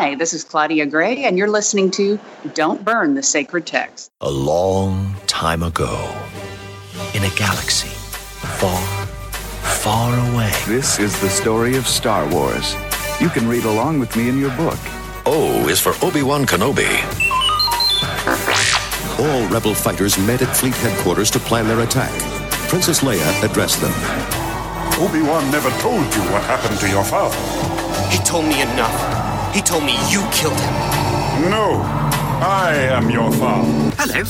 [0.00, 2.18] Hi, this is Claudia Gray, and you're listening to
[2.54, 4.10] Don't Burn the Sacred Text.
[4.22, 5.92] A long time ago,
[7.12, 7.90] in a galaxy
[8.56, 8.80] far,
[9.60, 10.50] far away.
[10.66, 12.74] This is the story of Star Wars.
[13.20, 14.78] You can read along with me in your book.
[15.26, 16.88] O is for Obi Wan Kenobi.
[19.20, 22.10] All rebel fighters met at fleet headquarters to plan their attack.
[22.70, 23.92] Princess Leia addressed them.
[24.98, 27.36] Obi-Wan never told you what happened to your father.
[28.10, 29.19] He told me enough.
[29.52, 30.72] He told me you killed him.
[31.50, 31.82] No,
[32.40, 33.68] I am your father.
[33.98, 34.22] Hello,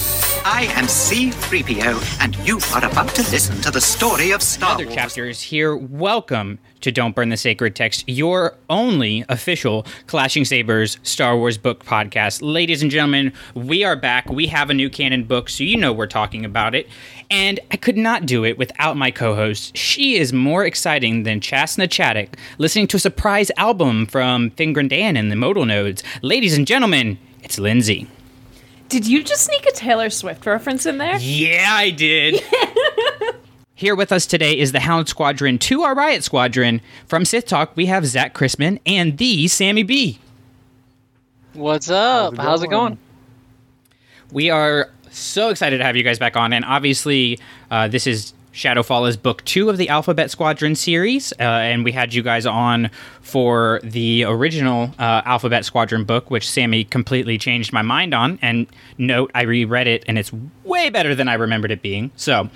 [0.42, 4.74] I am C3PO, and you are about to listen to the story of Star Wars.
[4.74, 4.94] Other Wars.
[4.94, 5.76] chapters here.
[5.76, 11.84] Welcome to Don't Burn the Sacred Text, your only official Clashing Sabers Star Wars book
[11.84, 12.40] podcast.
[12.40, 14.30] Ladies and gentlemen, we are back.
[14.30, 16.88] We have a new canon book, so you know we're talking about it.
[17.30, 19.76] And I could not do it without my co host.
[19.76, 25.18] She is more exciting than Chasna Chaddock listening to a surprise album from Figrin D'an
[25.18, 26.02] and the Modal Nodes.
[26.22, 28.08] Ladies and gentlemen, it's Lindsay.
[28.90, 31.16] Did you just sneak a Taylor Swift reference in there?
[31.18, 32.42] Yeah, I did.
[33.76, 36.80] Here with us today is the Hound Squadron to our Riot Squadron.
[37.06, 40.18] From Sith Talk, we have Zach Chrisman and the Sammy B.
[41.52, 42.36] What's up?
[42.36, 42.98] How's it going?
[44.32, 47.38] We are so excited to have you guys back on, and obviously,
[47.70, 51.92] uh, this is Shadowfall is book two of the Alphabet Squadron series, uh, and we
[51.92, 57.72] had you guys on for the original uh, Alphabet Squadron book, which Sammy completely changed
[57.72, 58.38] my mind on.
[58.42, 58.66] And
[58.98, 60.32] note, I reread it, and it's
[60.64, 62.10] way better than I remembered it being.
[62.16, 62.50] So,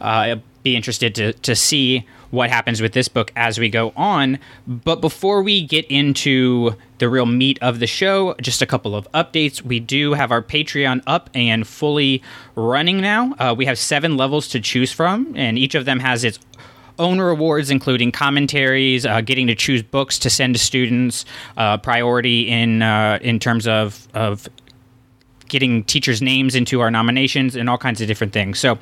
[0.00, 3.92] uh, I'll be interested to to see what happens with this book as we go
[3.96, 4.38] on.
[4.66, 9.10] But before we get into the real meat of the show, just a couple of
[9.12, 9.62] updates.
[9.62, 12.22] We do have our Patreon up and fully
[12.54, 13.34] running now.
[13.38, 16.38] Uh, we have seven levels to choose from, and each of them has its
[16.98, 21.24] own rewards, including commentaries, uh, getting to choose books to send to students,
[21.56, 24.48] uh, priority in uh, in terms of of
[25.48, 28.58] getting teachers' names into our nominations, and all kinds of different things.
[28.58, 28.78] So,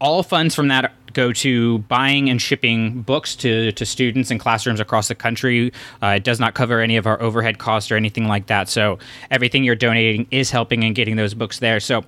[0.00, 4.80] all funds from that go to buying and shipping books to, to students in classrooms
[4.80, 5.72] across the country.
[6.02, 8.68] Uh, it does not cover any of our overhead costs or anything like that.
[8.68, 8.98] So
[9.30, 11.80] everything you're donating is helping in getting those books there.
[11.80, 12.04] So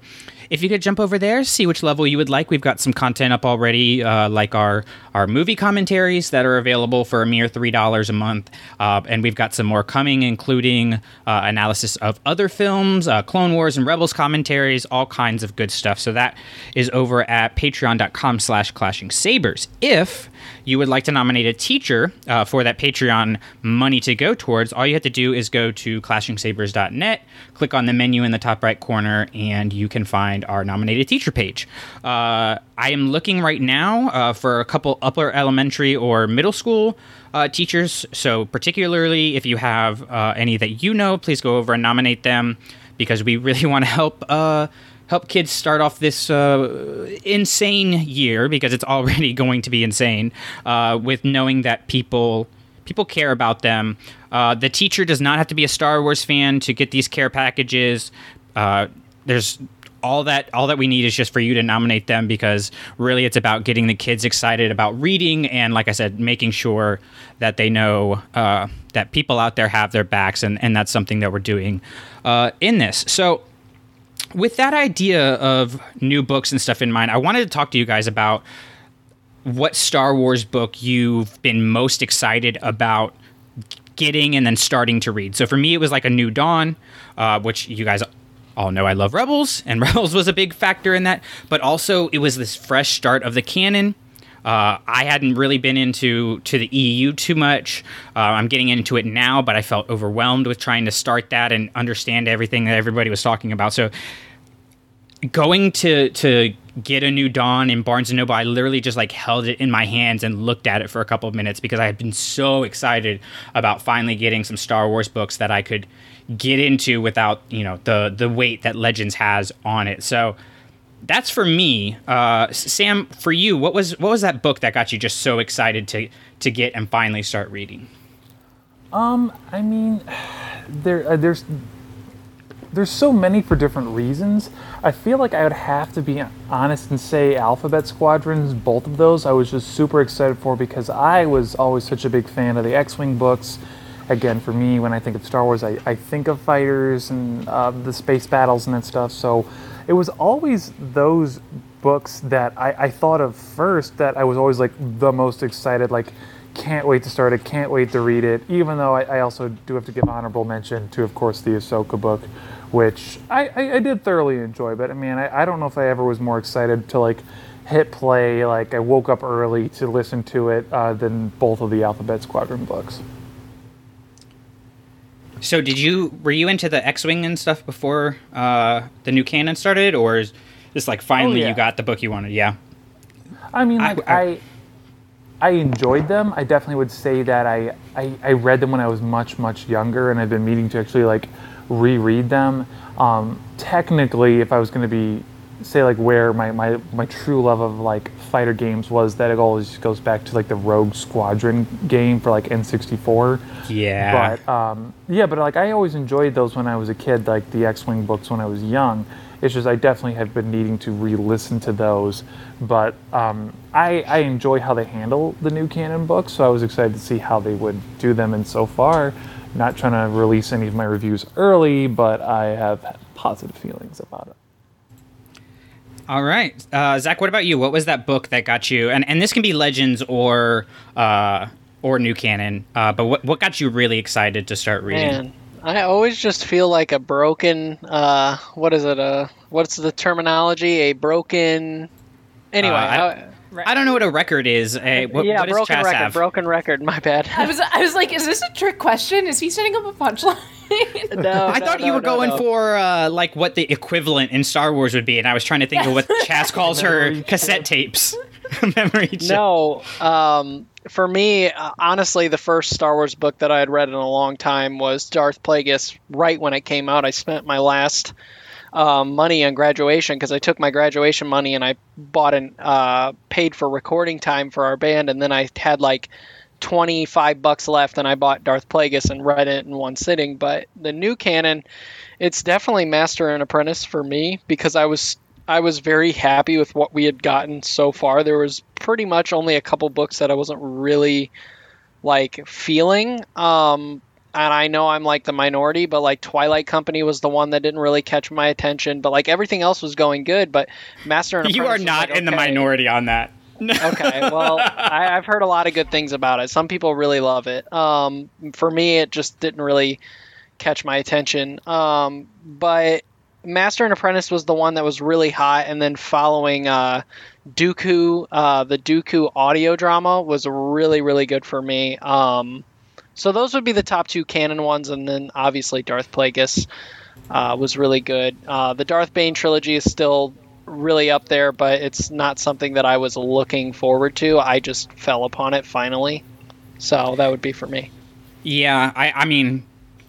[0.54, 2.48] if you could jump over there, see which level you would like.
[2.48, 7.04] We've got some content up already, uh, like our our movie commentaries that are available
[7.04, 10.94] for a mere three dollars a month, uh, and we've got some more coming, including
[10.94, 15.70] uh, analysis of other films, uh, Clone Wars and Rebels commentaries, all kinds of good
[15.70, 15.98] stuff.
[15.98, 16.36] So that
[16.74, 19.68] is over at Patreon.com/slash Clashing Sabers.
[19.80, 20.30] If
[20.64, 24.72] you would like to nominate a teacher uh, for that Patreon money to go towards,
[24.72, 27.22] all you have to do is go to clashingsabers.net,
[27.54, 31.08] click on the menu in the top right corner, and you can find our nominated
[31.08, 31.68] teacher page.
[32.02, 36.98] Uh, I am looking right now uh, for a couple upper elementary or middle school
[37.32, 38.06] uh, teachers.
[38.12, 42.22] So, particularly if you have uh, any that you know, please go over and nominate
[42.22, 42.56] them
[42.96, 44.68] because we really want to help uh,
[45.08, 50.32] help kids start off this uh, insane year because it's already going to be insane
[50.66, 52.46] uh, with knowing that people
[52.84, 53.96] people care about them.
[54.30, 57.08] Uh, the teacher does not have to be a Star Wars fan to get these
[57.08, 58.12] care packages.
[58.54, 58.88] Uh,
[59.26, 59.58] there's
[60.02, 63.24] all that all that we need is just for you to nominate them because really
[63.24, 67.00] it's about getting the kids excited about reading and like I said, making sure
[67.38, 71.20] that they know uh, that people out there have their backs and, and that's something
[71.20, 71.80] that we're doing
[72.24, 73.04] uh, in this.
[73.08, 73.42] So
[74.34, 77.78] with that idea of new books and stuff in mind, I wanted to talk to
[77.78, 78.42] you guys about
[79.44, 83.14] what Star Wars book you've been most excited about
[83.96, 85.36] getting and then starting to read.
[85.36, 86.76] So for me, it was like a New Dawn,
[87.16, 88.02] uh, which you guys
[88.56, 91.22] all know I love Rebels, and Rebels was a big factor in that.
[91.48, 93.94] But also, it was this fresh start of the canon.
[94.44, 97.82] Uh, I hadn't really been into to the EU too much.
[98.14, 101.50] Uh, I'm getting into it now, but I felt overwhelmed with trying to start that
[101.50, 103.72] and understand everything that everybody was talking about.
[103.72, 103.90] So
[105.32, 109.12] going to to get a new Dawn in Barnes and Noble, I literally just like
[109.12, 111.80] held it in my hands and looked at it for a couple of minutes because
[111.80, 113.20] I had been so excited
[113.54, 115.86] about finally getting some Star Wars books that I could
[116.36, 120.02] get into without you know the the weight that Legends has on it.
[120.02, 120.36] So
[121.06, 121.96] that's for me.
[122.08, 125.38] Uh, Sam, for you, what was what was that book that got you just so
[125.38, 126.08] excited to
[126.40, 127.88] to get and finally start reading?
[128.92, 130.00] Um, I mean,
[130.68, 131.44] there uh, there's
[132.72, 134.50] there's so many for different reasons.
[134.82, 138.96] I feel like I would have to be honest and say Alphabet Squadrons, both of
[138.96, 142.56] those, I was just super excited for because I was always such a big fan
[142.56, 143.60] of the X-wing books.
[144.08, 147.48] Again, for me, when I think of Star Wars, I, I think of fighters and
[147.48, 149.12] uh, the space battles and that stuff.
[149.12, 149.46] So
[149.86, 151.40] it was always those
[151.82, 155.90] books that I, I thought of first that I was always like the most excited.
[155.90, 156.12] Like,
[156.54, 157.44] can't wait to start it.
[157.44, 158.42] Can't wait to read it.
[158.48, 161.50] Even though I, I also do have to give honorable mention to, of course, the
[161.50, 162.22] Ahsoka book,
[162.70, 164.74] which I, I, I did thoroughly enjoy.
[164.76, 167.18] But I mean, I, I don't know if I ever was more excited to like
[167.66, 168.46] hit play.
[168.46, 172.22] Like I woke up early to listen to it uh, than both of the Alphabet
[172.22, 173.00] Squadron books.
[175.44, 179.56] So did you were you into the X-wing and stuff before uh, the new canon
[179.56, 180.32] started, or is
[180.72, 181.48] this like finally Oh, yeah.
[181.50, 182.32] you got the book you wanted?
[182.32, 182.54] Yeah.
[183.52, 184.38] I mean, like I- I,
[185.40, 186.32] I, enjoyed them.
[186.34, 189.68] I definitely would say that I, I, I read them when I was much, much
[189.68, 191.28] younger, and I've been meaning to actually like
[191.68, 192.66] reread them.
[192.98, 195.22] Um, technically, if I was going to be
[195.62, 199.38] say like where my, my my true love of like fighter games was, that it
[199.38, 203.38] always goes back to like the Rogue Squadron game for like N64.
[203.68, 204.36] Yeah.
[204.44, 207.48] But um, yeah, but like I always enjoyed those when I was a kid, like
[207.52, 209.06] the X-wing books when I was young.
[209.40, 212.24] It's just I definitely have been needing to re-listen to those,
[212.60, 216.64] but um, I, I enjoy how they handle the new canon books, so I was
[216.64, 218.34] excited to see how they would do them.
[218.34, 219.14] And so far,
[219.54, 224.26] not trying to release any of my reviews early, but I have positive feelings about
[224.26, 224.36] it.
[226.08, 227.20] All right, uh, Zach.
[227.20, 227.58] What about you?
[227.58, 228.90] What was that book that got you?
[228.90, 230.66] And and this can be Legends or
[230.96, 231.46] uh,
[231.82, 232.64] or new canon.
[232.74, 235.08] Uh, but what what got you really excited to start reading?
[235.08, 237.78] Man, I always just feel like a broken.
[237.82, 238.98] Uh, what is it?
[239.00, 240.80] Uh, what's the terminology?
[240.80, 241.88] A broken.
[242.52, 243.16] Anyway, Uh,
[243.58, 244.76] I- I don't know what a record is.
[244.76, 245.96] A, what, yeah, what does broken Chas record.
[245.96, 246.12] have?
[246.12, 246.82] Broken record.
[246.82, 247.28] My bad.
[247.36, 249.26] I was I was like, is this a trick question?
[249.26, 250.38] Is he setting up a punchline?
[251.16, 252.38] no, I no, thought no, you were no, going no.
[252.38, 255.60] for uh, like what the equivalent in Star Wars would be, and I was trying
[255.60, 258.16] to think of what Chas calls her cassette tapes.
[258.76, 259.30] Memory chip.
[259.30, 263.88] No, um, for me, uh, honestly, the first Star Wars book that I had read
[263.88, 265.96] in a long time was Darth Plagueis.
[266.10, 268.12] Right when it came out, I spent my last
[268.74, 273.12] um, money on graduation because I took my graduation money and I bought and uh,
[273.30, 276.08] paid for recording time for our band, and then I had like.
[276.60, 280.66] 25 bucks left and I bought Darth Plagueis and read it in one sitting but
[280.80, 281.62] the new canon
[282.18, 286.74] it's definitely Master and Apprentice for me because I was I was very happy with
[286.74, 288.24] what we had gotten so far.
[288.24, 291.30] There was pretty much only a couple books that I wasn't really
[292.02, 293.20] like feeling.
[293.36, 294.00] Um,
[294.34, 297.62] and I know I'm like the minority, but like Twilight Company was the one that
[297.62, 299.00] didn't really catch my attention.
[299.00, 300.52] But like everything else was going good.
[300.52, 300.68] But
[301.04, 303.32] Master and Apprentice You are not like, in the minority on that.
[303.62, 306.50] okay, well, I, I've heard a lot of good things about it.
[306.50, 307.72] Some people really love it.
[307.72, 310.00] Um, for me, it just didn't really
[310.58, 311.60] catch my attention.
[311.66, 313.04] Um, but
[313.44, 317.02] Master and Apprentice was the one that was really hot, and then following uh,
[317.48, 321.96] Dooku, uh, the Dooku audio drama was really, really good for me.
[321.98, 322.64] Um,
[323.14, 326.66] so those would be the top two canon ones, and then obviously Darth Plagueis
[327.30, 328.36] uh, was really good.
[328.46, 330.34] Uh, the Darth Bane trilogy is still
[330.66, 334.38] really up there, but it's not something that I was looking forward to.
[334.38, 336.24] I just fell upon it finally.
[336.78, 337.90] So that would be for me.
[338.42, 339.64] Yeah, I, I mean,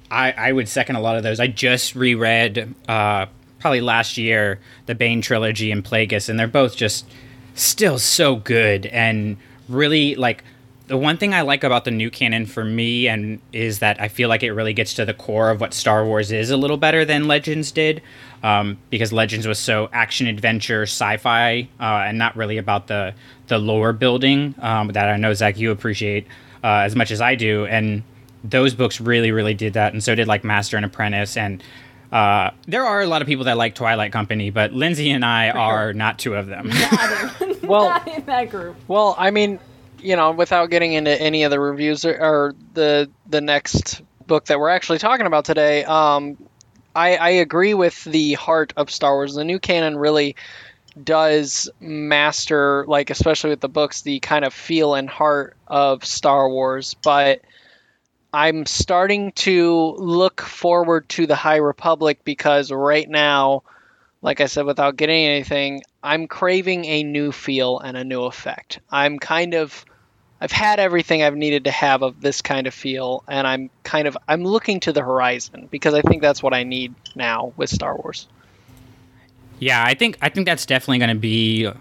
[0.10, 1.40] I, I would second a lot of those.
[1.40, 3.28] I just reread uh,
[3.60, 7.06] probably last year the Bane trilogy and Plagueis, and they're both just
[7.54, 9.38] still so good and
[9.69, 10.44] really like.
[10.88, 14.08] The one thing I like about the new canon for me and is that I
[14.08, 16.78] feel like it really gets to the core of what Star Wars is a little
[16.78, 18.04] better than Legends did,
[18.44, 23.14] um, because Legends was so action adventure sci-fi uh, and not really about the
[23.48, 26.28] the lore building um, that I know Zach you appreciate
[26.64, 28.04] uh, as much as I do, and
[28.44, 31.64] those books really really did that, and so did like Master and Apprentice and.
[32.12, 35.50] Uh, there are a lot of people that like Twilight Company, but Lindsay and I
[35.50, 36.70] are not two of them.
[37.63, 38.77] Well, Not in that group.
[38.88, 39.60] Well, I mean,
[40.06, 44.46] you know, without getting into any of the reviews or, or the the next book
[44.46, 46.38] that we're actually talking about today, um,
[46.96, 49.36] I, I agree with the heart of Star Wars.
[49.36, 50.36] The new canon really
[51.02, 56.50] does master, like especially with the books, the kind of feel and heart of Star
[56.50, 56.96] Wars.
[57.04, 57.42] But
[58.34, 63.64] I'm starting to look forward to the High Republic because right now,
[64.22, 68.80] like I said, without getting anything, I'm craving a new feel and a new effect.
[68.90, 69.86] I'm kind of
[70.42, 74.08] I've had everything I've needed to have of this kind of feel and I'm kind
[74.08, 77.70] of I'm looking to the horizon because I think that's what I need now with
[77.70, 78.27] Star Wars.
[79.60, 81.72] Yeah, I think I think that's definitely going to be.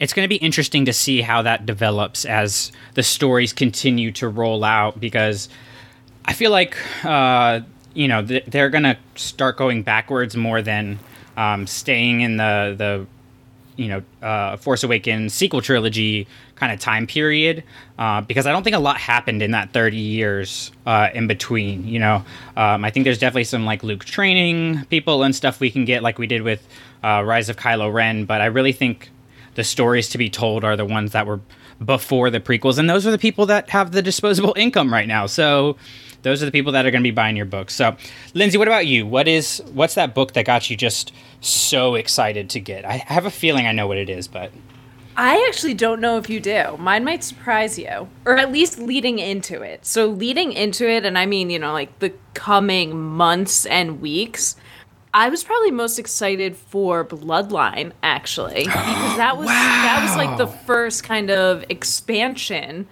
[0.00, 4.28] It's going to be interesting to see how that develops as the stories continue to
[4.28, 5.48] roll out because
[6.24, 7.60] I feel like uh,
[7.94, 10.98] you know th- they're going to start going backwards more than
[11.36, 13.06] um, staying in the the
[13.76, 16.26] you know uh, Force Awakens sequel trilogy
[16.56, 17.64] kind of time period
[17.98, 21.86] uh, because I don't think a lot happened in that 30 years uh, in between.
[21.86, 22.24] You know,
[22.56, 26.02] um, I think there's definitely some like Luke training people and stuff we can get
[26.02, 26.66] like we did with
[27.02, 29.10] uh, Rise of Kylo Ren, but I really think
[29.54, 31.40] the stories to be told are the ones that were
[31.84, 35.26] before the prequels, and those are the people that have the disposable income right now.
[35.26, 35.76] So
[36.24, 37.70] those are the people that are going to be buying your book.
[37.70, 37.96] So,
[38.32, 39.06] Lindsay, what about you?
[39.06, 42.84] What is what's that book that got you just so excited to get?
[42.84, 44.50] I have a feeling I know what it is, but
[45.16, 46.76] I actually don't know if you do.
[46.78, 49.86] Mine might surprise you, or at least leading into it.
[49.86, 54.56] So, leading into it, and I mean, you know, like the coming months and weeks,
[55.12, 60.46] I was probably most excited for Bloodline, actually, because that was that was like the
[60.66, 62.88] first kind of expansion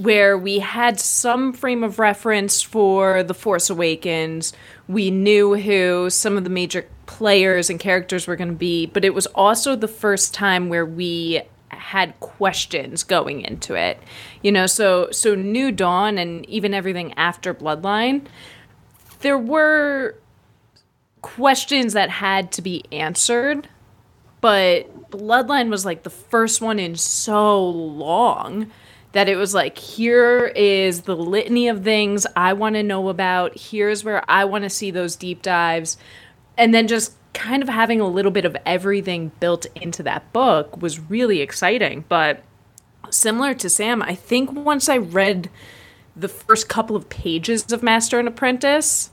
[0.00, 4.54] where we had some frame of reference for The Force Awakens.
[4.88, 9.04] We knew who some of the major players and characters were going to be, but
[9.04, 13.98] it was also the first time where we had questions going into it.
[14.42, 18.26] You know, so so New Dawn and even everything after Bloodline,
[19.20, 20.16] there were
[21.20, 23.68] questions that had to be answered,
[24.40, 28.70] but Bloodline was like the first one in so long
[29.12, 33.58] that it was like here is the litany of things I want to know about.
[33.58, 35.96] Here's where I want to see those deep dives.
[36.56, 40.80] And then just kind of having a little bit of everything built into that book
[40.80, 42.04] was really exciting.
[42.08, 42.42] But
[43.10, 45.50] similar to Sam, I think once I read
[46.14, 49.10] the first couple of pages of Master and Apprentice,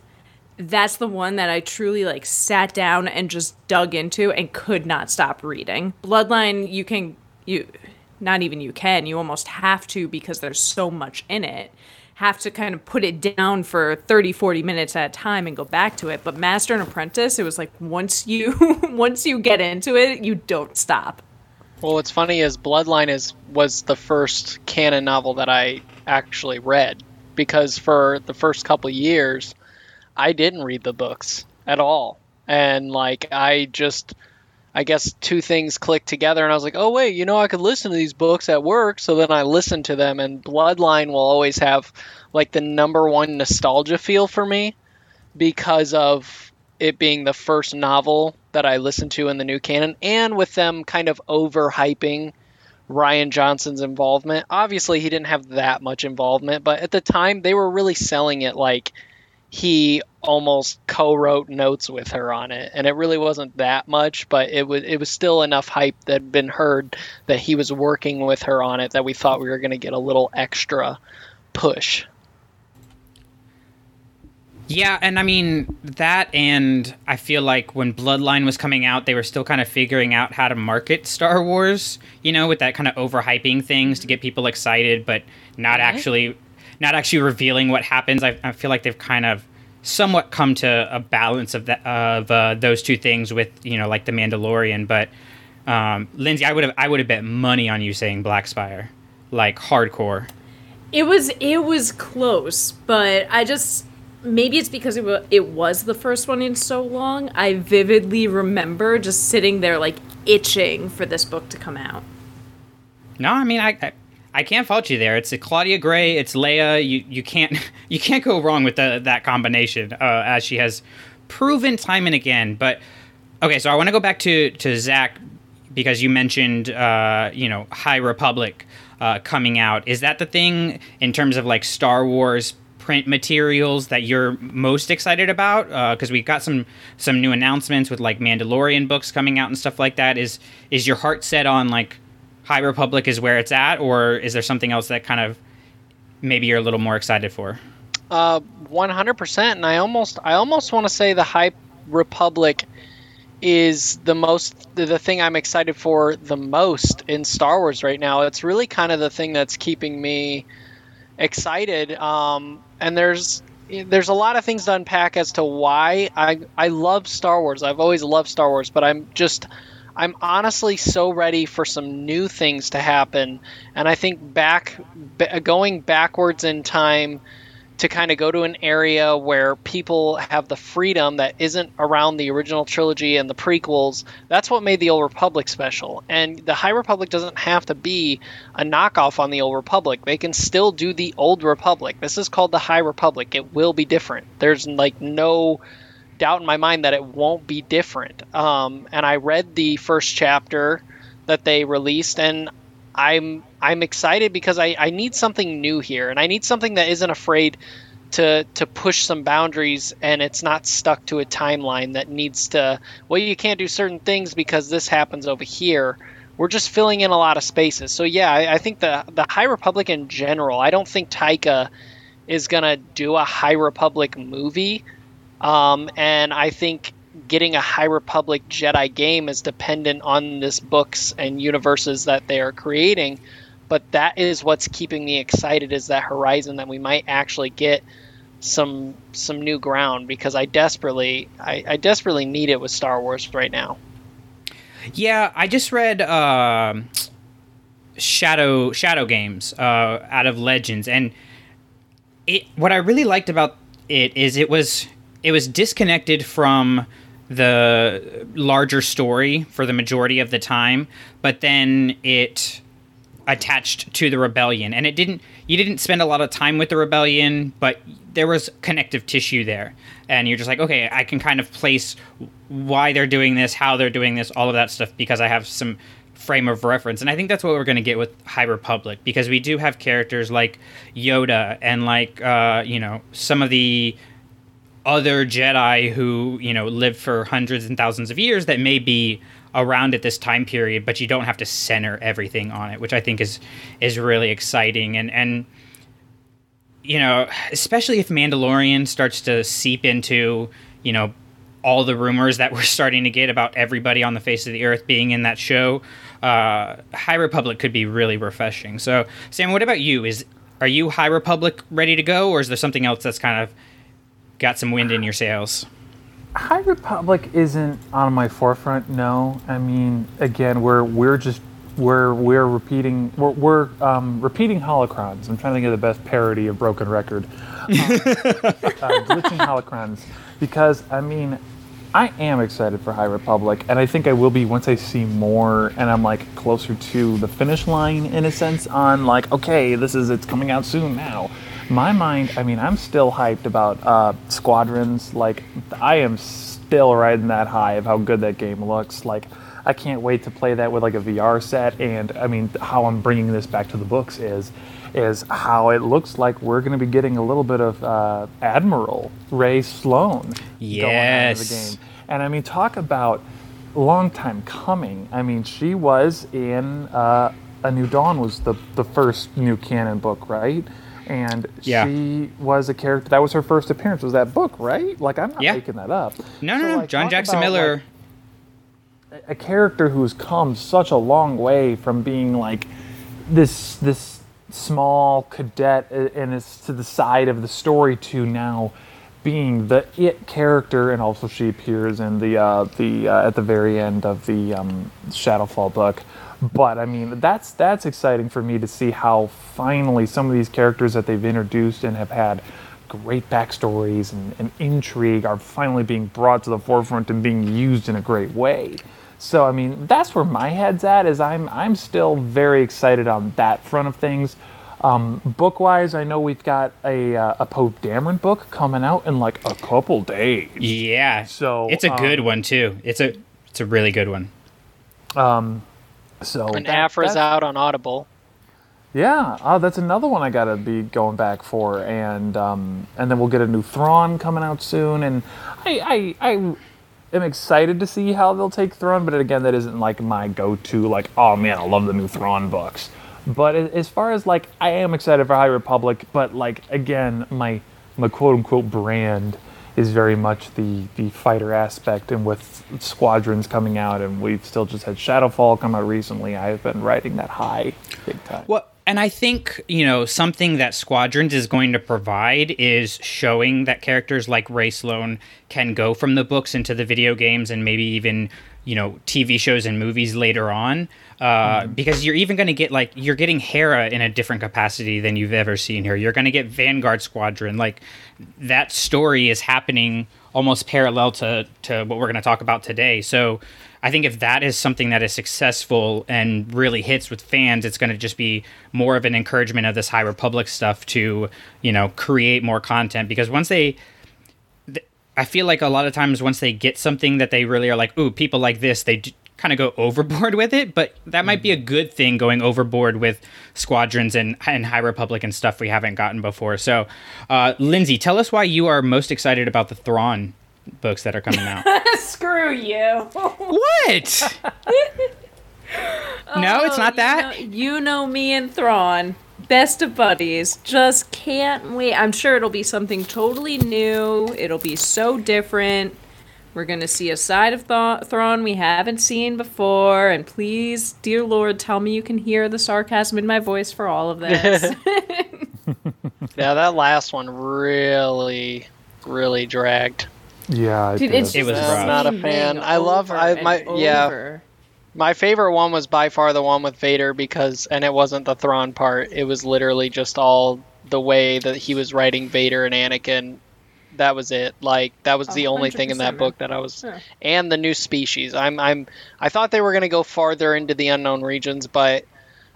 [0.57, 4.85] that's the one that I truly like sat down and just dug into and could
[4.85, 5.93] not stop reading.
[6.03, 7.67] Bloodline, you can you
[8.19, 11.71] not even you can, you almost have to because there's so much in it.
[12.15, 15.55] Have to kind of put it down for 30 40 minutes at a time and
[15.55, 16.21] go back to it.
[16.23, 20.35] But Master and Apprentice, it was like once you once you get into it, you
[20.35, 21.21] don't stop.
[21.79, 27.03] Well, what's funny is Bloodline is was the first canon novel that I actually read
[27.35, 29.53] because for the first couple years
[30.17, 32.17] I didn't read the books at all.
[32.47, 34.15] And like I just
[34.77, 37.47] I guess two things clicked together and I was like, "Oh wait, you know I
[37.47, 41.07] could listen to these books at work." So then I listened to them and Bloodline
[41.07, 41.91] will always have
[42.31, 44.75] like the number one nostalgia feel for me
[45.35, 49.95] because of it being the first novel that I listened to in the new canon
[50.03, 52.33] and with them kind of overhyping
[52.87, 54.45] Rian Johnson's involvement.
[54.47, 58.43] Obviously, he didn't have that much involvement, but at the time they were really selling
[58.43, 58.93] it like
[59.49, 64.49] he almost co-wrote notes with her on it and it really wasn't that much but
[64.49, 68.19] it was it was still enough hype that had been heard that he was working
[68.19, 70.99] with her on it that we thought we were going to get a little extra
[71.53, 72.05] push
[74.67, 79.15] Yeah, and I mean that, and I feel like when Bloodline was coming out, they
[79.15, 81.99] were still kind of figuring out how to market Star Wars.
[82.21, 85.23] You know, with that kind of overhyping things to get people excited, but
[85.55, 85.95] not mm-hmm.
[85.95, 86.37] actually,
[86.79, 88.23] not actually revealing what happens.
[88.23, 89.45] I, I feel like they've kind of
[89.81, 93.87] somewhat come to a balance of that of uh, those two things with you know
[93.87, 94.87] like the Mandalorian.
[94.87, 95.09] But
[95.65, 98.89] um, Lindsay, I would have I would have bet money on you saying Black Spire,
[99.31, 100.29] like hardcore.
[100.91, 103.85] It was it was close, but I just
[104.23, 107.29] maybe it's because it, wa it was the first one in so long.
[107.29, 112.03] I vividly remember just sitting there like itching for this book to come out.
[113.19, 113.91] No, I mean I, I
[114.37, 115.17] I can't fault you there.
[115.17, 116.87] It's Claudia Gray, it's Leia.
[116.87, 117.51] You you can't
[117.89, 120.83] you can't go wrong with the, that combination, uh, as she has
[121.27, 122.53] proven time and again.
[122.53, 122.79] But
[123.41, 125.19] okay, so I want to go back to to Zach
[125.73, 128.67] because you mentioned uh, you know High Republic
[129.01, 129.87] uh, coming out.
[129.87, 134.91] Is that the thing in terms of like Star Wars print materials that you're most
[134.91, 135.95] excited about?
[135.97, 136.67] Because we've got some
[136.97, 140.15] some new announcements with like Mandalorian books coming out and stuff like that.
[140.15, 140.37] Is
[140.69, 141.97] is your heart set on like
[142.47, 145.37] High Republic is where it's at, or is there something else that kind of
[146.21, 147.59] maybe you're a little more excited for?
[148.09, 149.37] Uh, 100%.
[149.51, 151.51] And I almost, I almost want to say the High
[151.87, 152.63] Republic
[153.41, 158.21] is the most, the, thing I'm excited for the most in Star Wars right now.
[158.21, 160.45] It's really kind of the thing that's keeping me
[161.17, 161.91] excited.
[161.91, 166.69] Um, and there's, there's a lot of things to unpack as to why I, I
[166.69, 167.61] love Star Wars.
[167.61, 169.47] I've always loved Star Wars, but I'm just,
[169.97, 173.41] I'm honestly so ready for some new things to happen.
[173.73, 174.79] And I think back,
[175.17, 177.19] b- going backwards in time
[177.77, 182.17] to kind of go to an area where people have the freedom that isn't around
[182.17, 186.03] the original trilogy and the prequels, that's what made the Old Republic special.
[186.07, 188.19] And the High Republic doesn't have to be
[188.53, 190.05] a knockoff on the Old Republic.
[190.05, 191.97] They can still do the Old Republic.
[191.99, 193.33] This is called the High Republic.
[193.33, 194.27] It will be different.
[194.39, 195.59] There's like no
[196.17, 198.23] doubt in my mind that it won't be different.
[198.35, 200.83] Um, and I read the first chapter
[201.27, 202.49] that they released, and
[202.95, 206.89] I'm I'm excited because I, I need something new here, and I need something that
[206.89, 207.57] isn't afraid
[208.11, 212.79] to to push some boundaries, and it's not stuck to a timeline that needs to.
[213.09, 215.97] Well, you can't do certain things because this happens over here.
[216.37, 217.91] we're just filling in a lot of spaces.
[217.91, 220.59] So yeah, I, I think the the High Republic in general.
[220.59, 221.69] I don't think Taika
[222.27, 224.83] is gonna do a High Republic movie,
[225.41, 226.93] um, and I think
[227.27, 232.41] getting a High Republic Jedi game is dependent on this books and universes that they
[232.41, 233.19] are creating.
[233.69, 237.83] But that is what's keeping me excited is that horizon that we might actually get
[238.39, 243.33] some some new ground because I desperately I, I desperately need it with Star Wars
[243.33, 243.77] right now.
[244.93, 246.75] Yeah, I just read uh,
[247.97, 251.11] Shadow Shadow Games uh, out of Legends, and
[252.25, 253.57] it what I really liked about
[253.89, 254.87] it is it was
[255.23, 256.85] it was disconnected from
[257.29, 260.87] the larger story for the majority of the time,
[261.21, 262.61] but then it
[263.27, 264.73] attached to the rebellion.
[264.73, 267.79] And it didn't you didn't spend a lot of time with the rebellion but
[268.13, 269.75] there was connective tissue there.
[270.07, 271.97] And you're just like okay i can kind of place
[272.47, 275.45] why they're doing this how they're doing this all of that stuff because i have
[275.45, 275.77] some
[276.13, 277.01] frame of reference.
[277.01, 279.57] And i think that's what we're going to get with high republic because we do
[279.57, 280.57] have characters like
[280.95, 283.95] yoda and like uh, you know some of the
[284.87, 289.21] other jedi who you know lived for hundreds and thousands of years that may be
[289.53, 292.93] around at this time period, but you don't have to center everything on it, which
[292.93, 293.39] I think is
[293.81, 295.45] is really exciting and and
[296.83, 300.49] you know, especially if Mandalorian starts to seep into,
[300.83, 301.13] you know,
[301.61, 304.63] all the rumors that we're starting to get about everybody on the face of the
[304.63, 305.81] earth being in that show,
[306.23, 308.79] uh, High Republic could be really refreshing.
[308.79, 310.05] So, Sam, what about you?
[310.05, 310.23] Is
[310.61, 313.53] are you High Republic ready to go, or is there something else that's kind of
[314.39, 315.65] got some wind in your sails?
[316.35, 318.89] High Republic isn't on my forefront.
[318.89, 321.41] No, I mean, again, we're we're just
[321.77, 325.29] we're we're repeating we're, we're um, repeating holocrons.
[325.29, 327.31] I'm trying to think of the best parody of Broken Record, um,
[327.69, 327.73] uh,
[329.07, 330.01] glitching holocrons,
[330.39, 331.39] because I mean,
[331.95, 335.05] I am excited for High Republic, and I think I will be once I see
[335.05, 338.67] more, and I'm like closer to the finish line in a sense.
[338.67, 341.31] On like, okay, this is it's coming out soon now
[341.69, 345.13] my mind, I mean, I'm still hyped about uh, Squadrons.
[345.13, 345.43] Like,
[345.79, 349.05] I am still riding that high of how good that game looks.
[349.05, 349.25] Like,
[349.65, 351.79] I can't wait to play that with like a VR set.
[351.81, 354.51] And I mean, how I'm bringing this back to the books is,
[354.93, 358.27] is how it looks like we're going to be getting a little bit of uh,
[358.41, 360.81] Admiral Rae Sloane yes.
[360.81, 361.87] going on in the game.
[362.07, 363.21] And I mean, talk about
[363.75, 365.09] long time coming.
[365.11, 369.99] I mean, she was in uh, A New Dawn was the the first new canon
[369.99, 370.65] book, right?
[371.07, 371.85] And yeah.
[371.85, 374.99] she was a character that was her first appearance was that book right?
[374.99, 375.53] Like i'm not yeah.
[375.53, 376.13] making that up.
[376.41, 377.83] No no so, no like, john jackson miller.
[379.11, 382.67] like, a character who's come such a long way from being like
[383.29, 388.71] this this small cadet and is to the side of the story to now
[389.23, 390.91] being the it character.
[390.91, 394.53] And also she appears in the uh, the uh, at the very end of the
[394.53, 396.03] um, shadowfall book
[396.41, 400.49] but I mean, that's that's exciting for me to see how finally some of these
[400.49, 402.41] characters that they've introduced and have had
[402.87, 407.89] great backstories and, and intrigue are finally being brought to the forefront and being used
[407.89, 408.77] in a great way.
[409.19, 411.05] So I mean, that's where my head's at.
[411.05, 414.35] Is I'm I'm still very excited on that front of things.
[414.81, 419.07] Um, book wise, I know we've got a uh, a Poe Dameron book coming out
[419.07, 420.51] in like a couple days.
[420.55, 422.77] Yeah, so it's a um, good one too.
[422.83, 423.15] It's a
[423.47, 424.29] it's a really good one.
[425.15, 425.63] Um,
[426.21, 428.07] so and Aphra's out on Audible.
[428.93, 433.19] Yeah, oh, that's another one I gotta be going back for, and um, and then
[433.19, 435.23] we'll get a new Thrawn coming out soon, and
[435.65, 436.55] I, I I
[437.13, 440.87] am excited to see how they'll take Thrawn, but again, that isn't like my go-to.
[440.87, 442.89] Like, oh man, I love the new Thrawn books.
[443.27, 447.61] But as far as like, I am excited for High Republic, but like again, my
[447.97, 449.37] my quote unquote brand
[449.77, 454.65] is very much the the fighter aspect, and with squadrons coming out, and we've still
[454.65, 456.35] just had Shadowfall come out recently.
[456.35, 457.73] I've been riding that high
[458.05, 458.43] big time.
[458.47, 463.65] Well, and I think you know something that Squadrons is going to provide is showing
[463.65, 467.63] that characters like Rae Sloane can go from the books into the video games, and
[467.63, 468.29] maybe even
[468.65, 471.73] you know TV shows and movies later on uh, mm-hmm.
[471.73, 475.15] because you're even going to get like you're getting Hera in a different capacity than
[475.15, 475.95] you've ever seen her.
[475.95, 477.57] You're going to get Vanguard Squadron.
[477.57, 477.81] Like
[478.39, 483.01] that story is happening almost parallel to to what we're going to talk about today.
[483.01, 483.39] So
[483.81, 487.77] I think if that is something that is successful and really hits with fans, it's
[487.77, 491.29] going to just be more of an encouragement of this High Republic stuff to
[491.61, 493.75] you know create more content because once they
[495.17, 497.75] I feel like a lot of times once they get something that they really are
[497.75, 499.01] like, ooh, people like this, they
[499.37, 502.97] kind of go overboard with it, but that might be a good thing going overboard
[502.97, 503.21] with
[503.53, 506.57] squadrons and, and High Republic and stuff we haven't gotten before.
[506.57, 506.87] So,
[507.29, 510.33] uh, Lindsay, tell us why you are most excited about the Thrawn
[510.81, 511.63] books that are coming out.
[511.99, 513.07] Screw you.
[513.13, 514.39] what?
[516.35, 517.35] No, it's Oh, not you that.
[517.39, 519.15] know- You know, me and Thrawn,
[519.47, 520.57] best of buddies.
[520.63, 521.93] Just can't wait.
[521.93, 524.33] I'm sure it'll be something totally new.
[524.37, 525.95] It'll be so different.
[526.57, 530.09] We're gonna see a side of Th- Thrawn we haven't seen before.
[530.09, 533.87] And please, dear Lord, tell me you can hear the sarcasm in my voice for
[533.87, 534.73] all of this.
[536.35, 538.67] Yeah, that last one really,
[539.05, 540.07] really dragged.
[540.49, 541.85] Yeah, Dude, it's It was rough.
[541.85, 542.59] Not a fan.
[542.59, 544.39] I love I my yeah.
[544.95, 548.33] My favorite one was by far the one with Vader because, and it wasn't the
[548.33, 549.11] Thrawn part.
[549.11, 553.37] It was literally just all the way that he was writing Vader and Anakin.
[553.95, 554.53] That was it.
[554.61, 556.79] Like that was the Oh, only thing in that book that I was.
[556.79, 556.99] Sure.
[557.21, 558.35] And the new species.
[558.35, 558.87] I'm I'm
[559.19, 562.05] I thought they were gonna go farther into the unknown regions, but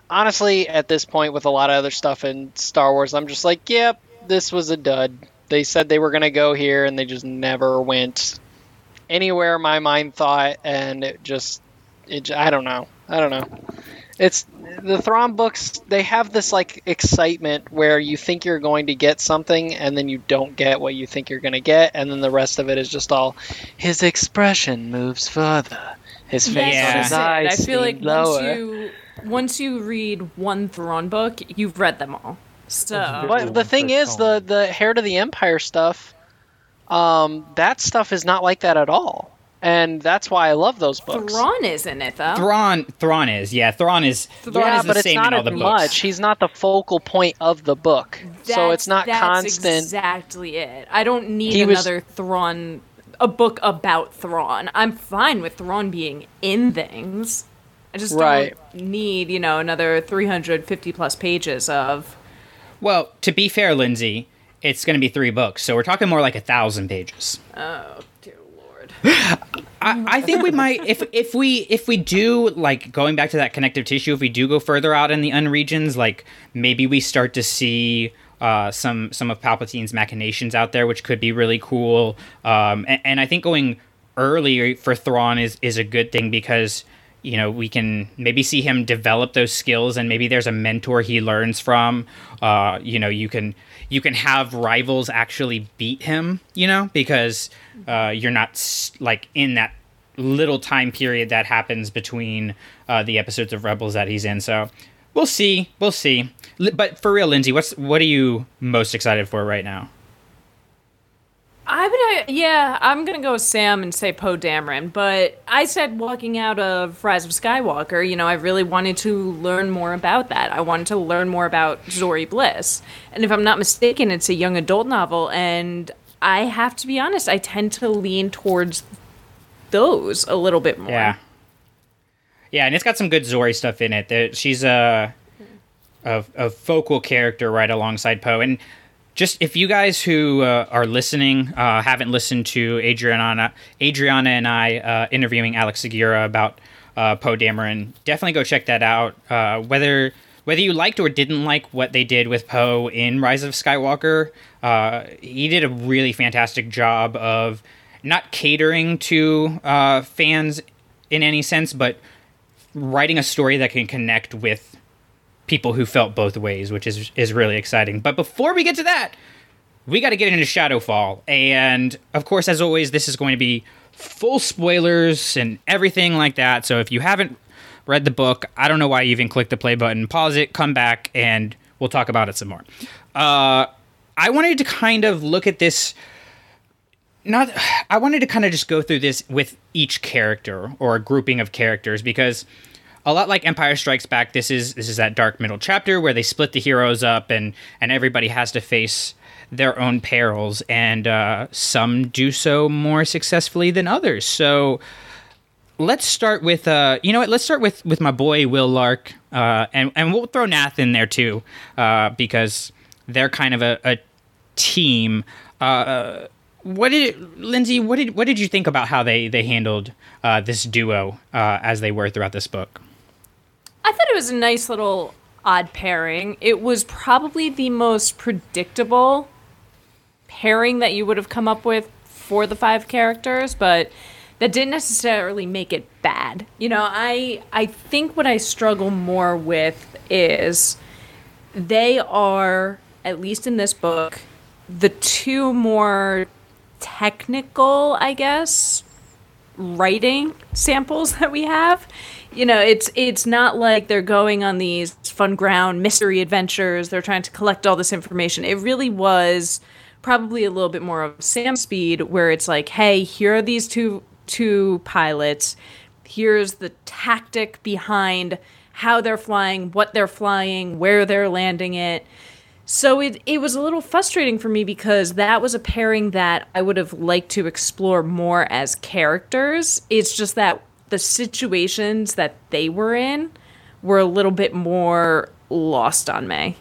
[0.10, 3.46] honestly, at this point, with a lot of other stuff in Star Wars, I'm just
[3.46, 5.13] like, yep, this was a dud.
[5.50, 8.39] They said they were gonna go here, and they just never went
[9.10, 11.62] anywhere my mind thought, and it just,
[12.08, 13.60] it, I don't know, I don't know.
[14.19, 14.45] It's
[14.82, 15.82] the Thrawn books.
[15.88, 20.10] They have this like excitement where you think you're going to get something, and then
[20.10, 22.69] you don't get what you think you're going to get, and then the rest of
[22.69, 23.36] it is just all
[23.78, 25.95] his expression moves further.
[26.28, 26.91] His face Yeah.
[26.95, 28.91] on his eyes I feel like seem once you
[29.26, 32.38] once you read one Thrawn book, you've read them all.
[32.67, 36.13] So But the thing is, the the Heir to the Empire stuff,
[36.88, 41.00] um, that stuff is not like that at all, and that's why I love those
[41.00, 41.34] books.
[41.34, 42.36] Thrawn is in it though.
[42.36, 43.71] Thrawn, Thrawn is yeah.
[43.71, 45.62] Thrawn is Thrawn yeah, is the but it's same not in all as the books.
[45.62, 46.00] much.
[46.02, 49.84] He's not the focal point of the book, so it's not that's constant.
[49.84, 50.88] Exactly it.
[50.91, 52.82] I don't need He was- another Thrawn,
[53.19, 54.69] a book about Thrawn.
[54.74, 57.45] I'm fine with Thrawn being in things.
[57.93, 58.56] I just Right.
[58.74, 62.15] don't need, you know, another 350 plus pages of.
[62.80, 64.28] Well, to be fair, Lindsay,
[64.62, 67.39] it's going to be three books, so we're talking more like a thousand pages.
[67.56, 68.06] Oh dear lord.
[69.04, 73.38] I, I think we might if if we if we do like going back to
[73.38, 77.00] that connective tissue if we do go further out in the unregions like maybe we
[77.00, 81.60] start to see uh, some some of Palpatine's machinations out there which could be really
[81.60, 82.18] cool.
[82.44, 83.80] Um, and, and I think going
[84.18, 86.84] early for Thrawn is is a good thing because
[87.22, 91.02] you know we can maybe see him develop those skills and maybe there's a mentor
[91.02, 92.08] he learns from.
[92.42, 93.54] Uh, you know you can
[93.91, 97.49] you can have rivals actually beat him you know because
[97.88, 99.73] uh, you're not like in that
[100.17, 102.56] little time period that happens between
[102.88, 104.41] uh, the episodes of rebels that he's in.
[104.41, 104.69] So
[105.13, 106.32] we'll see we'll see.
[106.73, 109.89] But for real lindsay what's what are you most excited for right now
[111.74, 114.92] I'm gonna, uh, yeah, I'm gonna go with Sam and say Poe Dameron.
[114.92, 119.32] But I said walking out of Rise of Skywalker, you know, I really wanted to
[119.32, 120.52] learn more about that.
[120.52, 122.82] I wanted to learn more about Zorii Bliss.
[123.14, 125.30] And if I'm not mistaken, it's a young adult novel.
[125.30, 125.90] And
[126.22, 128.84] I have to be honest, I tend to lean towards
[129.70, 130.92] those a little bit more.
[130.92, 131.16] Yeah.
[132.52, 134.36] Yeah, and it's got some good Zorii stuff in it.
[134.36, 135.16] She's a,
[136.04, 138.42] a a focal character right alongside Poe.
[138.42, 138.58] And
[139.15, 144.47] just if you guys who uh, are listening uh, haven't listened to Adriana, Adriana and
[144.47, 146.60] I uh, interviewing Alex Segura about
[146.95, 149.15] uh, Poe Dameron, definitely go check that out.
[149.30, 153.43] Uh, whether whether you liked or didn't like what they did with Poe in Rise
[153.43, 154.32] of Skywalker,
[154.63, 157.62] uh, he did a really fantastic job of
[158.04, 159.60] not catering to
[160.04, 160.62] fans
[161.12, 161.97] in any sense, but
[162.74, 164.78] writing a story that can connect with
[165.47, 167.99] people who felt both ways, which is is really exciting.
[167.99, 169.13] But before we get to that,
[169.88, 173.38] we got to get into Shadowfall, and of course, as always, this is going to
[173.38, 176.65] be full spoilers and everything like that.
[176.65, 177.38] So if you haven't
[177.86, 180.08] read the book, I don't know why you even click the play button.
[180.08, 182.63] Pause it, come back, and we'll talk about it some more.
[183.13, 183.65] Uh,
[184.17, 185.93] I wanted to kind of look at this
[187.23, 187.51] not
[187.89, 191.39] I wanted to kind of just go through this with each character or a grouping
[191.39, 192.45] of characters because
[193.06, 196.14] a lot like Empire Strikes Back this is this is that dark middle chapter where
[196.14, 199.16] they split the heroes up and and everybody has to face
[199.52, 204.80] their own perils and uh, some do so more successfully than others so
[205.78, 209.14] let's start with uh you know what let's start with with my boy Wyl Lark
[209.32, 211.42] uh and and we'll throw Nath in there too
[211.78, 212.72] uh because
[213.08, 213.98] they're kind of a, a
[214.56, 215.24] team
[215.60, 216.28] uh
[216.64, 217.80] what did Lindsay?
[217.80, 221.82] What did what did you think about how they they handled uh, this duo as
[221.82, 222.82] they were throughout this book?
[223.84, 225.13] I thought it was a nice little
[225.44, 226.38] odd pairing.
[226.39, 229.28] It was probably the most predictable
[230.28, 233.91] pairing that you would have come up with for the five characters, but
[234.39, 236.46] that didn't necessarily make it bad.
[236.58, 240.78] You know, I I think what I struggle more with is
[241.54, 244.20] they are at least in this book
[244.70, 246.28] the two more
[246.80, 248.84] technical, I guess,
[249.58, 251.88] writing samples that we have.
[252.34, 256.88] You know, it's it's not like they're going on these fun ground mystery adventures.
[256.88, 258.46] They're trying to collect all this information.
[258.46, 259.60] It really was
[260.02, 263.67] probably a little bit more of Sam speed where it's like, hey, here are these
[263.67, 265.58] two two pilots.
[266.06, 268.38] Here's the tactic behind
[268.72, 272.06] how they're flying, what they're flying, where they're landing it.
[272.65, 276.48] So it it was a little frustrating for me because that was a pairing that
[276.56, 279.82] I would have liked to explore more as characters.
[279.89, 283.32] It's just that the situations that they were in
[283.82, 286.56] were a little bit more lost on me.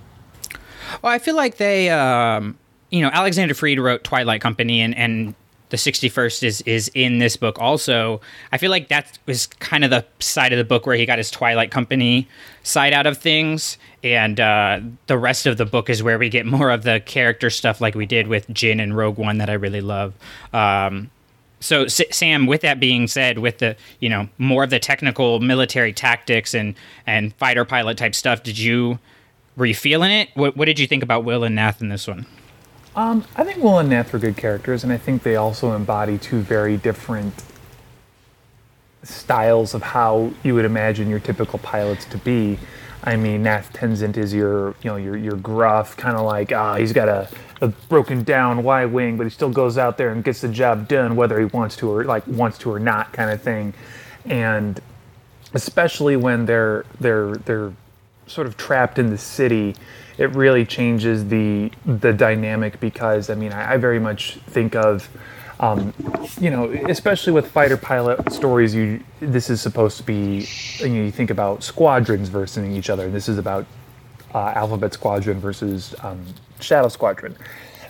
[1.02, 2.58] Well, I feel like they, um,
[2.90, 5.34] you know, Alexander Freed wrote Twilight Company, and and
[5.68, 8.20] the 61st is is in this book also.
[8.52, 11.18] I feel like that was kind of the side of the book where he got
[11.18, 12.26] his Twilight Company
[12.62, 16.46] side out of things, and uh, the rest of the book is where we get
[16.46, 19.54] more of the character stuff, like we did with Jyn and Rogue One, that I
[19.54, 20.14] really love.
[20.52, 21.10] Um,
[21.60, 25.40] so S- Sam, with that being said, with the you know more of the technical
[25.40, 26.74] military tactics and
[27.06, 28.98] and fighter pilot type stuff, did you
[29.56, 30.30] were you feeling it?
[30.34, 32.26] What, what did you think about Wyl and Nath in this one?
[32.96, 36.18] Um, I think Wyl and Nath were good characters, and I think they also embody
[36.18, 37.34] two very different
[39.02, 42.58] styles of how you would imagine your typical pilots to be.
[43.02, 46.76] I mean, Nath Tensent is your, you know, your your gruff kind of like ah,
[46.76, 47.28] he's got a,
[47.60, 50.86] a broken down Y wing, but he still goes out there and gets the job
[50.88, 53.72] done whether he wants to or like wants to or not kind of thing.
[54.26, 54.80] And
[55.54, 57.72] especially when they're they're they're
[58.26, 59.74] sort of trapped in the city,
[60.18, 65.08] it really changes the the dynamic because I mean I, I very much think of
[65.60, 65.94] um,
[66.40, 70.46] you know especially with fighter pilot stories you this is supposed to be
[70.78, 73.66] you, know, you think about squadrons versus each other this is about
[74.34, 76.24] uh, Alphabet Squadron versus um,
[76.60, 77.36] Shadow Squadron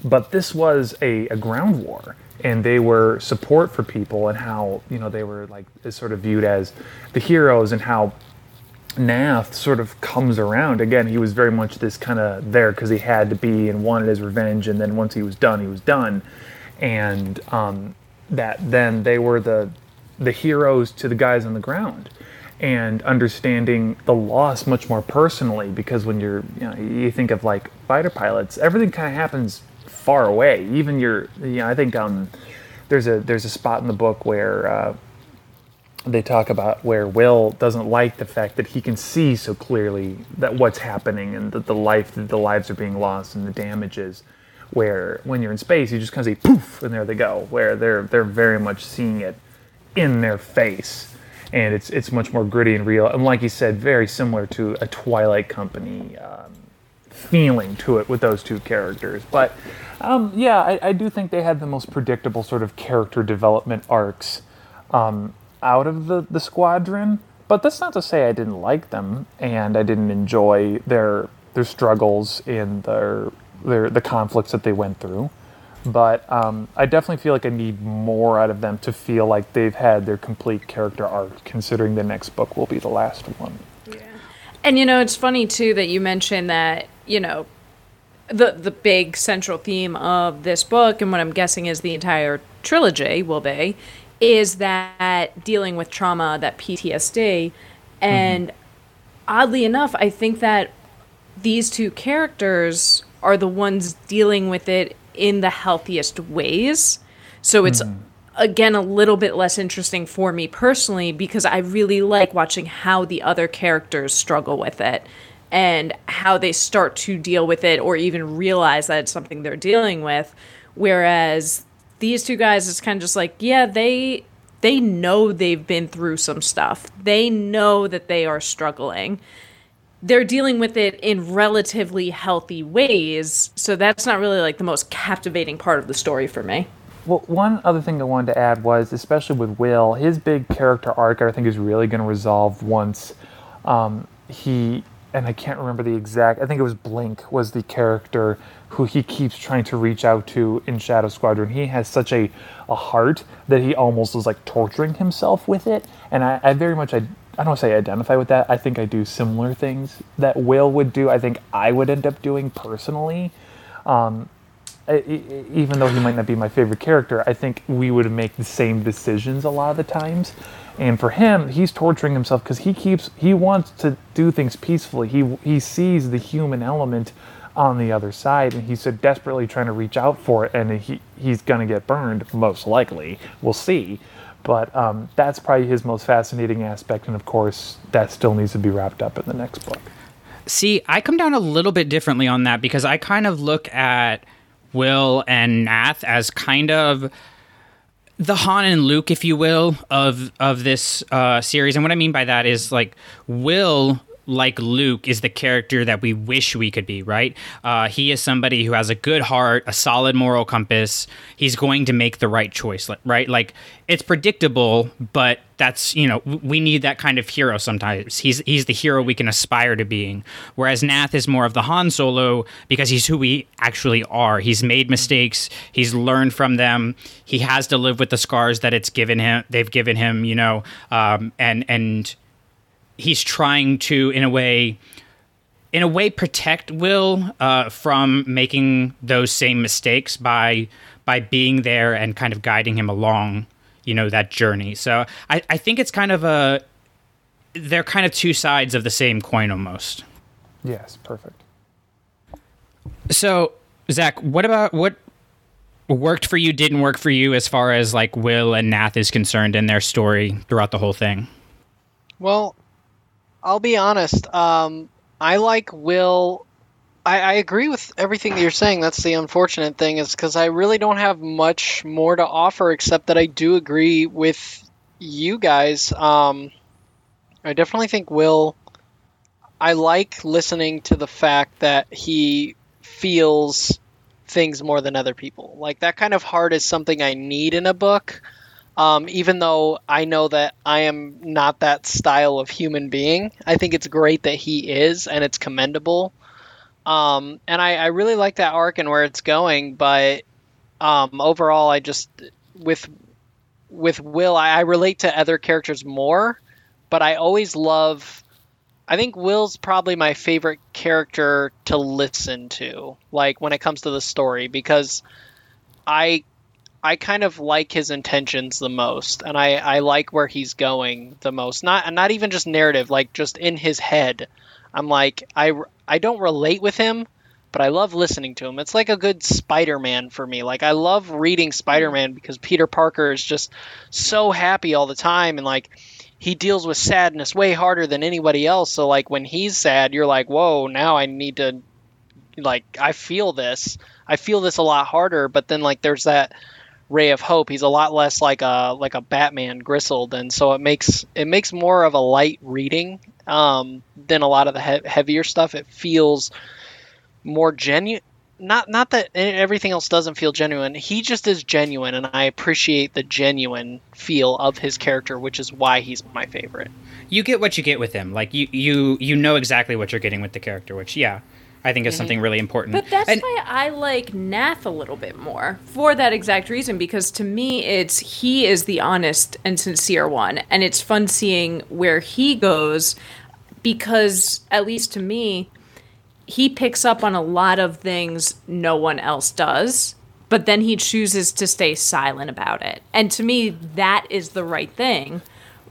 [0.04, 4.82] but this was a, a ground war and they were support for people and how
[4.90, 6.72] you know they were like sort of viewed as
[7.12, 8.12] the heroes and how
[8.98, 11.06] Nath sort of comes around again.
[11.06, 14.08] He was very much this kind of there because he had to be and wanted
[14.08, 16.22] his revenge, and then once he was done, he was done,
[16.80, 17.94] and um,
[18.30, 19.70] that then they were the
[20.18, 22.10] the heroes to the guys on the ground,
[22.58, 27.44] and understanding the loss much more personally because when you're you know you think of
[27.44, 30.66] like fighter pilots, everything kind of happens far away.
[30.70, 32.28] Even your you know I think um
[32.88, 34.68] there's a there's a spot in the book where.
[34.68, 34.96] Uh,
[36.06, 40.16] they talk about where Wyl doesn't like the fact that he can see so clearly
[40.38, 43.52] that what's happening and that the life that the lives are being lost and the
[43.52, 44.22] damages.
[44.72, 47.46] Where when you're in space, you just kind of see poof and there they go.
[47.50, 49.36] Where they're they're very much seeing it
[49.96, 51.14] in their face,
[51.52, 53.06] and it's it's much more gritty and real.
[53.06, 56.52] And like you said, very similar to a Twilight Company um,
[57.08, 59.22] feeling to it with those two characters.
[59.30, 59.52] But
[60.00, 63.84] um, yeah, I, I, do think they had the most predictable sort of character development
[63.90, 64.40] arcs.
[64.92, 69.26] Um, out of the, the squadron, but that's not to say I didn't like them
[69.38, 73.32] and I didn't enjoy their their struggles in their
[73.64, 75.30] their the conflicts that they went through.
[75.84, 79.54] But um, I definitely feel like I need more out of them to feel like
[79.54, 83.58] they've had their complete character arc, considering the next book will be the last one.
[83.90, 84.02] Yeah.
[84.62, 87.46] And you know, it's funny too that you mentioned that, you know,
[88.28, 92.40] the the big central theme of this book and what I'm guessing is the entire
[92.62, 93.76] trilogy will be
[94.20, 97.52] is that dealing with trauma, that PTSD.
[98.00, 98.56] And mm-hmm.
[99.26, 100.70] oddly enough, I think that
[101.40, 107.00] these two characters are the ones dealing with it in the healthiest ways.
[107.42, 107.96] So it's mm.
[108.36, 113.04] again a little bit less interesting for me personally because I really like watching how
[113.04, 115.06] the other characters struggle with it
[115.50, 119.56] and how they start to deal with it or even realize that it's something they're
[119.56, 120.34] dealing with.
[120.74, 121.64] Whereas
[122.00, 124.24] these two guys it's kind of just like yeah they
[124.62, 129.20] they know they've been through some stuff they know that they are struggling
[130.02, 134.90] they're dealing with it in relatively healthy ways so that's not really like the most
[134.90, 136.66] captivating part of the story for me
[137.06, 140.92] well one other thing i wanted to add was especially with wyl his big character
[140.92, 143.14] arc i think is really going to resolve once
[143.64, 144.82] um, he
[145.12, 148.38] and i can't remember the exact i think it was blink was the character
[148.70, 151.50] who he keeps trying to reach out to in Shadow Squadron.
[151.50, 152.30] He has such a,
[152.68, 155.84] a heart that he almost is like torturing himself with it.
[156.10, 157.02] And I, I very much, I,
[157.40, 158.50] I don't say identify with that.
[158.50, 161.08] I think I do similar things that Wyl would do.
[161.08, 163.30] I think I would end up doing personally.
[163.86, 164.28] Um,
[164.86, 168.44] even though he might not be my favorite character, I think we would make the
[168.44, 170.34] same decisions a lot of the times.
[170.78, 175.08] And for him, he's torturing himself because he keeps he wants to do things peacefully.
[175.08, 177.12] He he sees the human element
[177.56, 180.78] on the other side, and he's so desperately trying to reach out for it, and
[180.78, 183.18] he he's gonna get burned most likely.
[183.40, 183.98] We'll see,
[184.42, 188.58] but um, that's probably his most fascinating aspect, and of course that still needs to
[188.58, 189.80] be wrapped up in the next book.
[190.46, 193.72] See, I come down a little bit differently on that because I kind of look
[193.74, 194.24] at
[194.72, 197.12] Wyl and Nath as kind of
[198.18, 201.76] the Han and Luke, if you will, of of this uh, series.
[201.76, 204.00] And what I mean by that is like Wyl
[204.30, 207.36] like Luke, is the character that we wish we could be, right?
[207.64, 211.06] Uh, he is somebody who has a good heart, a solid moral compass.
[211.36, 213.28] He's going to make the right choice, right?
[213.28, 213.54] Like
[213.88, 218.18] it's predictable, but that's you know we need that kind of hero sometimes.
[218.18, 220.24] He's he's the hero we can aspire to being.
[220.54, 224.40] Whereas Nath is more of the Han Solo because he's who we actually are.
[224.40, 225.50] He's made mistakes.
[225.72, 226.94] He's learned from them.
[227.24, 229.44] He has to live with the scars that it's given him.
[229.50, 232.14] They've given him, you know, um, and and
[233.00, 234.78] he's trying to, in a way,
[235.72, 240.68] in a way, protect Wyl uh, from making those same mistakes by
[241.04, 243.46] by being there and kind of guiding him along,
[243.84, 244.74] you know, that journey.
[244.74, 246.60] So I, I think it's kind of a
[247.52, 250.04] they're kind of two sides of the same coin almost.
[250.62, 251.42] Yes, perfect.
[253.10, 253.52] So
[253.90, 254.96] Zach, what about what
[255.88, 259.10] worked for you, didn't work for you as far as like Wyl and Nath is
[259.10, 261.26] concerned in their story throughout the whole thing?
[262.18, 262.54] Well,
[263.42, 264.32] I'll be honest.
[264.32, 264.88] Um,
[265.20, 266.46] I like Wyl.
[267.04, 268.80] I, I agree with everything that you're saying.
[268.80, 273.06] That's the unfortunate thing, is because I really don't have much more to offer except
[273.06, 274.62] that I do agree with
[274.98, 275.92] you guys.
[275.92, 276.50] Um,
[277.44, 278.56] I definitely think Wyl.
[279.60, 283.78] I like listening to the fact that he feels
[284.26, 285.56] things more than other people.
[285.58, 288.22] Like that kind of heart is something I need in a book.
[288.80, 293.58] Um, even though I know that I am not that style of human being, I
[293.58, 296.14] think it's great that he is, and it's commendable.
[296.86, 300.22] Um, and I, I, really like that arc and where it's going, but
[300.80, 302.08] um, overall, I just
[302.58, 302.88] with
[303.68, 306.40] with Wyl, I, I relate to other characters more,
[306.88, 308.24] but I always love.
[308.88, 313.90] I think Wyl's probably my favorite character to listen to, like when it comes to
[313.90, 315.02] the story, because
[315.86, 316.24] I
[316.82, 321.16] I kind of like his intentions the most, and I, I like where he's going
[321.20, 321.62] the most.
[321.62, 324.28] Not not even just narrative, like just in his head.
[324.72, 325.52] I'm like I
[325.86, 327.06] I don't relate with him,
[327.52, 328.58] but I love listening to him.
[328.58, 330.42] It's like a good Spider-Man for me.
[330.42, 333.52] Like I love reading Spider-Man because Peter Parker is just
[333.90, 335.68] so happy all the time, and like
[336.18, 338.72] he deals with sadness way harder than anybody else.
[338.72, 341.60] So like when he's sad, you're like, whoa, now I need to
[342.36, 343.76] like I feel this.
[344.06, 345.28] I feel this a lot harder.
[345.28, 346.32] But then like there's that
[346.90, 347.48] ray of hope.
[347.48, 351.26] He's a lot less like a like a Batman gristled, and so it makes it
[351.26, 355.54] makes more of a light reading um, than a lot of the he- heavier stuff.
[355.54, 356.30] It feels
[357.24, 358.02] more genuine.
[358.38, 360.74] Not not that everything else doesn't feel genuine.
[360.74, 365.52] He just is genuine, and I appreciate the genuine feel of his character, which is
[365.52, 366.70] why he's my favorite.
[367.08, 368.12] You get what you get with him.
[368.12, 371.20] Like you you you know exactly what you're getting with the character, which yeah.
[371.64, 371.98] I think is mm-hmm.
[371.98, 372.72] something really important.
[372.72, 376.78] But that's and, why I like Nath a little bit more for that exact reason
[376.78, 381.60] because to me it's he is the honest and sincere one and it's fun seeing
[381.68, 382.96] where he goes
[383.62, 385.50] because at least to me
[386.26, 389.94] he picks up on a lot of things no one else does
[390.30, 392.82] but then he chooses to stay silent about it.
[392.94, 395.20] And to me that is the right thing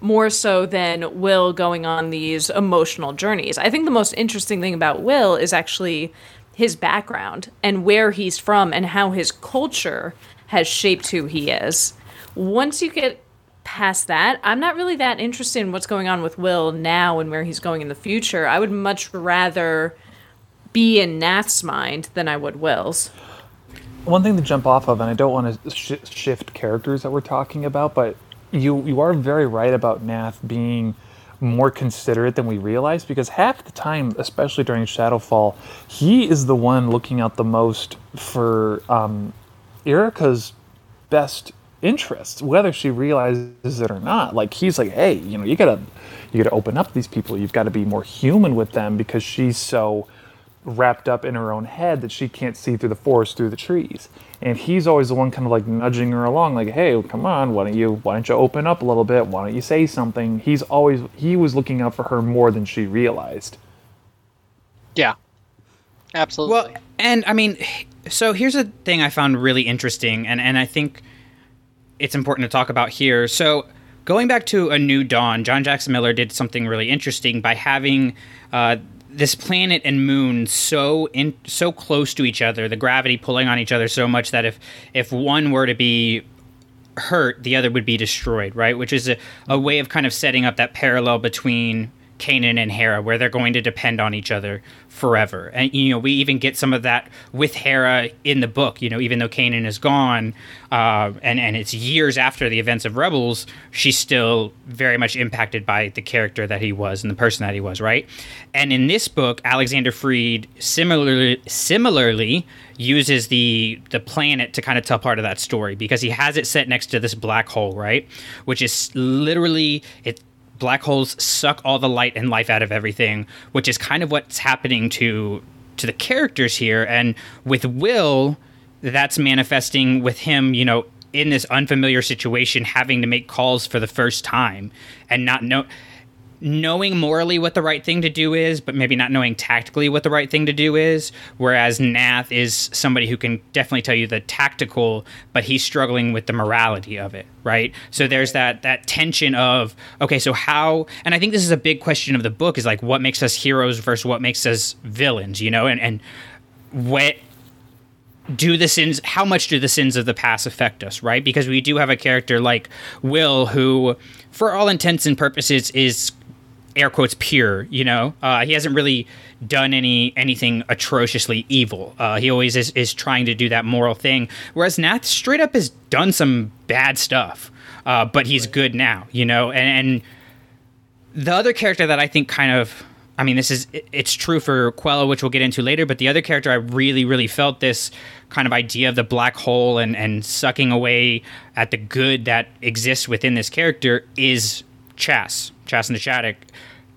[0.01, 3.57] more so than Wyl going on these emotional journeys.
[3.57, 6.13] I think the most interesting thing about Wyl is actually
[6.55, 10.13] his background and where he's from and how his culture
[10.47, 11.93] has shaped who he is.
[12.35, 13.23] Once you get
[13.63, 17.29] past that, I'm not really that interested in what's going on with Wyl now and
[17.29, 18.47] where he's going in the future.
[18.47, 19.95] I would much rather
[20.73, 23.09] be in Nath's mind than I would Wyl's.
[24.05, 27.11] One thing to jump off of, and I don't want to sh- shift characters that
[27.11, 28.15] we're talking about, but
[28.51, 30.95] you you are very right about Nath being
[31.41, 35.55] more considerate than we realize because half the time, especially during Shadowfall,
[35.87, 39.31] he is the one looking out the most for um,
[39.85, 40.53] Yrica's
[41.09, 44.35] best interests, whether she realizes it or not.
[44.35, 45.79] Like he's like, hey, you know, you gotta
[46.31, 47.37] you gotta open up these people.
[47.37, 50.07] You've got to be more human with them because she's so
[50.77, 53.55] wrapped up in her own head that she can't see through the forest through the
[53.55, 54.09] trees.
[54.41, 57.53] And he's always the one kind of like nudging her along like hey come on
[57.53, 59.27] why don't you why don't you open up a little bit?
[59.27, 60.39] Why don't you say something?
[60.39, 63.57] He's always he was looking out for her more than she realized.
[64.95, 65.15] Yeah.
[66.13, 66.53] Absolutely.
[66.53, 67.57] Well and i mean
[68.09, 71.01] so here's a thing i found really interesting and and i think
[71.97, 73.27] it's important to talk about here.
[73.27, 73.65] So
[74.05, 78.15] going back to a new dawn john jackson miller did something really interesting by having
[78.53, 78.77] uh,
[79.09, 83.59] this planet and moon so in so close to each other, the gravity pulling on
[83.59, 84.59] each other so much that if
[84.93, 86.23] if one were to be
[86.97, 88.77] hurt, the other would be destroyed, right?
[88.77, 92.71] Which is a, a way of kind of setting up that parallel between Kanan and
[92.71, 95.47] Hera, where they're going to depend on each other forever.
[95.53, 98.81] And you know, we even get some of that with Hera in the book.
[98.81, 100.33] You know, even though Kanan is gone,
[100.71, 105.65] uh, and and it's years after the events of Rebels, she's still very much impacted
[105.65, 108.07] by the character that he was and the person that he was, right?
[108.53, 112.45] And in this book, Alexander Freed similarly similarly
[112.77, 116.37] uses the the planet to kind of tell part of that story because he has
[116.37, 118.07] it set next to this black hole, right?
[118.45, 120.21] Which is literally it
[120.59, 124.11] black holes suck all the light and life out of everything, which is kind of
[124.11, 125.41] what's happening to
[125.77, 126.83] to the characters here.
[126.83, 128.37] And with Wyl,
[128.81, 133.79] that's manifesting with him, you know, in this unfamiliar situation, having to make calls for
[133.79, 134.71] the first time
[135.09, 135.65] and not know
[136.41, 140.03] knowing morally what the right thing to do is, but maybe not knowing tactically what
[140.03, 141.11] the right thing to do is.
[141.37, 146.27] Whereas Nath is somebody who can definitely tell you the tactical, but he's struggling with
[146.27, 147.73] the morality of it, right?
[147.91, 150.87] So there's that that tension of okay, so how?
[151.05, 153.21] And I think this is a big question of the book is like what makes
[153.21, 156.01] us heroes versus what makes us villains, you know, and and
[156.71, 157.15] what
[158.35, 161.47] do the sins how much do the sins of the past affect us right because
[161.47, 162.69] we do have a character like
[163.01, 163.95] wyl who
[164.29, 166.11] for all intents and purposes is
[166.79, 167.63] air quotes pure.
[167.63, 169.07] You know, uh, he hasn't really
[169.45, 171.95] done any anything atrociously evil.
[171.99, 174.29] Uh, he always is, is trying to do that moral thing.
[174.53, 177.51] Whereas Nath straight up has done some bad stuff,
[177.85, 179.07] uh, but he's good now.
[179.11, 180.01] You know, and, and
[181.13, 182.83] the other character that I think kind of
[183.19, 185.85] I mean, this is it's true for Quella, which we'll get into later.
[185.85, 187.91] But the other character, I really, really felt this
[188.29, 191.21] kind of idea of the black hole and and sucking away
[191.57, 194.63] at the good that exists within this character is
[194.95, 196.35] Chass, Chass na Chadic.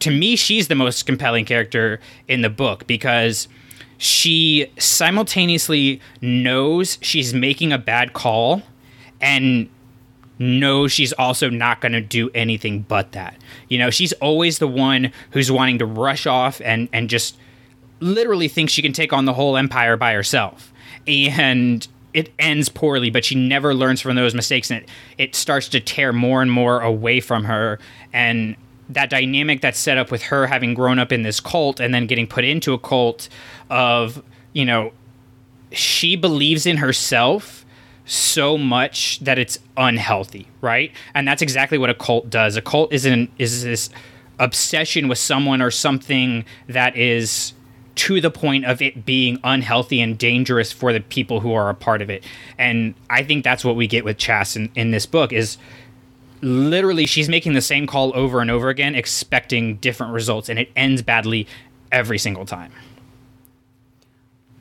[0.01, 3.47] To me, she's the most compelling character in the book because
[3.99, 8.63] she simultaneously knows she's making a bad call
[9.21, 9.69] and
[10.41, 13.37] knows she's also not going to do anything but that.
[13.69, 17.37] You know, she's always the one who's wanting to rush off and and just
[18.01, 20.73] literally thinks she can take on the whole empire by herself.
[21.07, 24.89] And it ends poorly, but she never learns from those mistakes, and it,
[25.19, 27.79] it starts to tear more and more away from her.
[28.13, 28.57] And
[28.89, 32.07] that dynamic that's set up with her having grown up in this cult and then
[32.07, 33.29] getting put into a cult
[33.71, 34.93] of, you know,
[35.71, 37.65] she believes in herself
[38.05, 40.93] so much that it's unhealthy, right?
[41.15, 42.57] And that's exactly what a cult does.
[42.57, 43.89] A cult isn't is this
[44.39, 47.55] obsession with someone or something that is
[47.95, 51.75] to the point of it being unhealthy and dangerous for the people who are a
[51.75, 52.25] part of it.
[52.59, 55.59] And I think that's what we get with Chass in, in this book is
[56.41, 60.71] literally she's making the same call over and over again, expecting different results, and it
[60.75, 61.47] ends badly
[61.91, 62.73] every single time.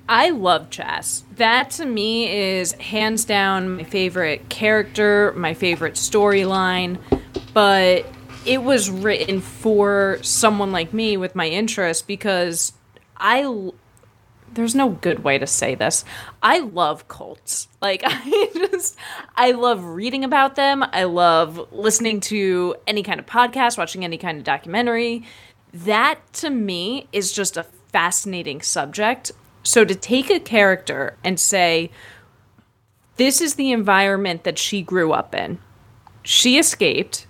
[0.08, 1.24] I love Chass.
[1.38, 7.00] That to me is hands down my favorite character, my favorite storyline,
[7.54, 8.06] but
[8.46, 12.74] it was written for someone like me with my interest because
[13.22, 13.72] I
[14.54, 16.04] there's no good way to say this.
[16.44, 17.68] I love cults.
[17.82, 18.96] Like I just
[19.36, 20.86] I love reading about them.
[20.94, 25.24] I love listening to any kind of podcast, watching any kind of documentary.
[25.74, 29.32] That to me is just a fascinating subject.
[29.64, 31.90] So to take a character and say
[33.16, 35.58] this is the environment that she grew up in.
[36.22, 37.26] She escaped.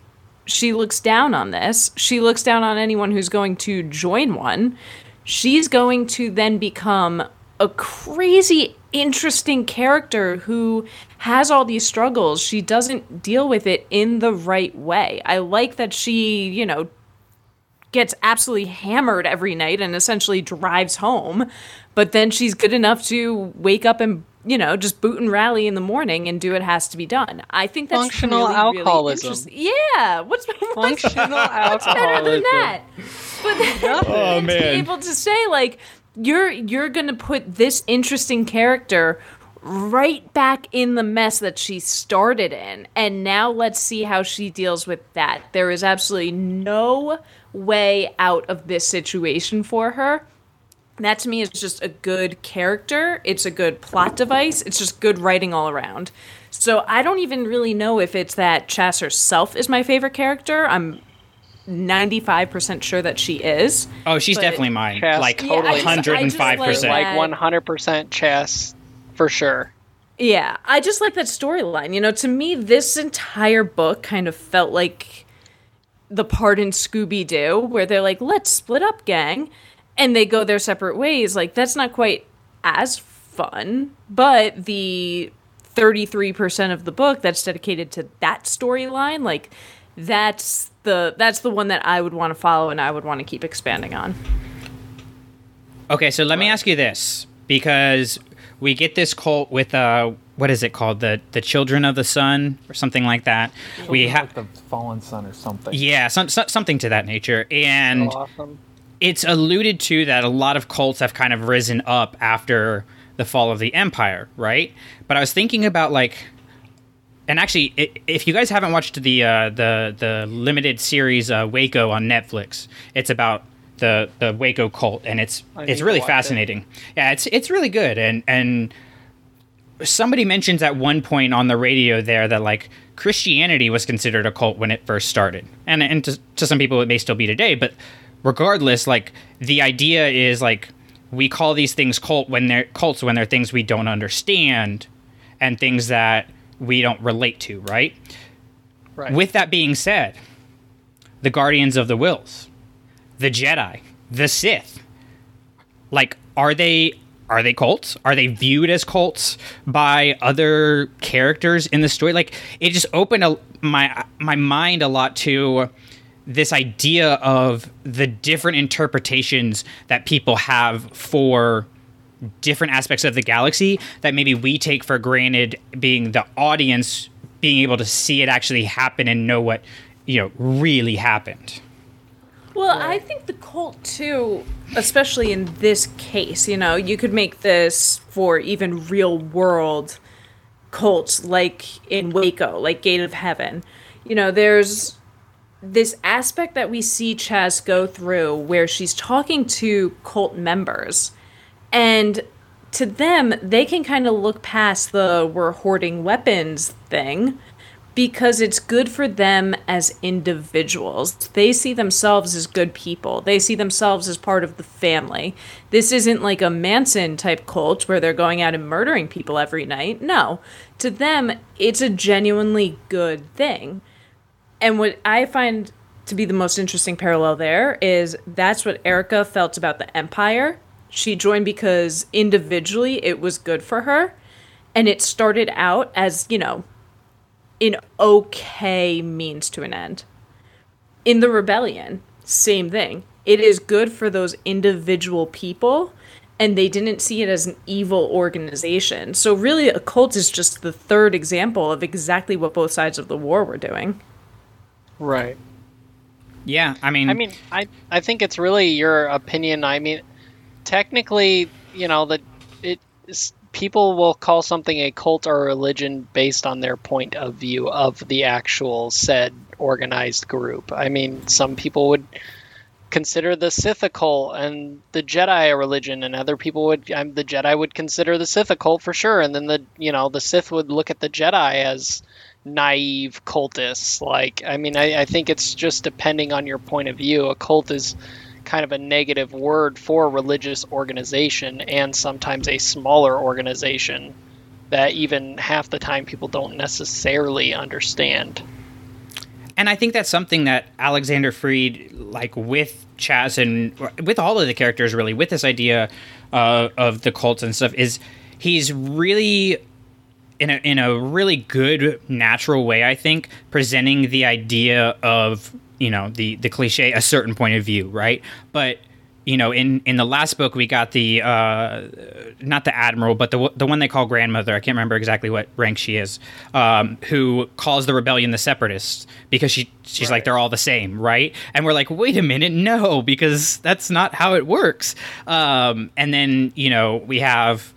[0.46, 1.92] She looks down on this.
[1.96, 4.78] She looks down on anyone who's going to join one
[5.24, 7.24] she's going to then become
[7.60, 10.86] a crazy interesting character who
[11.20, 12.42] has all these struggles.
[12.42, 15.22] She doesn't deal with it in the right way.
[15.26, 16.90] I like that she, you know,
[17.92, 21.50] gets absolutely hammered every night and essentially drives home,
[21.94, 25.68] but then she's good enough to wake up and you know, just boot and rally
[25.68, 27.44] in the morning and do what has to be done.
[27.50, 29.34] I think that's functional really, alcoholism.
[29.46, 32.82] Really yeah, what's functional what's, what's better than that?
[33.44, 33.78] But then,
[34.08, 34.76] Oh, to be man.
[34.76, 35.80] able to say like
[36.16, 39.22] you're you're gonna put this interesting character
[39.64, 44.50] right back in the mess that she started in, and now let's see how she
[44.50, 45.42] deals with that.
[45.52, 47.20] There is absolutely no
[47.54, 50.26] way out of this situation for her
[51.06, 53.22] that to me is just a good character.
[53.24, 54.62] It's a good plot device.
[54.64, 56.12] It's just good writing all around.
[56.50, 60.66] So I don't even really know if it's that Chass herself is my favorite character.
[60.66, 61.02] I'm
[61.68, 63.88] 95% sure that she is.
[64.06, 65.02] Oh, she's definitely mine.
[65.02, 66.90] Chass like Yeah, I just- I just 105%.
[66.90, 68.76] like Like 100% Chass
[69.16, 69.72] for sure.
[70.18, 71.94] Yeah, I just like that storyline.
[71.94, 75.26] You know, to me, this entire book kind of felt like
[76.10, 79.50] the part in Scooby Doo where they're like, let's split up, gang.
[79.98, 82.26] And they go their separate ways, like that's not quite
[82.64, 83.92] as fun.
[84.10, 85.32] But the
[85.76, 89.50] 33% of the book that's dedicated to that storyline, like
[89.98, 93.20] that's the that's the one that I would want to follow and I would want
[93.20, 94.16] to keep expanding on.
[95.90, 98.18] Okay, so let me ask you this because
[98.60, 102.04] we get this cult with uh what is it called the the children of the
[102.04, 103.52] sun or something like that.
[103.90, 105.74] we have like the fallen sun or something.
[105.74, 108.58] yeah, some, some, something to that nature, and awesome.
[109.02, 112.86] It's alluded to that a lot of cults have kind of risen up after
[113.18, 114.72] the fall of the empire, right?
[115.08, 116.16] But I was thinking about like,
[117.28, 117.74] and actually,
[118.08, 122.68] if you guys haven't watched the uh, the the limited series uh, Waco on Netflix,
[122.94, 123.44] it's about
[123.78, 126.12] the the Waco cult, and it's I it's really watch it.
[126.12, 126.66] fascinating.
[126.96, 128.74] Yeah, it's it's really good, and and
[129.84, 134.32] somebody mentions at one point on the radio there that like Christianity was considered a
[134.32, 137.26] cult when it first started, and and to, to some people it may still be
[137.28, 137.74] today, but
[138.24, 140.70] regardless, like the idea is like
[141.12, 144.88] we call these things cult when they're cults when they're things we don't understand
[145.40, 147.94] and things that we don't relate to, right?
[148.96, 149.14] Right.
[149.14, 150.16] With that being said,
[151.22, 152.48] the Guardians of the Whills,
[153.20, 154.84] the Jedi, the Sith,
[155.90, 156.94] like are they
[157.30, 157.96] are they cults?
[158.04, 162.12] Are they viewed as cults by other characters in the story?
[162.14, 165.70] Like it just opened a, my my mind a lot to
[166.34, 171.68] this idea of the different interpretations that people have for
[172.42, 177.10] different aspects of the galaxy that maybe we take for granted being the audience
[177.40, 179.64] being able to see it actually happen and know what
[180.06, 181.62] you know really happened
[182.54, 184.44] Well, I think the cult too,
[184.76, 190.00] especially in this case, you know, you could make this for even real world
[190.72, 193.64] cults like in Waco, like Gate of Heaven.
[194.04, 194.98] You know, there's
[195.62, 201.12] this aspect that we see Chass go through where she's talking to cult members
[201.72, 202.22] and
[202.72, 207.38] to them they can kind of look past the we're hoarding weapons thing
[207.94, 211.14] because it's good for them as individuals.
[211.34, 213.22] They see themselves as good people.
[213.22, 215.36] They see themselves as part of the family.
[215.72, 219.66] This isn't like a Manson type cult where they're going out and murdering people every
[219.66, 220.02] night.
[220.02, 220.40] No.
[220.78, 223.82] To them, it's a genuinely good thing.
[224.62, 225.72] And what I find
[226.06, 230.60] to be the most interesting parallel there is that's what Yrica felt about the Empire.
[230.90, 234.16] She joined because individually it was good for her.
[234.76, 236.64] And it started out as, you know,
[237.60, 240.04] an okay means to an end.
[241.04, 243.04] In the rebellion, same thing.
[243.26, 245.94] It is good for those individual people,
[246.40, 249.14] and they didn't see it as an evil organization.
[249.14, 253.08] So, really, a cult is just the third example of exactly what both sides of
[253.08, 254.02] the war were doing.
[255.02, 255.36] Right.
[256.46, 259.64] yeah i mean I mean, I I think it's really your opinion.
[259.64, 260.02] I mean,
[260.64, 262.22] technically, you know, that
[262.64, 267.16] it is, people will call something a cult or a religion based on their point
[267.16, 270.72] of view of the actual said organized group.
[270.72, 272.06] I mean, some people would
[272.90, 277.14] consider the Sith a cult and the Jedi a religion, and other people would um,
[277.14, 280.10] the Jedi would consider the Sith a cult for sure, and then the you know
[280.10, 282.04] the Sith would look at the Jedi as
[282.46, 284.02] naive cultists.
[284.02, 287.26] Like, I mean, I, I think it's just depending on your point of view.
[287.28, 287.96] A cult is
[288.44, 294.14] kind of a negative word for religious organization and sometimes a smaller organization
[294.72, 298.42] that even half the time people don't necessarily understand.
[299.58, 304.48] and I think that's something that Alexander Freed, like with Chass and with all of
[304.48, 305.90] the characters, really, with this idea
[306.34, 308.00] uh, of the cults and stuff, is
[308.40, 309.58] he's really
[310.42, 312.84] in a in a really good natural way.
[312.84, 317.64] I think presenting the idea of you know the the cliche a certain point of
[317.64, 318.24] view, right?
[318.52, 318.80] But
[319.24, 321.84] you know, in in the last book, we got the uh,
[322.40, 324.56] not the admiral, but the the one they call grandmother.
[324.56, 326.20] I can't remember exactly what rank she is.
[326.56, 331.00] Um, who calls the rebellion the separatists because she she's like they're all the same,
[331.00, 331.36] right?
[331.54, 334.96] And we're like, wait a minute, no, because that's not how it works.
[335.28, 337.76] Um, and then you know we have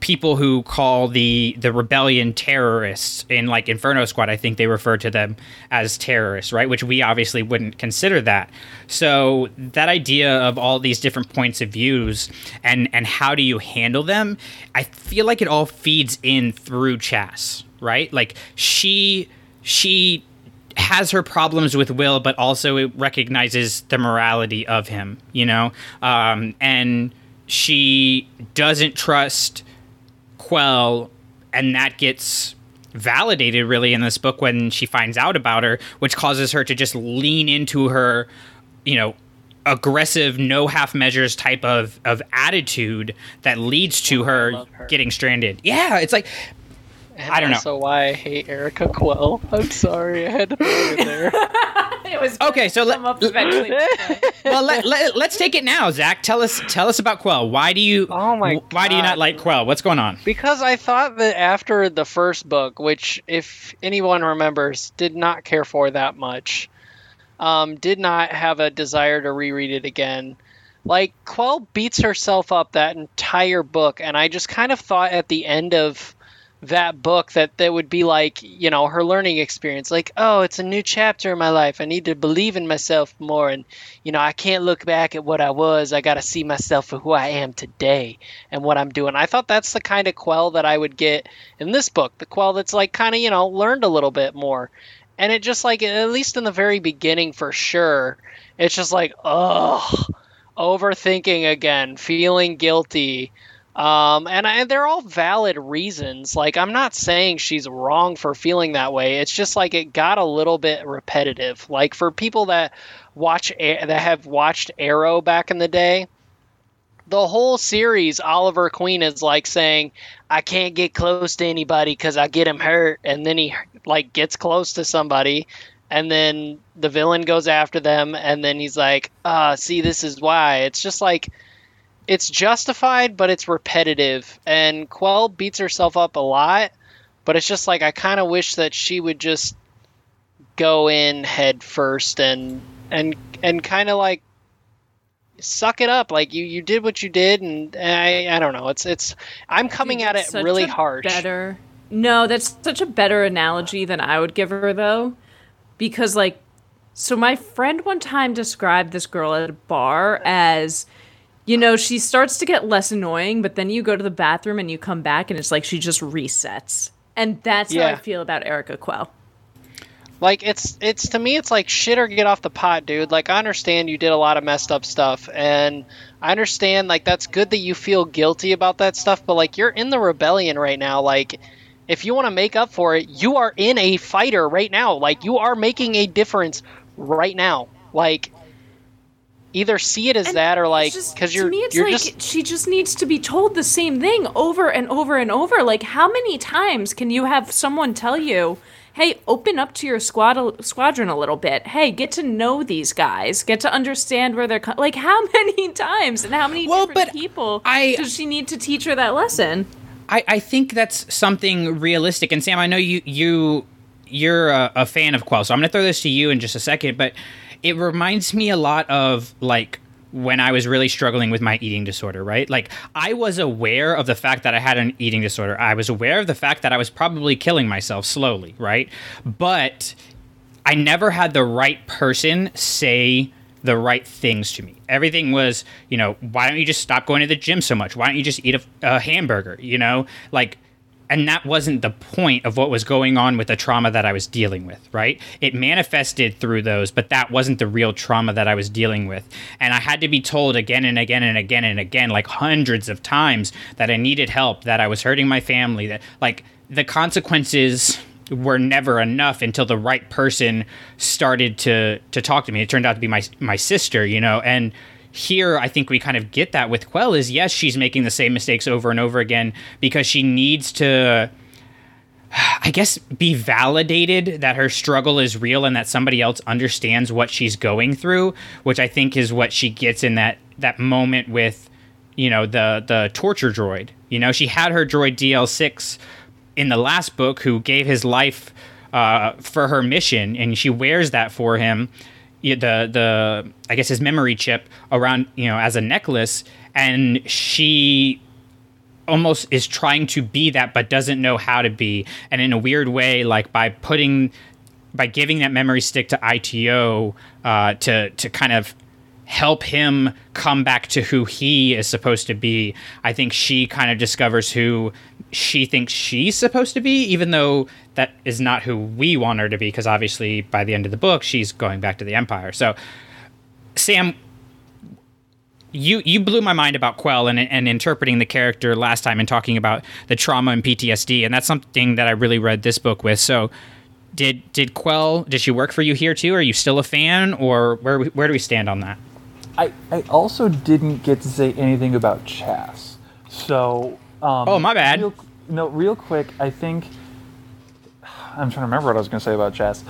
[0.00, 4.28] people who call the the rebellion terrorists in like Inferno Squad.
[4.28, 5.36] I think they refer to them
[5.70, 6.68] as terrorists, right?
[6.68, 8.50] Which we obviously wouldn't consider that.
[8.86, 12.28] So that idea of all these different points of views
[12.62, 14.36] and and how do you handle them?
[14.74, 18.12] I feel like it all feeds in through Chass, right?
[18.12, 19.28] Like she
[19.62, 20.24] she
[20.76, 25.72] has her problems with Wyl, but also it recognizes the morality of him, you know,
[26.02, 27.14] um, and
[27.46, 29.62] she doesn't trust
[30.46, 31.10] Quell,
[31.52, 32.54] and that gets
[32.92, 36.74] validated really in this book when she finds out about her, which causes her to
[36.74, 38.28] just lean into her,
[38.84, 39.14] you know,
[39.66, 45.60] aggressive, no half measures type of of attitude that leads to oh, her, getting stranded.
[45.64, 46.28] Yeah, it's like
[47.16, 47.56] And I don't know.
[47.56, 49.40] Also, why I hate Yrica Quell.
[49.50, 51.26] I'm sorry, I had to throw it there.
[52.12, 52.68] it was okay.
[52.68, 53.70] So let, up eventually.
[54.44, 56.22] well, let, let, us take it now, Zach.
[56.22, 57.48] Tell us tell us about Quell.
[57.48, 58.06] Why do you?
[58.10, 59.64] Oh my Why do you not like Quell?
[59.64, 60.18] What's going on?
[60.24, 65.64] Because I thought that after the first book, which, if anyone remembers, did not care
[65.64, 66.68] for that much,
[67.40, 70.36] um, did not have a desire to reread it again.
[70.84, 75.28] Like, Quell beats herself up that entire book, and I just kind of thought at
[75.28, 76.15] the end of
[76.68, 79.90] that book that that would be like, you know, her learning experience.
[79.90, 81.80] Like, oh, it's a new chapter in my life.
[81.80, 83.64] I need to believe in myself more, and,
[84.02, 85.92] you know, I can't look back at what I was.
[85.92, 88.18] I got to see myself for who I am today
[88.50, 89.16] and what I'm doing.
[89.16, 92.16] I thought that's the kind of Quell that I would get in this book.
[92.18, 94.70] The Quell that's like kind of, you know, learned a little bit more.
[95.18, 98.18] And it just like, at least in the very beginning for sure,
[98.58, 100.06] it's just like, oh
[100.56, 103.32] overthinking again, feeling guilty.
[103.76, 106.34] Um, and, I, and they're all valid reasons.
[106.34, 109.18] Like, I'm not saying she's wrong for feeling that way.
[109.20, 111.68] It's just like it got a little bit repetitive.
[111.68, 112.72] Like, for people that
[113.14, 116.08] watch, that have watched Arrow back in the day,
[117.06, 119.92] the whole series, Oliver Queen is like saying,
[120.30, 123.00] I can't get close to anybody because I get him hurt.
[123.04, 123.54] And then he,
[123.84, 125.48] like, gets close to somebody.
[125.90, 128.14] And then the villain goes after them.
[128.14, 130.60] And then he's like, ah, see, this is why.
[130.60, 131.28] It's just like,
[132.06, 134.38] it's justified, but it's repetitive.
[134.46, 136.72] And Quell beats herself up a lot,
[137.24, 139.56] but it's just like I kind of wish that she would just
[140.56, 144.22] go in head first and and and kind of like
[145.40, 146.10] suck it up.
[146.10, 148.68] Like you you did what you did, and I I don't know.
[148.68, 149.16] It's it's
[149.48, 151.04] I'm coming at it really a harsh.
[151.04, 151.58] Better.
[151.90, 155.14] No, that's such a better analogy than I would give her though,
[155.78, 156.40] because like,
[156.94, 160.86] so my friend one time described this girl at a bar as,
[161.46, 164.58] you know, she starts to get less annoying, but then you go to the bathroom
[164.58, 168.20] and you come back and it's like she just resets, and that's how I feel
[168.20, 169.10] about Yrica Quell.
[170.20, 173.10] Like it's it's to me it's like shit or get off the pot, dude.
[173.10, 175.84] Like I understand you did a lot of messed up stuff and
[176.22, 179.68] I understand like that's good that you feel guilty about that stuff, but like you're
[179.68, 181.02] in the rebellion right now.
[181.02, 181.38] Like
[181.86, 184.94] if you want to make up for it, you are in a fighter right now.
[184.94, 186.62] Like you are making a difference
[186.96, 187.68] right now.
[187.92, 188.32] Like
[189.56, 192.22] either see it as that or like cuz you're to me, it's you're like just
[192.22, 195.62] she just needs to be told the same thing over and over and over.
[195.62, 198.58] Like, how many times can you have someone tell you,
[198.92, 201.68] "Hey, open up to your squad squadron a little bit.
[201.68, 203.42] Hey, get to know these guys.
[203.42, 204.74] Get to understand where they're co-.
[204.78, 208.58] like." How many times and how many well, different people I, does she need to
[208.58, 209.66] teach her that lesson?
[210.08, 212.30] I, I think that's something realistic.
[212.30, 213.64] And Sam, I know you you
[214.06, 216.40] you're a, a fan of Quell, so I'm going to throw this to you in
[216.40, 216.96] just a second.
[216.96, 217.12] But
[217.62, 219.80] it reminds me a lot of like
[220.12, 222.48] when I was really struggling with my eating disorder, right?
[222.48, 225.60] Like I was aware of the fact that I had an eating disorder.
[225.60, 228.88] I was aware of the fact that I was probably killing myself slowly, right?
[229.24, 229.94] But
[230.64, 233.30] I never had the right person say
[233.62, 234.76] the right things to me.
[234.88, 237.96] Everything was, you know, why don't you just stop going to the gym so much?
[237.96, 239.58] Why don't you just eat a, a hamburger?
[239.60, 240.56] You know, like,
[241.08, 244.12] and that wasn't the point of what was going on with the trauma that I
[244.12, 245.20] was dealing with, right?
[245.40, 249.28] It manifested through those, but that wasn't the real trauma that I was dealing with.
[249.60, 252.88] And I had to be told again and again and again and again, like hundreds
[252.88, 256.84] of times, that I needed help, that I was hurting my family, that, like, the
[256.84, 257.98] consequences
[258.30, 260.64] were never enough until the right person
[260.96, 262.60] started to to talk to me.
[262.60, 264.72] It turned out to be my my sister, you know, and
[265.16, 268.10] here I think we kind of get that with Quell is yes, she's making the
[268.10, 271.30] same mistakes over and over again because she needs to
[272.62, 277.30] I guess be validated that her struggle is real and that somebody else understands what
[277.30, 281.70] she's going through, which I think is what she gets in that that moment with
[282.16, 283.90] you know the the torture droid.
[284.08, 285.98] You know, she had her droid DL6
[286.56, 288.52] in the last book who gave his life
[288.92, 291.88] uh, for her mission, and she wears that for him.
[292.54, 296.44] The the I guess his memory chip around you know as a necklace,
[296.74, 298.20] and she
[299.08, 302.06] almost is trying to be that but doesn't know how to be.
[302.30, 304.32] And in a weird way like by putting
[304.94, 308.74] by giving that memory stick to IT-O uh, to to kind of
[309.26, 312.74] help him come back to who he is supposed to be
[313.04, 314.92] I think she kind of discovers who
[315.32, 317.66] she thinks she's supposed to be even though
[317.96, 320.92] that is not who we want her to be because obviously by the end of
[320.92, 322.74] the book she's going back to the empire so
[323.74, 324.14] Sam
[325.72, 329.28] you you blew my mind about Quell and and interpreting the character last time and
[329.28, 333.04] talking about the trauma and PTSD, and that's something that I really read this book
[333.04, 333.20] with.
[333.20, 333.50] So,
[334.14, 336.34] did did Quell did she work for you here too?
[336.34, 338.98] Are you still a fan, or where where do we stand on that?
[339.58, 342.96] I, I also didn't get to say anything about Chass.
[343.28, 343.98] So.
[344.22, 345.00] Um, Oh, my bad.
[345.00, 345.14] Real,
[345.48, 346.86] no, real quick, I think.
[348.38, 349.82] I'm trying to remember what I was going to say about Chass.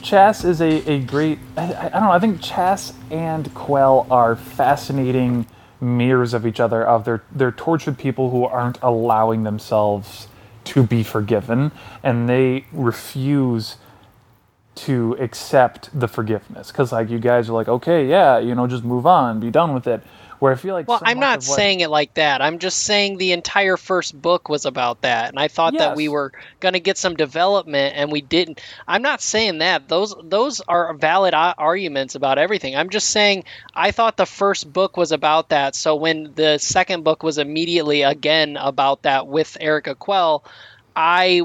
[0.00, 1.38] Chass is a, a great.
[1.56, 2.10] I, I don't know.
[2.10, 5.46] I think Chass and Quell are fascinating
[5.80, 6.86] mirrors of each other.
[6.86, 10.28] Of their they're tortured people who aren't allowing themselves
[10.64, 11.72] to be forgiven,
[12.02, 13.76] and they refuse
[14.74, 18.84] to accept the forgiveness because like you guys are like okay yeah you know just
[18.84, 20.02] move on be done with it
[20.40, 22.42] where i feel like Well, so I'm not saying it like that.
[22.42, 26.08] I'm just saying the entire first book was about that, and I thought that we
[26.08, 28.60] were going to get some development, and we didn't.
[28.86, 29.88] I'm not saying that.
[29.88, 32.76] Those those are valid uh, arguments about everything.
[32.76, 33.44] I'm just saying
[33.74, 35.74] I thought the first book was about that.
[35.76, 40.44] So when the second book was immediately again about that with Yrica Quell,
[40.94, 41.42] I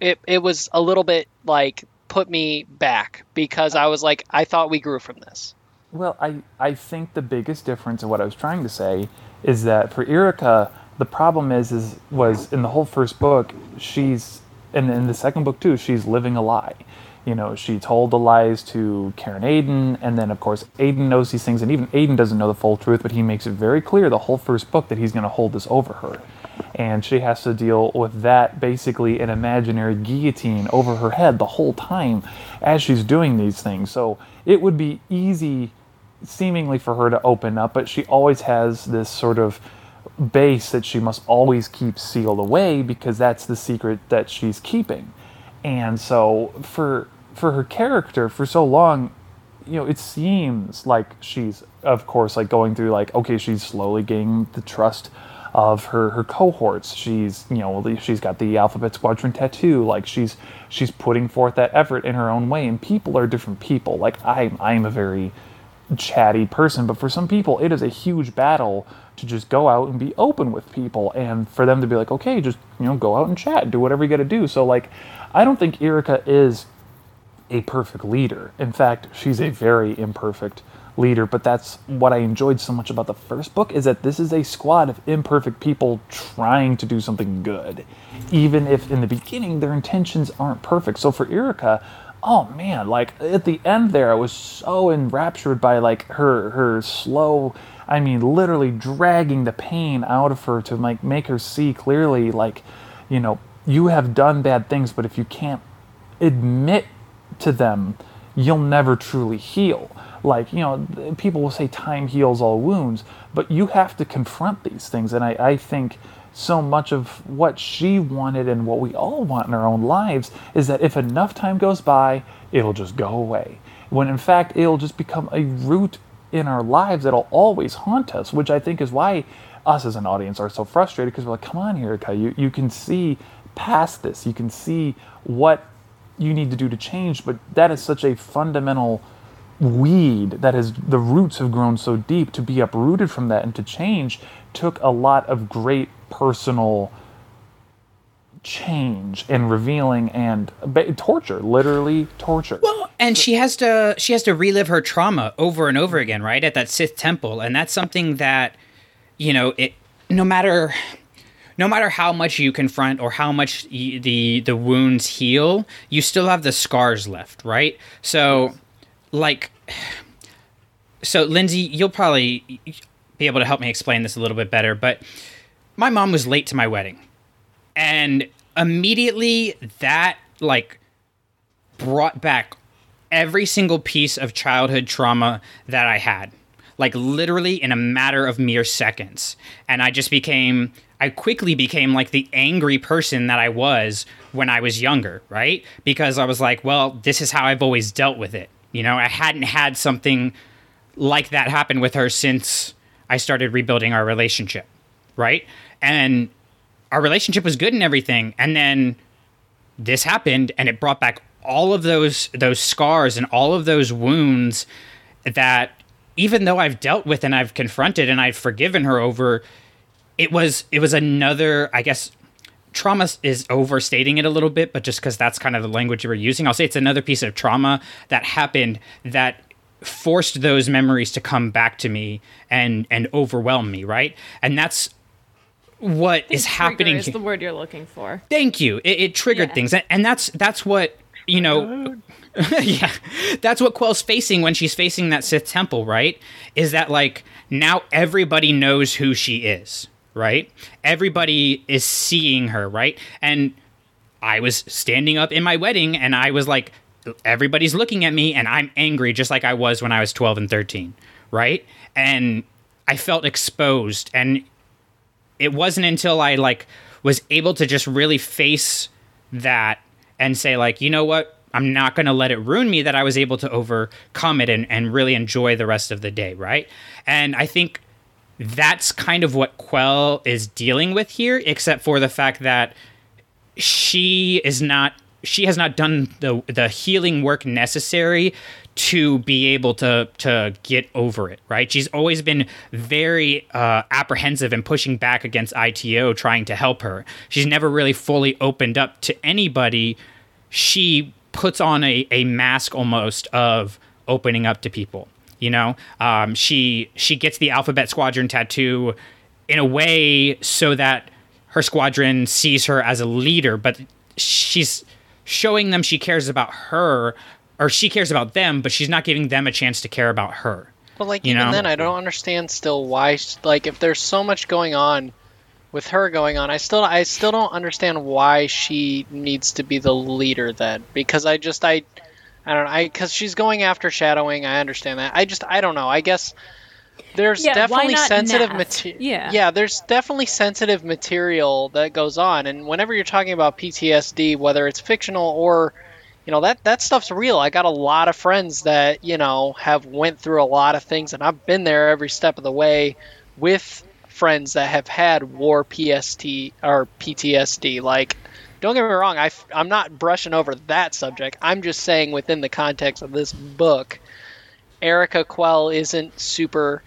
[0.00, 4.44] it it was a little bit like put me back because I was like I
[4.44, 5.54] thought we grew from this.
[5.92, 9.08] Well, I, I think the biggest difference in what I was trying to say
[9.42, 14.40] is that for Yrica, the problem is is was in the whole first book, she's
[14.72, 16.74] and in the second book too, she's living a lie.
[17.24, 21.32] You know, she told the lies to Caern Adan, and then of course Adan knows
[21.32, 23.80] these things, and even Adan doesn't know the full truth, but he makes it very
[23.80, 26.20] clear the whole first book that he's going to hold this over her,
[26.74, 31.46] and she has to deal with that basically an imaginary guillotine over her head the
[31.46, 32.22] whole time
[32.62, 33.90] as she's doing these things.
[33.90, 35.70] So it would be easy
[36.22, 39.60] seemingly for her to open up, but she always has this sort of
[40.32, 45.12] base that she must always keep sealed away because that's the secret that she's keeping.
[45.64, 49.12] And so for for her character for so long,
[49.66, 54.02] you know, it seems like she's of course like going through like okay, she's slowly
[54.02, 55.10] gaining the trust
[55.56, 56.92] of her her cohorts.
[56.92, 59.84] She's you know she's got the alphabet squadron tattoo.
[59.86, 60.36] Like she's
[60.68, 62.68] she's putting forth that effort in her own way.
[62.68, 63.96] And people are different people.
[63.96, 65.32] Like I'm I'm a very
[65.96, 68.86] chatty person, but for some people it is a huge battle
[69.16, 72.10] to just go out and be open with people and for them to be like,
[72.10, 74.46] okay, just you know, go out and chat, do whatever you gotta do.
[74.46, 74.90] So like
[75.32, 76.66] I don't think Yrica is
[77.48, 78.52] a perfect leader.
[78.58, 80.62] In fact, she's a very imperfect
[80.96, 84.18] leader, but that's what I enjoyed so much about the first book is that this
[84.18, 87.84] is a squad of imperfect people trying to do something good.
[88.30, 90.98] Even if in the beginning their intentions aren't perfect.
[90.98, 91.82] So for Yrica,
[92.22, 96.82] oh man, like at the end there I was so enraptured by like her her
[96.82, 97.54] slow
[97.86, 102.30] I mean literally dragging the pain out of her to like make her see clearly
[102.32, 102.62] like,
[103.08, 105.62] you know, you have done bad things, but if you can't
[106.20, 106.86] admit
[107.40, 107.96] to them,
[108.34, 109.90] you'll never truly heal.
[110.22, 113.04] Like, you know, people will say time heals all wounds,
[113.34, 115.12] but you have to confront these things.
[115.12, 115.98] And I, I think
[116.32, 120.30] so much of what she wanted and what we all want in our own lives
[120.54, 123.58] is that if enough time goes by, it'll just go away.
[123.88, 125.98] When in fact, it'll just become a root
[126.32, 129.24] in our lives that'll always haunt us, which I think is why
[129.64, 132.50] us as an audience are so frustrated because we're like, come on, Yrica, you, you
[132.50, 133.18] can see
[133.54, 134.26] past this.
[134.26, 134.94] You can see
[135.24, 135.64] what
[136.18, 139.02] you need to do to change, but that is such a fundamental
[139.60, 143.54] weed that has the roots have grown so deep to be uprooted from that and
[143.54, 144.20] to change
[144.52, 146.92] took a lot of great personal
[148.42, 150.52] change and revealing and
[150.96, 155.68] torture literally torture Well, and she has to she has to relive her trauma over
[155.68, 156.42] and over again, right?
[156.44, 158.54] At that Sith temple, and that's something that
[159.18, 159.74] you know, it
[160.08, 160.74] no matter
[161.58, 166.00] no matter how much you confront or how much y- the the wounds heal, you
[166.02, 167.76] still have the scars left, right?
[168.02, 168.54] So
[169.16, 169.50] like
[171.02, 172.60] so Lindsay, you'll probably
[173.18, 175.02] be able to help me explain this a little bit better, but
[175.76, 176.98] my mom was late to my wedding.
[177.74, 180.78] And immediately that like
[181.78, 182.56] brought back
[183.12, 186.32] every single piece of childhood trauma that I had.
[186.78, 189.36] Like literally in a matter of mere seconds.
[189.68, 194.48] And I just became I quickly became like the angry person that I was when
[194.48, 195.62] I was younger, right?
[195.84, 198.48] Because I was like, well, this is how I've always dealt with it.
[198.76, 200.32] You know, I hadn't had something
[200.96, 202.74] like that happen with her since
[203.08, 204.66] I started rebuilding our relationship,
[205.16, 205.46] right?
[205.80, 206.28] And
[206.92, 208.96] our relationship was good and everything, and then
[209.78, 213.92] this happened, and it brought back all of those those scars and all of those
[213.92, 214.66] wounds
[215.24, 215.82] that
[216.16, 219.42] even though I've dealt with and I've confronted and I've forgiven her over,
[220.18, 222.10] it was it was another, I guess.
[222.76, 226.04] Trauma is overstating it a little bit, but just because that's kind of the language
[226.04, 229.42] you were using, I'll say it's another piece of trauma that happened that
[229.80, 232.20] forced those memories to come back to me
[232.50, 234.14] and and overwhelm me, right?
[234.42, 234.90] And that's
[235.78, 236.96] what is Trigger happening.
[236.96, 238.22] is the word you're looking for.
[238.30, 238.78] Thank you.
[238.84, 239.54] It, it triggered Yeah.
[239.54, 240.96] things, and, and that's that's what
[241.26, 241.96] you know,
[242.62, 242.90] yeah,
[243.40, 246.18] that's what Quell's facing when she's facing that Sith temple, right?
[246.54, 250.50] Is that like now everybody knows who she is, right?
[250.82, 252.98] Everybody is seeing her, right?
[253.20, 253.52] And
[254.22, 256.72] I was standing up in my wedding and I was like,
[257.24, 260.38] everybody's looking at me and I'm angry just like I was when I was 12
[260.38, 260.94] and 13,
[261.30, 261.64] right?
[261.94, 262.44] And
[262.88, 264.42] I felt exposed and
[265.38, 266.66] it wasn't until I like
[267.02, 268.88] was able to just really face
[269.32, 269.80] that
[270.18, 271.38] and say like, you know what?
[271.52, 274.48] I'm not going to let it ruin me that I was able to overcome it
[274.48, 276.68] and, and really enjoy the rest of the day, right?
[277.06, 277.80] And I think
[278.38, 282.74] that's kind of what Quell is dealing with here, except for the fact that
[283.56, 288.32] she is not she has not done the the healing work necessary
[288.74, 291.72] to be able to to get over it right?
[291.72, 297.04] She's always been very uh, apprehensive and pushing back against IT-O trying to help her.
[297.28, 299.96] She's never really fully opened up to anybody.
[300.50, 305.08] She puts on a, a mask almost of opening up to people
[305.38, 308.94] you know um, she she gets the alphabet squadron tattoo
[309.48, 311.10] in a way so that
[311.48, 313.80] her squadron sees her as a leader but
[314.16, 314.84] she's
[315.24, 317.14] showing them she cares about her
[317.58, 320.34] or she cares about them, but she's not giving them a chance to care about
[320.34, 320.72] her.
[320.98, 321.52] But like you even know?
[321.52, 323.18] then, I don't understand still why.
[323.44, 325.12] Like if there's so much going on
[325.72, 329.78] with her going on, I still I still don't understand why she needs to be
[329.78, 330.84] the leader then.
[330.94, 331.82] Because I just I
[332.46, 332.70] I don't know.
[332.70, 334.46] I because she's going after Shadow Wing.
[334.46, 335.12] I understand that.
[335.14, 335.88] I just I don't know.
[335.88, 336.32] I guess
[337.14, 339.02] there's Yeah, definitely sensitive material.
[339.02, 339.30] Yeah.
[339.32, 344.66] yeah, there's definitely sensitive material that goes on, and whenever you're talking about PTSD, whether
[344.68, 345.74] it's fictional or
[346.24, 347.38] you know that that stuff's real.
[347.38, 350.82] I got a lot of friends that you know have went through a lot of
[350.84, 352.96] things, and I've been there every step of the way
[353.36, 356.24] with friends that have had war PST
[356.62, 357.82] or PTSD.
[357.82, 358.16] Like,
[358.66, 361.36] don't get me wrong, I I'm not brushing over that subject.
[361.40, 364.00] I'm just saying within the context of this book,
[364.82, 366.82] Erica Quell isn't super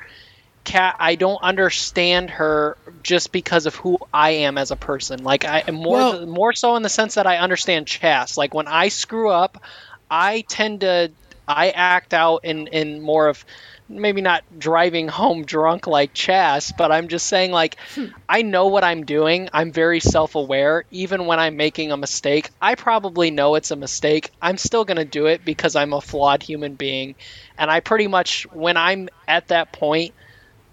[0.65, 5.23] cat I don't understand her just because of who I am as a person.
[5.23, 8.37] Like I am more Well- more so in the sense that I understand Chass.
[8.37, 9.63] Like when I screw up,
[10.11, 11.11] I tend to
[11.47, 13.45] I act out in in more of
[13.89, 17.75] maybe not driving home drunk like Chass, but I'm just saying like
[18.27, 19.49] I know what I'm doing.
[19.51, 22.51] I'm very self-aware even when I'm making a mistake.
[22.61, 24.31] I probably know it's a mistake.
[24.41, 27.15] I'm still going to do it because I'm a flawed human being.
[27.57, 30.13] And I pretty much when I'm at that point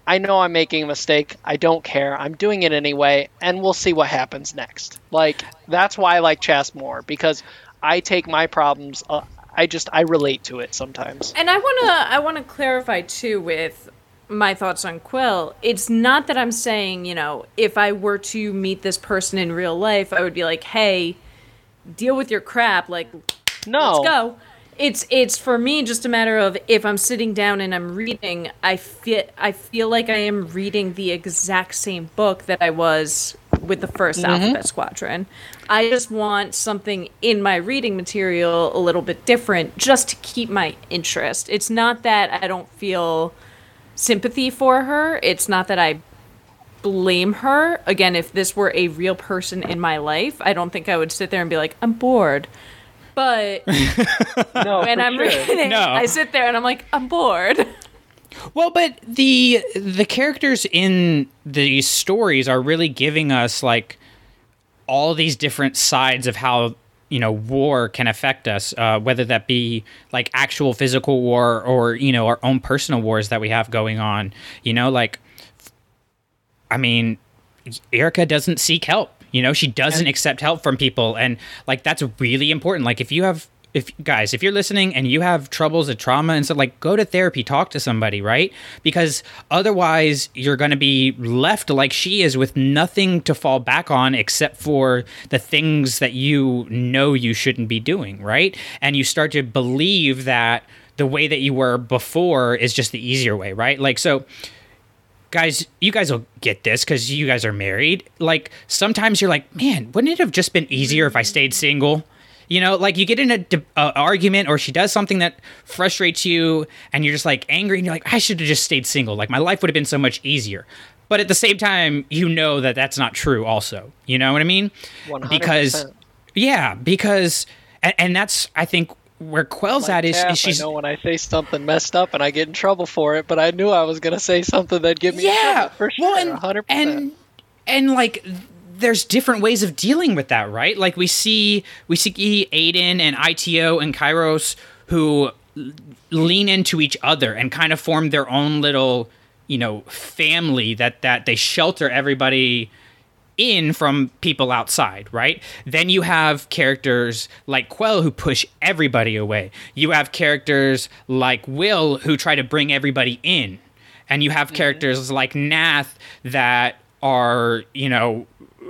[0.07, 1.35] I know I'm making a mistake.
[1.43, 2.17] I don't care.
[2.17, 4.97] I'm doing it anyway, and we'll see what happens next.
[5.11, 7.43] Like that's why I like Chass more because
[7.83, 9.03] I take my problems.
[9.09, 9.21] Uh,
[9.57, 11.33] I just I relate to it sometimes.
[11.35, 13.89] And I wanna I wanna clarify too with
[14.29, 15.55] my thoughts on Quell.
[15.61, 19.51] It's not that I'm saying, you know, if I were to meet this person in
[19.51, 21.15] real life, I would be like, hey,
[21.95, 23.09] deal with your crap, like
[23.65, 23.93] No.
[24.01, 24.35] let's go.
[24.77, 28.51] It's it's for me just a matter of if I'm sitting down and I'm reading,
[28.61, 33.35] I feel I feel like I am reading the exact same book that I was
[33.61, 34.27] with the 1st Mhm.
[34.29, 35.25] Alphabet Squadron.
[35.69, 40.49] I just want something in my reading material a little bit different just to keep
[40.49, 41.47] my interest.
[41.49, 43.33] It's not that I don't feel
[43.95, 45.19] sympathy for her.
[45.23, 45.99] It's not that I
[46.83, 47.81] blame her.
[47.85, 51.11] Again, if this were a real person in my life, I don't think I would
[51.11, 52.47] sit there and be like, I'm bored.
[53.15, 53.65] But
[54.55, 55.25] no, when I'm sure.
[55.25, 55.79] reading, No.
[55.81, 57.57] I sit there and I'm like, I'm bored.
[58.53, 63.97] Well, but the the characters in these stories are really giving us like
[64.87, 66.75] all these different sides of how
[67.09, 71.95] you know war can affect us, uh, whether that be like actual physical war or
[71.95, 74.33] you know our own personal wars that we have going on.
[74.63, 75.19] You know, like
[76.69, 77.17] I mean,
[77.91, 79.11] Yrica doesn't seek help.
[79.31, 82.85] You know, she doesn't accept help from people, and like that's really important.
[82.85, 86.33] Like if you have, if guys, if you're listening and you have troubles and trauma
[86.33, 88.51] and stuff, like go to therapy, talk to somebody, right?
[88.81, 93.91] Because otherwise, you're going to be left like she is with nothing to fall back
[93.91, 98.57] on except for the things that you know you shouldn't be doing, right?
[98.81, 100.63] And you start to believe that
[100.95, 103.79] the way that you were before is just the easier way, right?
[103.79, 104.25] Like so
[105.31, 108.09] guys, you guys will get this because you guys are married.
[108.19, 112.03] Like sometimes you're like, man, wouldn't it have just been easier if I stayed single?
[112.47, 115.39] You know, like you get in a, de- a argument or she does something that
[115.65, 118.85] frustrates you, and you're just like angry, and you're like, I should have just stayed
[118.85, 119.15] single.
[119.15, 120.65] Like my life would have been so much easier.
[121.09, 123.45] But at the same time, you know that that's not true.
[123.45, 124.71] Also, you know what I mean?
[125.07, 125.29] 100%.
[125.29, 125.85] Because
[126.35, 127.45] yeah, because
[127.81, 130.97] and, and that's I think where Quell's at is, is she's I know when I
[130.97, 133.83] say something messed up and I get in trouble for it, but I knew I
[133.83, 136.05] was gonna say something that'd get me yeah for sure.
[136.05, 136.63] well and, 100%.
[136.69, 137.11] and
[137.65, 138.25] and like
[138.77, 140.77] there's different ways of dealing with that, right?
[140.77, 144.55] Like we see we see Adan and IT-O and Kairos
[144.87, 145.31] who
[146.11, 149.09] lean into each other and kind of form their own little,
[149.47, 152.69] you know, family that that they shelter everybody
[153.37, 155.41] in from people outside, right?
[155.65, 159.51] Then you have characters like Quell who push everybody away.
[159.75, 163.59] You have characters like Wyl who try to bring everybody in.
[164.09, 164.55] And you have mm-hmm.
[164.55, 168.25] characters like Nath that are, you know,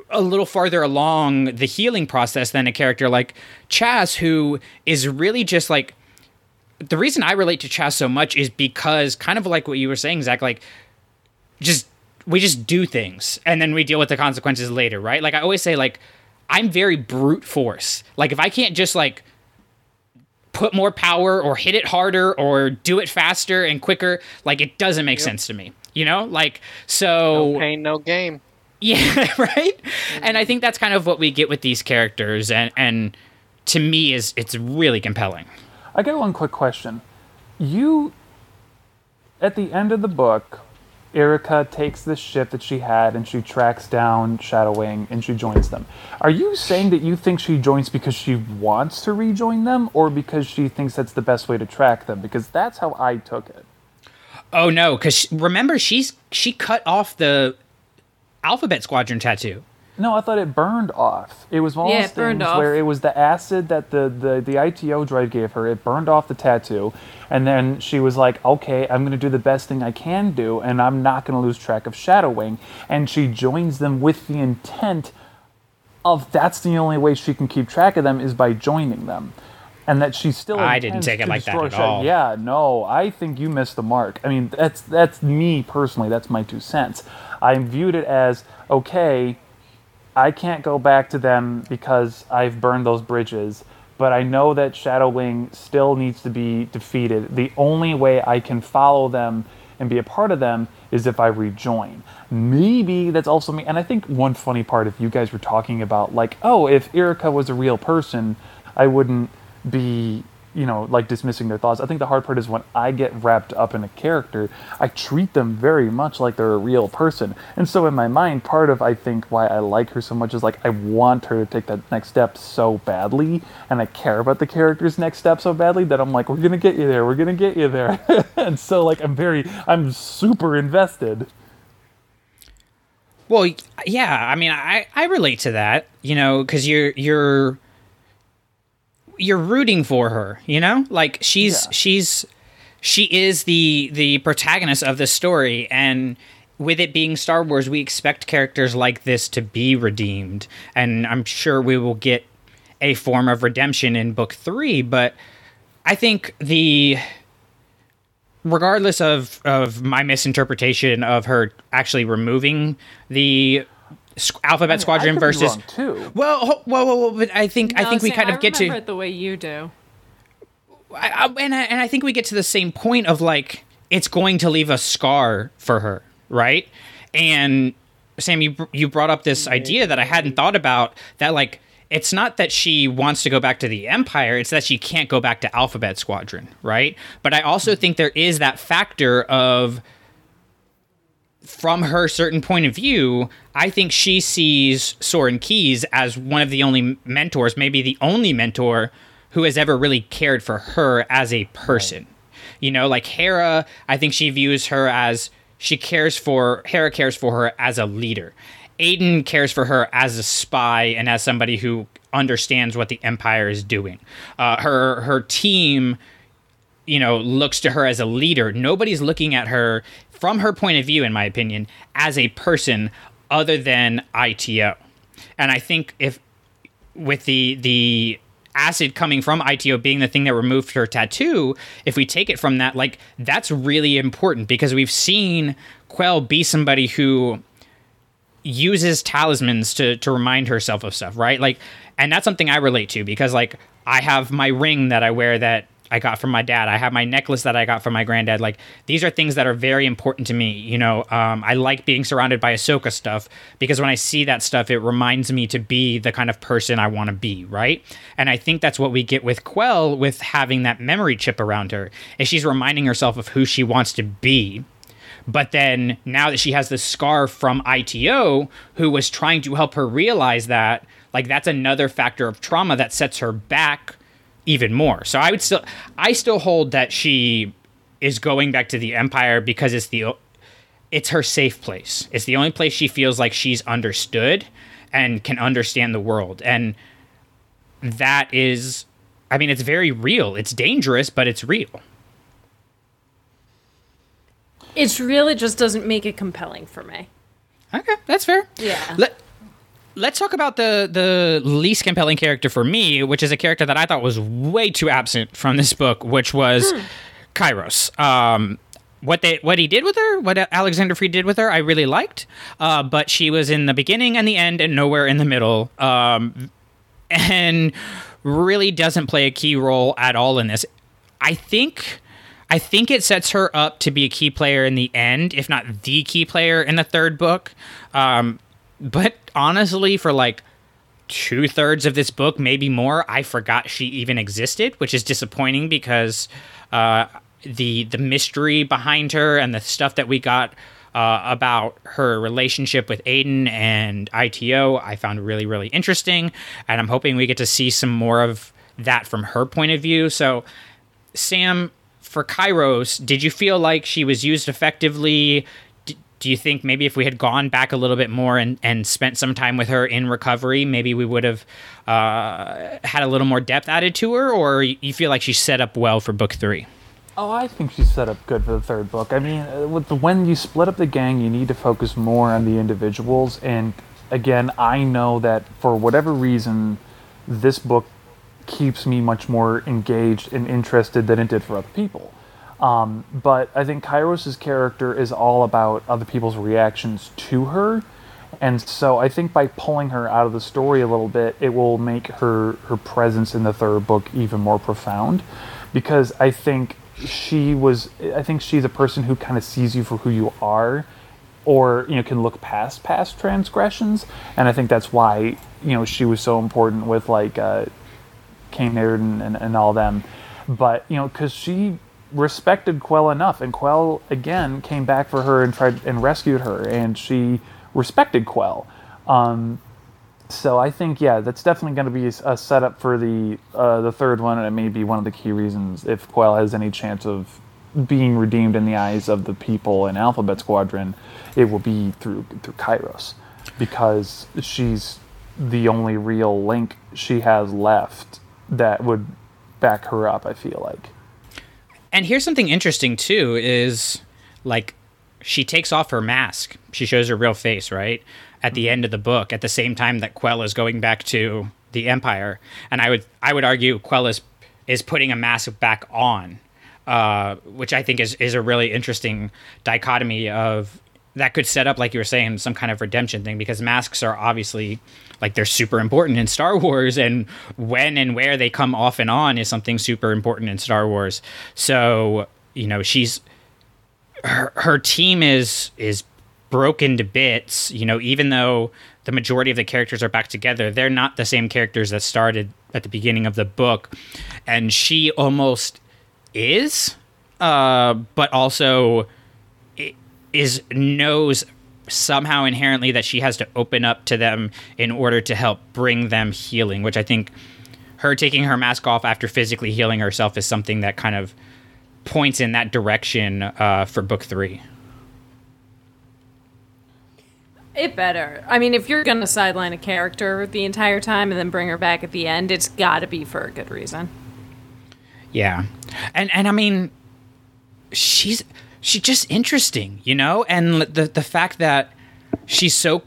[0.10, 3.34] a little farther along the healing process than a character like
[3.70, 5.94] Chass who is really just like
[6.80, 9.88] the reason I relate to Chass so much is because kind of like what you
[9.88, 10.62] were saying, Zach, like
[11.60, 11.88] just
[12.26, 15.24] we just do things and then we deal with the consequences later, right?
[15.24, 16.00] Like I always say, like
[16.50, 18.04] I'm very brute force.
[18.16, 19.24] Like if I can't just like
[20.54, 24.78] put more power or hit it harder or do it faster and quicker, like it
[24.78, 25.26] doesn't make yep.
[25.26, 25.74] sense to me.
[25.94, 27.54] You know, like so.
[27.54, 28.42] No pain, no game.
[28.82, 29.80] Yeah, right.
[30.22, 33.18] And I think that's kind of what we get with these characters, and and
[33.66, 35.46] to me is it's really compelling.
[35.96, 37.02] I got one quick question.
[37.58, 38.14] You,
[39.42, 40.60] at the end of the book,
[41.14, 45.34] Yrica takes this ship that she had and she tracks down Shadow Wing and she
[45.34, 45.88] joins them.
[46.22, 50.12] Are you saying that you think she joins because she wants to rejoin them or
[50.12, 52.22] because she thinks that's the best way to track them?
[52.22, 53.66] Because that's how I took it.
[54.54, 57.56] Oh no, because remember she's she cut off the
[58.48, 59.62] Alphabet Squadron tattoo.
[59.98, 61.46] No, I thought it burned off.
[61.52, 64.40] It was one yeah, of those things where it was the acid that the, the,
[64.40, 65.68] the IT-O drive gave her.
[65.68, 66.94] It burned off the tattoo.
[67.30, 70.32] And then she was like, okay, I'm going to do the best thing I can
[70.32, 72.58] do, and I'm not going to lose track of Shadow Wing.
[72.88, 75.12] And she joins them with the intent
[76.06, 79.34] of that's the only way she can keep track of them is by joining them.
[79.88, 80.60] And that she's still.
[80.60, 82.04] I didn't take it like that at all.
[82.04, 84.20] Yeah, no, I think you missed the mark.
[84.24, 86.10] I mean, that's that's me personally.
[86.10, 87.04] That's my two cents.
[87.42, 89.38] I viewed it as okay
[90.18, 93.64] I can't go back to them because I've burned those bridges,
[94.00, 97.36] but I know that Shadow Wing still needs to be defeated.
[97.36, 99.46] The only way I can follow them
[99.80, 102.02] and be a part of them is if I rejoin.
[102.32, 103.64] Maybe that's also me.
[103.66, 106.92] And I think one funny part, if you guys were talking about, like, oh, if
[106.94, 108.38] Yrica was a real person,
[108.76, 109.30] I wouldn't
[109.70, 110.24] be
[110.58, 111.80] you know, like dismissing their thoughts.
[111.80, 114.50] I think the hard part is when I get wrapped up in a character,
[114.80, 117.36] I treat them very much like they're a real person.
[117.56, 120.34] And so in my mind, part of I think why I like her so much
[120.34, 124.20] is like I want her to take that next step so badly, and I care
[124.20, 127.06] about the character's next step so badly that I'm like, we're gonna get you there,
[127.06, 128.00] we're gonna get you there.
[128.36, 131.28] and so like I'm very, I'm super invested.
[133.30, 133.48] Well,
[133.86, 137.60] yeah, I mean, I I relate to that, you know, because you're you're
[139.18, 140.86] you're rooting for her, you know?
[140.90, 141.72] Like she's yeah.
[141.72, 142.26] she's
[142.82, 146.18] she is the the protagonist of this story and
[146.60, 150.48] with it being Star Wars, we expect characters like this to be redeemed.
[150.76, 152.26] And I'm sure we will get
[152.82, 155.14] a form of redemption in book 3, but
[155.86, 156.98] I think the
[158.44, 162.78] regardless of of my misinterpretation of her actually removing
[163.10, 163.66] the
[164.44, 165.58] Alphabet I mean, Squadron versus.
[165.68, 166.12] too.
[166.14, 168.56] Well, well, well, well, but I think no, I think we kind I of get
[168.56, 169.72] to it the way you do.
[170.94, 173.64] I, I, and I, and I think we get to the same point of like
[173.90, 176.68] it's going to leave a scar for her, right?
[177.14, 177.74] And
[178.20, 180.98] Sam, you you brought up this idea that I hadn't thought about.
[181.20, 181.60] That like
[181.90, 185.10] it's not that she wants to go back to the Empire; it's that she can't
[185.10, 186.96] go back to Alphabet Squadron, right?
[187.22, 187.82] But I also mm-hmm.
[187.82, 189.82] think there is that factor of
[191.48, 196.50] from her certain point of view, I think she sees Soran Keize as one of
[196.50, 198.92] the only mentors, maybe the only mentor
[199.32, 202.06] who has ever really cared for her as a person.
[202.06, 202.38] Right.
[202.60, 207.16] You know, like Hera, I think she views her as she cares for Hera cares
[207.16, 208.34] for her as a leader.
[208.80, 213.50] Adan cares for her as a spy and as somebody who understands what the Empire
[213.50, 214.00] is doing.
[214.38, 215.98] Uh, her her team,
[216.86, 218.52] you know, looks to her as a leader.
[218.52, 219.84] Nobody's looking at her
[220.20, 222.92] from her point of view, in my opinion, as a person
[223.30, 224.74] other than IT-O.
[225.38, 226.20] And I think if
[226.96, 228.20] with the the
[228.56, 231.56] acid coming from IT-O being the thing that removed her tattoo,
[231.86, 235.56] if we take it from that, like that's really important because we've seen
[235.90, 237.42] Quell be somebody who
[238.44, 241.40] uses talismans to to remind herself of stuff, right?
[241.40, 241.60] Like
[241.98, 243.56] and that's something I relate to because like
[243.86, 246.68] I have my ring that I wear that I got from my dad.
[246.68, 248.42] I have my necklace that I got from my granddad.
[248.42, 250.52] Like these are things that are very important to me.
[250.52, 253.30] You know, um, I like being surrounded by Ahsoka stuff
[253.60, 256.80] because when I see that stuff, it reminds me to be the kind of person
[256.80, 257.84] I want to be, right?
[258.18, 261.72] And I think that's what we get with Quell with having that memory chip around
[261.72, 264.64] her, is she's reminding herself of who she wants to be.
[265.28, 269.74] But then now that she has the scar from IT-O, who was trying to help
[269.74, 273.98] her realize that, like that's another factor of trauma that sets her back
[274.48, 275.04] even more.
[275.06, 275.64] So I would still,
[275.98, 277.54] I still hold that she
[278.02, 280.16] is going back to the Empire because it's the,
[280.90, 282.08] it's her safe place.
[282.12, 284.46] It's the only place she feels like she's understood
[284.92, 286.42] and can understand the world.
[286.42, 286.74] And
[287.84, 288.86] that is,
[289.30, 290.36] I mean, it's very real.
[290.36, 291.82] It's dangerous, but it's real.
[294.76, 295.28] It's real.
[295.28, 297.10] It just doesn't make it compelling for me.
[297.74, 298.48] Okay, that's fair.
[298.58, 298.96] Yeah.
[298.98, 299.20] Let,
[299.98, 303.76] let's talk about the the least compelling character for me, which is a character that
[303.78, 306.80] I thought was way too absent from this book, which was Hmm.
[307.36, 308.00] Kairos.
[308.00, 308.58] Um,
[309.02, 311.86] what they what he did with her, what Alexander Freed did with her, I really
[311.86, 312.26] liked.
[312.60, 315.70] Uh, but she was in the beginning and the end, and nowhere in the middle.
[315.78, 316.50] Um,
[317.10, 317.72] and
[318.24, 320.66] really doesn't play a key role at all in this.
[321.22, 322.02] I think.
[322.50, 325.50] I think it sets her up to be a key player in the end, if
[325.50, 327.54] not the key player in the third book.
[327.94, 328.40] Um,
[328.80, 330.44] but honestly, for like
[331.08, 335.70] two thirds of this book, maybe more, I forgot she even existed, which is disappointing
[335.70, 336.28] because
[336.72, 337.06] uh,
[337.44, 340.54] the the mystery behind her and the stuff that we got
[340.96, 346.32] uh, about her relationship with Adan and IT-O, I found really really interesting,
[346.68, 349.82] and I'm hoping we get to see some more of that from her point of
[349.82, 350.10] view.
[350.10, 350.44] So,
[351.14, 351.72] Sam,
[352.02, 355.46] for Kairos, did you feel like she was used effectively?
[356.20, 358.88] Do you think maybe if we had gone back a little bit more and, and
[358.88, 361.46] spent some time with her in recovery, maybe we would have
[361.86, 364.32] uh, had a little more depth added to her?
[364.32, 366.66] Or you feel like she's set up well for book three?
[367.18, 369.12] Oh, I think she's set up good for the third book.
[369.12, 371.98] I mean, uh, with the, when you split up the gang, you need to focus
[371.98, 373.40] more on the individuals.
[373.42, 373.74] And
[374.12, 376.78] again, I know that for whatever reason,
[377.28, 377.86] this book
[378.46, 382.14] keeps me much more engaged and interested than it did for other people.
[382.60, 387.84] Um, but I think Kairos' character is all about other people's reactions to her.
[388.42, 391.50] And so I think by pulling her out of the story a little bit, it
[391.50, 395.24] will make her, her presence in the third book even more profound.
[395.72, 399.84] Because I think she was, I think she's a person who kind of sees you
[399.84, 400.86] for who you are
[401.48, 404.06] or you know can look past past transgressions
[404.36, 407.66] and i think that's why you know she was so important with like uh
[408.52, 410.04] Kane and, and, and all them
[410.48, 411.80] but you know because she
[412.12, 416.68] respected quell enough and quell again came back for her and tried and rescued her
[416.68, 417.40] and she
[417.74, 418.66] respected quell
[419.08, 419.60] um
[420.30, 423.92] so I think yeah, that's definitely going to be a setup for the uh, the
[423.92, 426.70] third one, and it may be one of the key reasons if Quell has any
[426.70, 427.40] chance of
[427.88, 430.96] being redeemed in the eyes of the people in Alphabet Squadron,
[431.36, 433.14] it will be through through Kairos,
[433.58, 435.00] because she's
[435.38, 439.06] the only real link she has left that would
[439.60, 440.26] back her up.
[440.26, 440.90] I feel like.
[441.98, 444.02] And here's something interesting too is
[444.44, 444.76] like
[445.24, 446.56] she takes off her mask.
[446.72, 448.04] She shows her real face, right?
[448.44, 451.02] At the end of the book, at the same time that Quell is going back
[451.06, 452.40] to the Empire.
[452.70, 454.22] And I would I would argue Quell is
[454.68, 456.40] is putting a mask back on.
[456.86, 459.32] Uh, which I think is is a really interesting
[459.64, 460.80] dichotomy of
[461.18, 464.04] that could set up, like you were saying, some kind of redemption thing because masks
[464.04, 464.80] are obviously
[465.22, 469.10] like they're super important in Star Wars, and when and where they come off and
[469.10, 471.22] on is something super important in Star Wars.
[471.56, 473.22] So you know, she's
[474.24, 476.04] her, her team is is
[476.50, 477.72] broken to bits.
[477.72, 478.72] You know, even though
[479.06, 482.52] the majority of the characters are back together, they're not the same characters that started
[482.74, 483.96] at the beginning of the book,
[484.46, 485.80] and she almost
[486.34, 486.96] is,
[487.40, 489.08] uh, but also
[490.34, 491.46] is knows
[491.88, 496.10] somehow inherently that she has to open up to them in order to help bring
[496.10, 497.32] them healing, which I think
[497.98, 501.34] her taking her mask off after physically healing herself is something that kind of
[502.06, 504.62] points in that direction uh, for book three.
[507.76, 508.44] It better.
[508.48, 511.68] I mean, if you're going to sideline a character the entire time and then bring
[511.68, 514.10] her back at the end, it's got to be for a good reason.
[515.32, 515.66] Yeah.
[516.16, 516.90] And and I mean
[517.92, 518.44] she's
[518.88, 520.44] she's just interesting, you know?
[520.46, 521.92] And the the fact that
[522.46, 523.04] she's so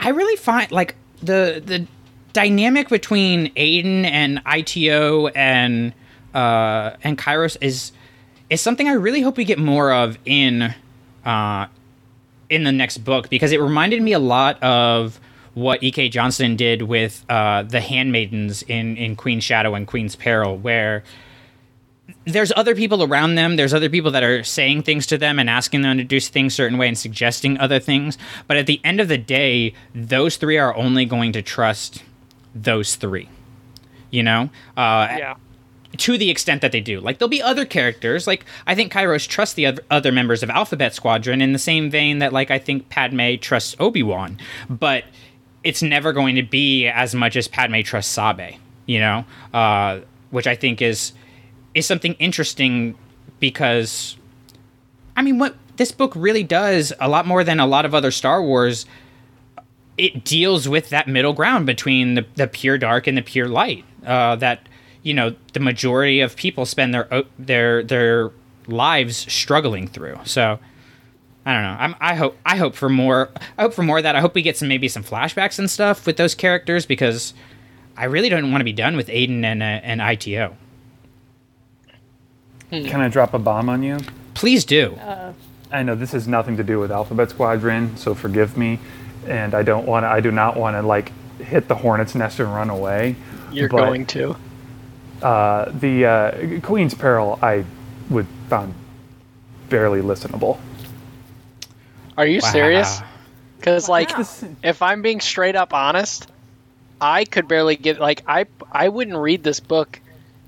[0.00, 1.86] I really find like the the
[2.32, 5.94] dynamic between Adan and IT-O and
[6.34, 7.92] uh and Kairos is
[8.50, 10.74] is something I really hope we get more of in
[11.24, 11.66] uh
[12.50, 15.20] in the next book because it reminded me a lot of
[15.54, 16.10] what E.K.
[16.10, 21.02] Johnston did with uh, the handmaidens in, in Queen's Shadow and Queen's Peril, where
[22.26, 23.54] there's other people around them.
[23.56, 26.54] There's other people that are saying things to them and asking them to do things
[26.54, 28.18] a certain way and suggesting other things.
[28.48, 32.02] But at the end of the day, those three are only going to trust
[32.54, 33.28] those three.
[34.10, 34.50] You know?
[34.76, 35.34] Uh, yeah.
[35.98, 37.00] to the extent that they do.
[37.00, 38.26] Like there'll be other characters.
[38.26, 41.90] Like I think Kairos trusts the other, other members of Alphabet Squadron in the same
[41.90, 44.38] vein that like I think Padme trusts Obi Wan,
[44.68, 45.04] but
[45.62, 48.56] it's never going to be as much as Padme trusts Sabe.
[48.86, 49.24] You know,
[49.54, 50.00] uh,
[50.30, 51.12] which I think is
[51.76, 52.96] is something interesting
[53.38, 54.16] because
[55.14, 58.10] I mean what this book really does a lot more than a lot of other
[58.10, 58.86] Star Wars.
[59.98, 63.84] It deals with that middle ground between the, the pure dark and the pure light.
[64.04, 64.68] Uh, that
[65.02, 68.30] you know the majority of people spend their their their
[68.66, 70.18] lives struggling through.
[70.24, 70.58] So
[71.44, 71.76] I don't know.
[71.78, 73.30] I'm, I hope I hope for more.
[73.58, 74.16] I hope for more of that.
[74.16, 77.34] I hope we get some maybe some flashbacks and stuff with those characters because
[77.98, 80.56] I really don't want to be done with Adan and uh, and IT-O.
[82.70, 83.98] Can I drop a bomb on you?
[84.34, 84.92] Please do.
[84.94, 85.32] Uh,
[85.70, 88.78] I know this has nothing to do with Alphabet Squadron, so forgive me.
[89.26, 90.08] And I don't want to.
[90.08, 93.16] I do not want to like hit the hornet's nest and run away.
[93.52, 94.36] You're but, going to.
[95.22, 97.64] Uh, the uh, Queen's Peril, I
[98.10, 98.74] would found
[99.68, 100.58] barely listenable.
[102.16, 102.50] Are you Wow.
[102.52, 103.00] serious?
[103.58, 104.24] Because like, Wow.
[104.62, 106.30] if I'm being straight up honest,
[107.00, 110.00] I could barely get like I I wouldn't read this book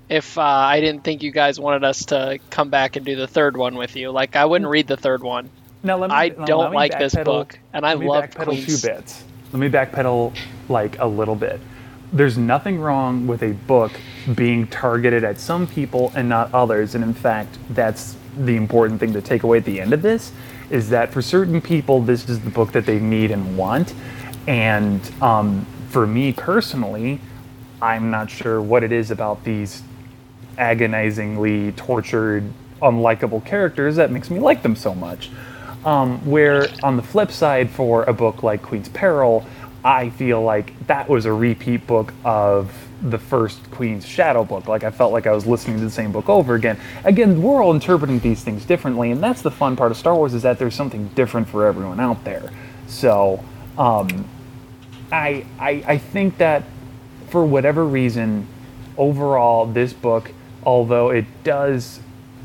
[0.09, 3.27] if uh, I didn't think you guys wanted us to come back and do the
[3.27, 4.11] third one with you.
[4.11, 5.49] Like I wouldn't read the third one.
[5.83, 6.15] Now let me.
[6.15, 8.81] I don't like this book, and I love Queens.
[8.81, 9.23] two bits.
[9.53, 10.35] Let me backpedal
[10.67, 11.61] like a little bit.
[12.11, 13.91] There's nothing wrong with a book
[14.35, 19.13] being targeted at some people and not others, and in fact, that's the important thing
[19.13, 20.31] to take away at the end of this.
[20.69, 23.93] Is that for certain people, this is the book that they need and want,
[24.47, 27.21] and um, for me personally,
[27.81, 29.83] I'm not sure what it is about these
[30.59, 32.43] agonizingly tortured,
[32.81, 35.29] unlikable characters that makes me like them so much.
[35.85, 39.45] Um, where on the flip side, for a book like Queen's Peril,
[39.83, 44.67] I feel like that was a repeat book of the first Queen's Shadow book.
[44.67, 46.77] Like I felt like I was listening to the same book over again.
[47.05, 50.33] Again, we're all interpreting these things differently, and that's the fun part of Star Wars
[50.33, 52.51] is that there's something different for everyone out there.
[52.87, 53.41] So,
[53.77, 54.27] um,
[55.11, 56.63] I, I I think that
[57.29, 58.47] for whatever reason,
[58.97, 60.31] overall, this book,
[60.63, 61.99] although it does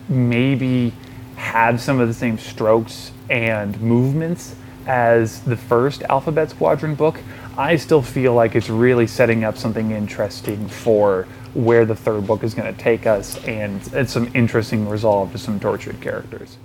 [0.09, 0.93] maybe
[1.37, 4.55] have some of the same strokes and movements
[4.87, 7.21] as the first Alphabet Squadron book,
[7.57, 12.43] I still feel like it's really setting up something interesting for where the third book
[12.43, 16.59] is going to take us and, and some interesting resolve to some tortured characters.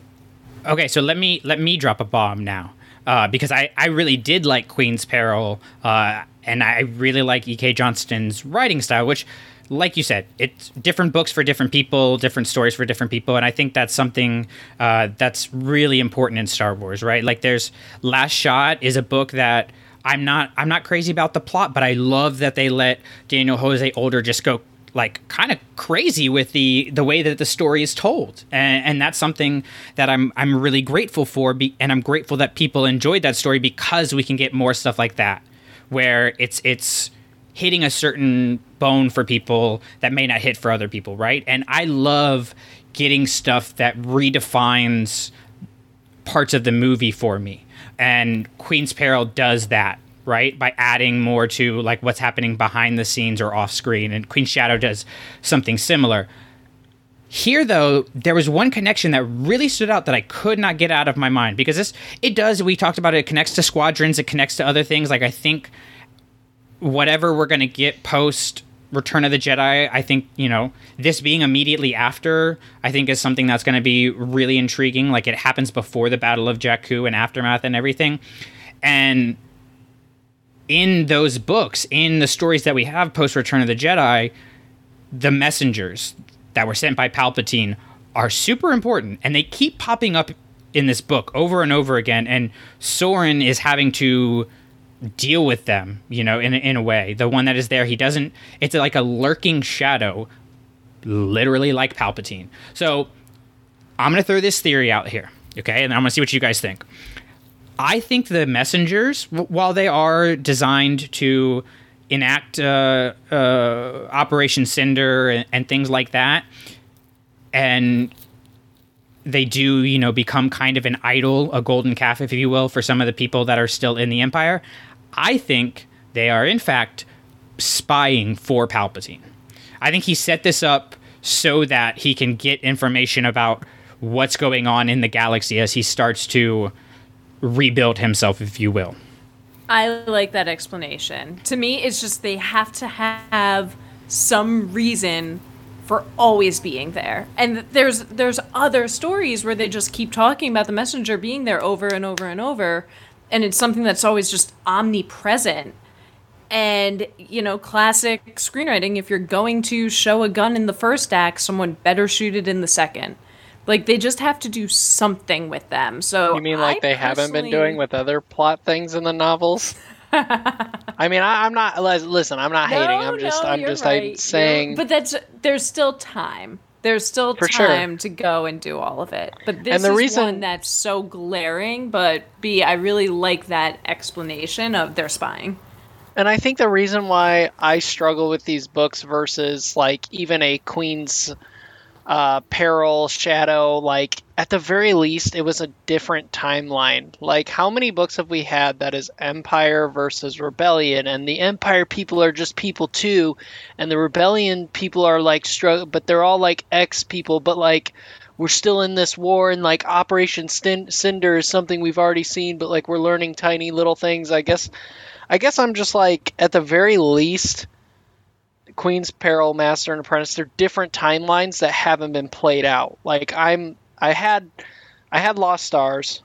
[0.66, 2.74] Okay, so let me let me drop a bomb now.
[3.08, 7.74] Uh, because I, I really did like Queen's Peril, uh, and I really like E.K.
[7.74, 9.26] Johnston's writing style, which,
[9.70, 13.46] like you said, it's different books for different people, different stories for different people, and
[13.46, 14.48] I think that's something
[14.80, 17.24] uh, that's really important in Star Wars, right?
[17.24, 17.72] Like, there's
[18.02, 19.72] Last Shot is a book that
[20.04, 23.58] I'm not I'm not crazy about the plot, but I love that they let Daniel
[23.58, 24.62] Jose Older just go
[24.94, 29.02] like kind of crazy with the the way that the story is told and, and
[29.02, 29.64] that's something
[29.96, 33.60] that i'm i'm really grateful for be, and i'm grateful that people enjoyed that story
[33.60, 35.44] because we can get more stuff like that
[35.90, 37.12] where it's it's
[37.54, 41.44] hitting a certain bone for people that may not hit for other people right?
[41.48, 42.54] And i love
[42.94, 45.32] getting stuff that redefines
[46.26, 47.66] parts of the movie for me.
[47.98, 50.60] And queen's peril does that right?
[50.60, 54.12] By adding more to like what's happening behind the scenes or off screen.
[54.12, 55.04] And queen shadow does
[55.42, 56.28] something similar.
[57.30, 60.92] Here though there was one connection that really stood out that i could not get
[60.92, 61.58] out of my mind.
[61.58, 64.66] Because this it does we talked about it, it connects to squadrons it connects to
[64.66, 65.10] other things.
[65.10, 65.72] Like i think
[66.80, 71.22] whatever we're going to get post return of the jedi i think you know this
[71.22, 75.36] being immediately after i think is something that's going to be really intriguing like it
[75.36, 78.20] happens before the battle of jakku and aftermath and everything
[78.82, 79.38] and
[80.70, 84.32] in those books, in the stories that we have post Return of the Jedi,
[85.12, 86.16] the messengers
[86.54, 87.76] that were sent by Palpatine
[88.16, 90.32] are super important, and they keep popping up
[90.74, 92.28] in this book over and over again.
[92.28, 94.48] And Soran is having to
[95.18, 97.14] deal with them, you know, in in a way.
[97.14, 98.34] The one that is there, he doesn't.
[98.60, 100.28] It's like a lurking shadow,
[101.04, 102.48] literally like Palpatine.
[102.74, 103.08] So
[103.98, 106.60] I'm gonna throw this theory out here, okay, and I'm gonna see what you guys
[106.60, 106.84] think.
[107.78, 111.64] I think the messengers, while they are designed to
[112.10, 116.44] enact uh, uh, Operation Cinder and, and things like that,
[117.54, 118.14] and
[119.26, 122.70] they do, you know, become kind of an idol, a golden calf, if you will,
[122.70, 124.62] for some of the people that are still in the Empire.
[125.14, 127.06] I think they are, in fact,
[127.58, 129.22] spying for Palpatine.
[129.82, 133.64] I think he set this up so that he can get information about
[134.00, 136.72] what's going on in the galaxy as he starts to
[137.42, 138.96] rebuild himself, if you will.
[139.68, 141.42] I like that explanation.
[141.44, 143.76] To me, it's just they have to have
[144.08, 145.40] some reason
[145.86, 147.28] for always being there.
[147.38, 151.64] And there's there's other stories where they just keep talking about the messenger being there
[151.64, 152.88] over and over and over
[153.32, 155.74] and it's something that's always just omnipresent.
[156.52, 161.14] And, you know, classic screenwriting, if you're going to show a gun in the first
[161.14, 163.16] act, someone better shoot it in the second.
[163.68, 166.02] Like they just have to do something with them.
[166.02, 169.14] So You mean like I they haven't been doing with other plot things in the
[169.14, 169.76] novels?
[170.12, 171.80] I mean, I, I'm not.
[171.80, 172.90] Listen, I'm not hating.
[172.90, 173.44] I'm just.
[173.44, 173.86] No, I'm you're just.
[173.86, 174.12] right.
[174.12, 174.76] I'm saying.
[174.76, 176.58] But that's there's still time.
[176.82, 177.68] There's still For sure.
[177.68, 179.34] time to go and do all of it.
[179.46, 181.90] But this And the is reason- one that's so glaring.
[181.90, 185.60] But B, I really like that explanation of their spying.
[186.16, 190.58] And I think the reason why I struggle with these books versus like even a
[190.60, 191.34] Queen's
[192.10, 197.14] uh, Peril, Shadow, like at the very least, it was a different timeline.
[197.22, 201.86] Like, how many books have we had that is Empire versus Rebellion, and the Empire
[201.86, 203.38] people are just people too,
[203.78, 207.94] and the Rebellion people are like struggle, but they're all like ex people, but like
[208.40, 212.72] we're still in this war, and like Operation Cinder is something we've already seen, but
[212.72, 214.32] like we're learning tiny little things.
[214.32, 214.72] I guess
[215.30, 217.68] I guess I'm just like, at the very least,
[218.80, 222.98] Queen's Peril, Master and Apprentice, they're different timelines that haven't been played out.
[223.04, 224.50] Like I'm, I had,
[225.12, 226.24] I had Lost Stars.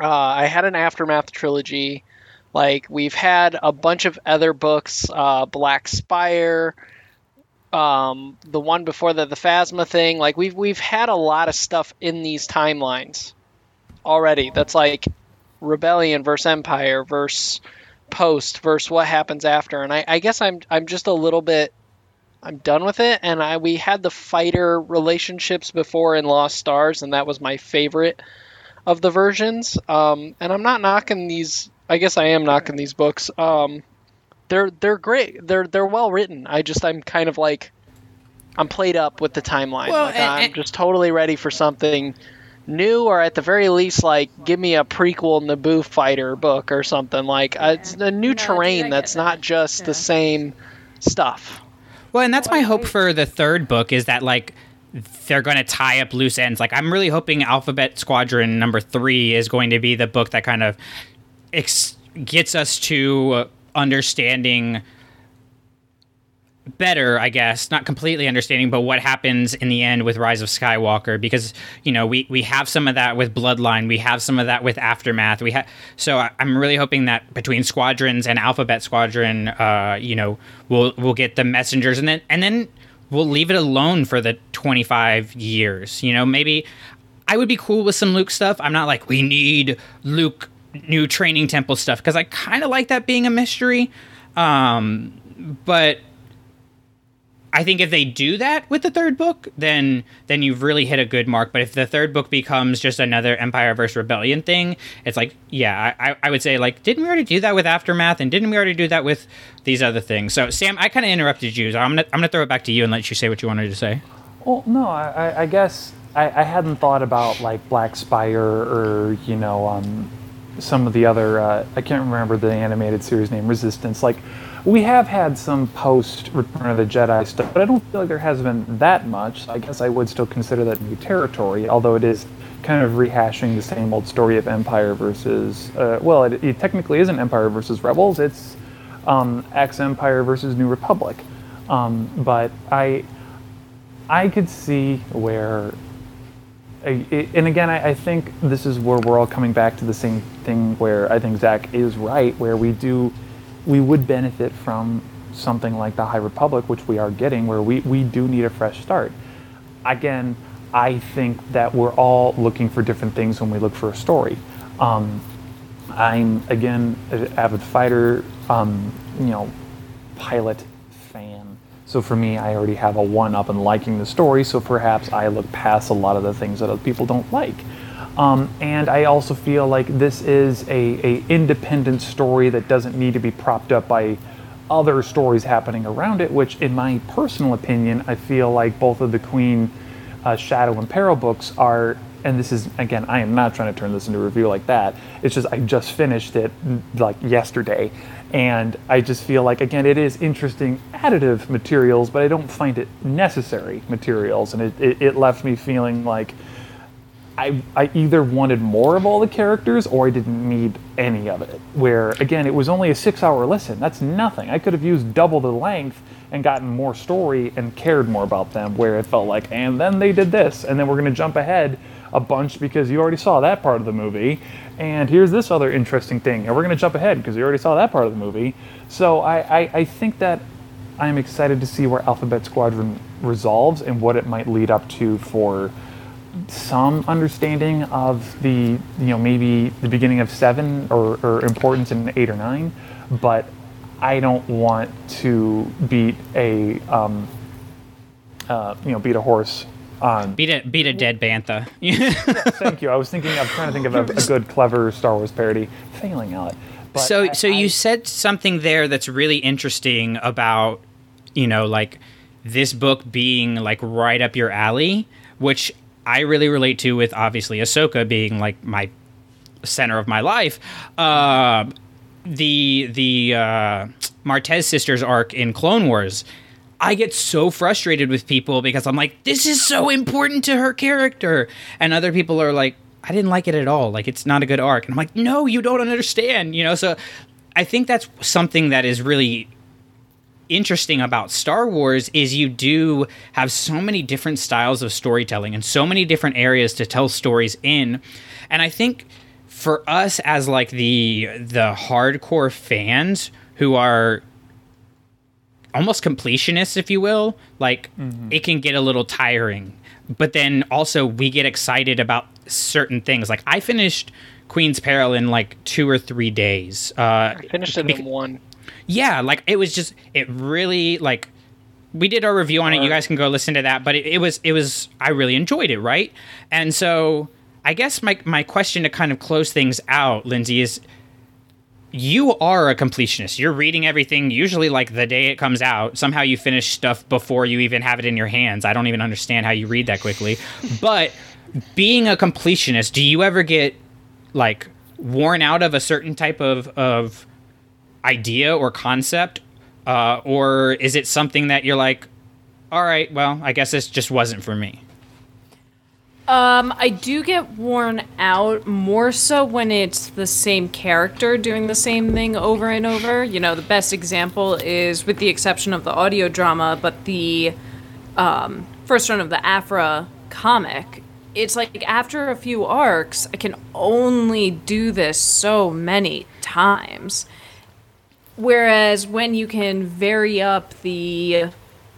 [0.00, 2.04] Uh, I had an Aftermath trilogy.
[2.54, 6.76] Like we've had a bunch of other books, uh, Black Spire,
[7.72, 10.18] um, the one before that, the Phasma thing.
[10.18, 13.32] Like we've we've had a lot of stuff in these timelines
[14.06, 14.52] already.
[14.54, 15.04] That's like
[15.60, 17.60] Rebellion versus Empire versus
[18.10, 19.82] post versus what happens after.
[19.82, 21.72] And I, I guess I'm I'm just a little bit
[22.42, 23.20] I'm done with it.
[23.22, 27.56] And I we had the fighter relationships before in Lost Stars, and that was my
[27.56, 28.20] favorite
[28.86, 29.78] of the versions.
[29.88, 31.70] Um, and I'm not knocking these.
[31.88, 33.30] I guess I am knocking these books.
[33.36, 33.82] Um,
[34.48, 35.46] they're they're great.
[35.46, 36.46] They're they're well written.
[36.46, 37.72] I just I'm kind of like
[38.56, 39.88] I'm played up with the timeline.
[39.88, 42.14] Well, like, and- I'm and- just totally ready for something
[42.70, 46.82] new, or at the very least, like give me a prequel Naboo fighter book or
[46.82, 47.24] something.
[47.24, 50.52] Like uh, it's a new terrain that's not just the same
[51.00, 51.60] stuff.
[52.12, 54.54] Well, and that's my hope for the third book is that like
[55.26, 56.58] they're going to tie up loose ends.
[56.58, 60.44] Like I'm really hoping Alphabet Squadron number three is going to be the book that
[60.44, 60.76] kind of
[61.52, 64.82] ex- gets us to uh, understanding
[66.78, 70.48] better, I guess, not completely understanding, but what happens in the end with Rise of
[70.48, 74.38] Skywalker because you know we we have some of that with Bloodline, we have some
[74.38, 75.66] of that with Aftermath, we have
[75.96, 80.38] so I- I'm really hoping that between Squadrons and Alphabet Squadron, uh, you know,
[80.68, 82.68] we'll we'll get the messengers and then and then
[83.10, 86.02] we'll leave it alone for the 25 years.
[86.02, 86.64] You know, maybe
[87.26, 88.56] I would be cool with some Luke stuff.
[88.60, 90.48] I'm not like we need Luke
[90.88, 93.90] new training temple stuff because I kind of like that being a mystery.
[94.36, 95.12] Um,
[95.64, 95.98] but
[97.52, 100.98] I think if they do that with the third book, then then you've really hit
[101.00, 101.52] a good mark.
[101.52, 105.94] But if the third book becomes just another Empire versus Rebellion thing, it's like, yeah,
[105.98, 108.56] I, I would say like, didn't we already do that with Aftermath, and didn't we
[108.56, 109.26] already do that with
[109.64, 110.32] these other things?
[110.32, 111.72] So Sam, I kind of interrupted you.
[111.72, 113.42] So I'm gonna I'm gonna throw it back to you and let you say what
[113.42, 114.00] you wanted to say.
[114.44, 119.34] Well, no, I, I- guess I, I hadn't thought about like Black Spire or you
[119.36, 120.08] know um,
[120.60, 121.40] some of the other.
[121.40, 124.02] Uh, I can't remember the animated series name, Resistance.
[124.02, 124.16] Like
[124.64, 128.08] we have had some post Return of the Jedi stuff, but I don't feel like
[128.08, 129.48] there has been that much.
[129.48, 132.26] I guess I would still consider that new territory, although it is
[132.62, 135.74] kind of rehashing the same old story of Empire versus.
[135.76, 138.18] Uh, well, it, it technically isn't Empire versus Rebels.
[138.18, 138.56] It's
[139.06, 141.16] um, Ex Empire versus New Republic.
[141.68, 143.04] Um, but I.
[144.08, 145.72] I could see where,
[146.84, 149.94] I- and again, I, I think this is where we're all coming back to the
[149.94, 150.74] same thing.
[150.78, 153.12] Where I think Zach is right, where we do,
[153.66, 157.80] we would benefit from something like the High Republic, which we are getting, where we
[157.80, 159.12] we do need a fresh start.
[159.84, 160.36] Again,
[160.72, 164.36] I think that we're all looking for different things when we look for a story.
[164.78, 165.20] Um,
[165.90, 169.50] I'm again an avid fighter, um, you know,
[170.16, 170.64] pilot
[171.12, 171.58] fan.
[171.86, 174.44] So for me, I already have a one up in liking the story.
[174.44, 177.56] So perhaps I look past a lot of the things that other people don't like.
[178.20, 183.14] Um, and I also feel like this is a, a independent story that doesn't need
[183.14, 184.18] to be propped up by
[184.70, 186.30] other stories happening around it.
[186.30, 189.70] Which, in my personal opinion, I feel like both of the Queen
[190.22, 193.80] uh, Shadow and Peril books are, and this is again, I am not trying to
[193.80, 194.96] turn this into a review like that.
[195.22, 196.52] It's just I just finished it
[196.96, 197.90] like yesterday,
[198.34, 202.76] and I just feel like again it is interesting additive materials, but I don't find
[202.76, 206.34] it necessary materials, and it, it, it left me feeling like
[207.40, 211.40] I, I either wanted more of all the characters or I didn't need any of
[211.40, 211.58] it.
[211.72, 213.80] Where, again, it was only a six hour listen.
[213.80, 214.50] That's nothing.
[214.50, 216.02] I could have used double the length
[216.32, 219.98] and gotten more story and cared more about them, where it felt like, and then
[219.98, 221.78] they did this, and then we're going to jump ahead
[222.12, 224.38] a bunch because you already saw that part of the movie,
[224.78, 227.58] and here's this other interesting thing, and we're going to jump ahead because you already
[227.58, 228.54] saw that part of the movie.
[228.88, 230.40] So I, I, I think that
[230.98, 235.16] I'm excited to see where Alphabet Squadron resolves and what it might lead up to
[235.18, 235.70] for
[236.48, 242.12] some understanding of the you know maybe the beginning of seven or, or importance in
[242.16, 242.72] eight or nine
[243.10, 243.46] but
[244.00, 247.26] i don't want to beat a um,
[248.48, 249.66] uh, you know beat a horse
[250.00, 251.68] on beat a beat a dead bantha.
[252.58, 252.88] Thank you.
[252.90, 255.68] I was thinking i'm trying to think of a, a good clever star wars parody.
[256.00, 256.54] Failing out.
[256.92, 260.80] but so I- so you said something there that's really interesting about
[261.34, 261.98] you know like
[262.44, 265.06] this book being like right up your alley
[265.38, 265.70] which
[266.10, 268.88] i really relate to with obviously ahsoka being like my
[269.62, 270.58] center of my life
[270.98, 271.64] uh,
[272.24, 273.86] the the uh,
[274.24, 276.24] martez sisters arc in clone wars
[276.80, 280.72] I get so frustrated with people because I'm like, this is so important to her
[280.72, 281.46] character.
[281.78, 282.74] And other people are like,
[283.04, 283.90] I didn't like it at all.
[283.90, 284.86] Like, it's not a good arc.
[284.86, 286.56] And I'm like, no, you don't understand.
[286.56, 286.96] You know, so
[287.54, 289.48] I think that's something that is really
[290.50, 295.64] interesting about Star Wars is you do have so many different styles of storytelling and
[295.64, 298.02] so many different areas to tell stories in.
[298.50, 299.06] And I think
[299.46, 304.22] for us as like the the hardcore fans who are
[305.74, 307.36] almost completionists, if you will.
[307.58, 307.90] Like
[308.30, 309.76] it can get a little tiring,
[310.18, 313.28] but then also we get excited about certain things.
[313.28, 314.12] Like I finished
[314.48, 316.92] Queen's Peril in like two or three days.
[316.98, 318.40] Uh, I finished it in one.
[318.86, 321.28] Yeah, like it was just it really like
[321.92, 322.82] we did our review on it.
[322.82, 325.34] You guys can go listen to that, but it, it was it was I really
[325.34, 326.12] enjoyed it, right?
[326.50, 327.28] And so
[327.64, 330.80] I guess my my question to kind of close things out, Lindsay, is
[331.92, 333.38] you are a completionist.
[333.38, 335.98] You're reading everything usually like the day it comes out.
[335.98, 338.64] Somehow you finish stuff before you even have it in your hands.
[338.64, 340.38] I don't even understand how you read that quickly.
[340.80, 341.10] but
[341.74, 343.74] being a completionist, do you ever get
[344.32, 344.68] like
[344.98, 347.26] worn out of a certain type of of
[348.04, 349.40] idea or concept
[349.86, 352.06] uh, or is it something that you're like
[352.72, 354.80] all right well i guess this just wasn't for me
[356.28, 361.74] Um, I do get worn out more so when it's the same character doing the
[361.74, 363.24] same thing over and over.
[363.24, 367.52] You know, the best example is, with the exception of the audio drama, but the
[368.16, 371.02] um, first run of the Aphra comic.
[371.34, 377.26] It's like after a few arcs, I can only do this so many times.
[378.36, 381.50] Whereas when you can vary up the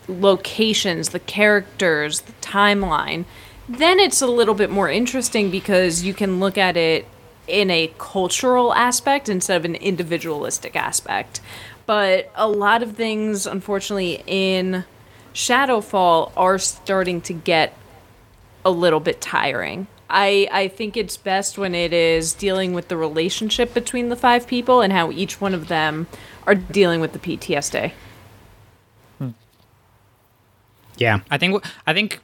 [0.09, 3.25] locations, the characters, the timeline,
[3.69, 7.07] then it's a little bit more interesting because you can look at it
[7.47, 11.41] in a cultural aspect instead of an individualistic aspect.
[11.87, 14.85] But a lot of things, unfortunately, in
[15.35, 17.77] Shadowfall are starting to get
[18.65, 19.87] a little bit tiring.
[20.13, 24.47] I, I think it's best when it is dealing with the relationship between the five
[24.47, 26.07] people and how each one of them
[26.47, 27.93] are dealing with the PTSD.
[30.99, 31.21] yeah.
[31.31, 32.21] I think i think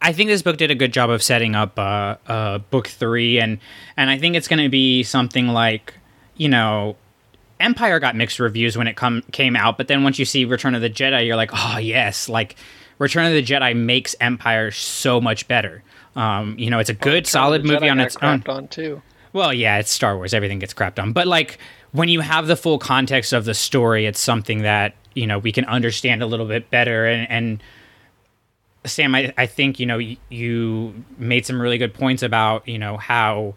[0.00, 3.38] i think this book did a good job of setting up uh, uh, book three
[3.38, 3.58] and
[3.96, 5.94] and i think it's going to be something like
[6.36, 6.96] you know
[7.60, 10.74] empire got mixed reviews when it come came out but then once you see return
[10.74, 12.56] of the jedi you're like oh yes like
[12.98, 15.82] return of the jedi makes empire so much better
[16.18, 19.00] um, you know it's a good solid movie Jedi on its own on too.
[19.32, 20.34] Well, yeah, it's Star Wars.
[20.34, 21.12] Everything gets crapped on.
[21.12, 21.58] But like
[21.92, 25.52] when you have the full context of the story, it's something that, you know, we
[25.52, 27.06] can understand a little bit better.
[27.06, 27.62] And, and
[28.84, 32.78] Sam, I, I think, you know, y- you made some really good points about, you
[32.78, 33.54] know, how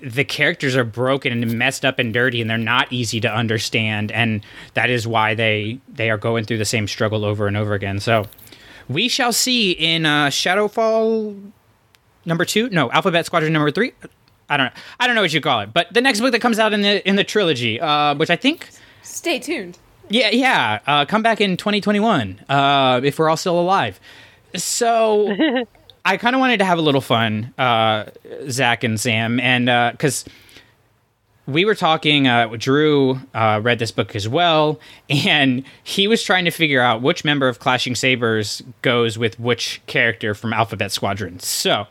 [0.00, 4.10] the characters are broken and messed up and dirty and they're not easy to understand.
[4.12, 7.74] And that is why they, they are going through the same struggle over and over
[7.74, 8.00] again.
[8.00, 8.26] So
[8.88, 11.50] we shall see in uh, Shadowfall
[12.24, 12.68] number two.
[12.70, 13.92] No, Alphabet Squadron number three.
[14.48, 14.80] I don't know.
[15.00, 16.82] I don't know what you call it, but the next book that comes out in
[16.82, 18.68] the in the trilogy, uh, which I think,
[19.02, 19.78] Stay tuned.
[20.10, 23.98] yeah, yeah, uh, come back in 2021 uh, if we're all still alive.
[24.54, 25.34] So
[26.04, 28.04] I kind of wanted to have a little fun, uh,
[28.50, 30.24] Zach and Sam, and because
[31.46, 34.80] we were talking, uh, Drew uh, read this book as well,
[35.10, 39.82] and he was trying to figure out which member of Clashing Sabers goes with which
[39.86, 41.38] character from Alphabet Squadron.
[41.40, 41.86] So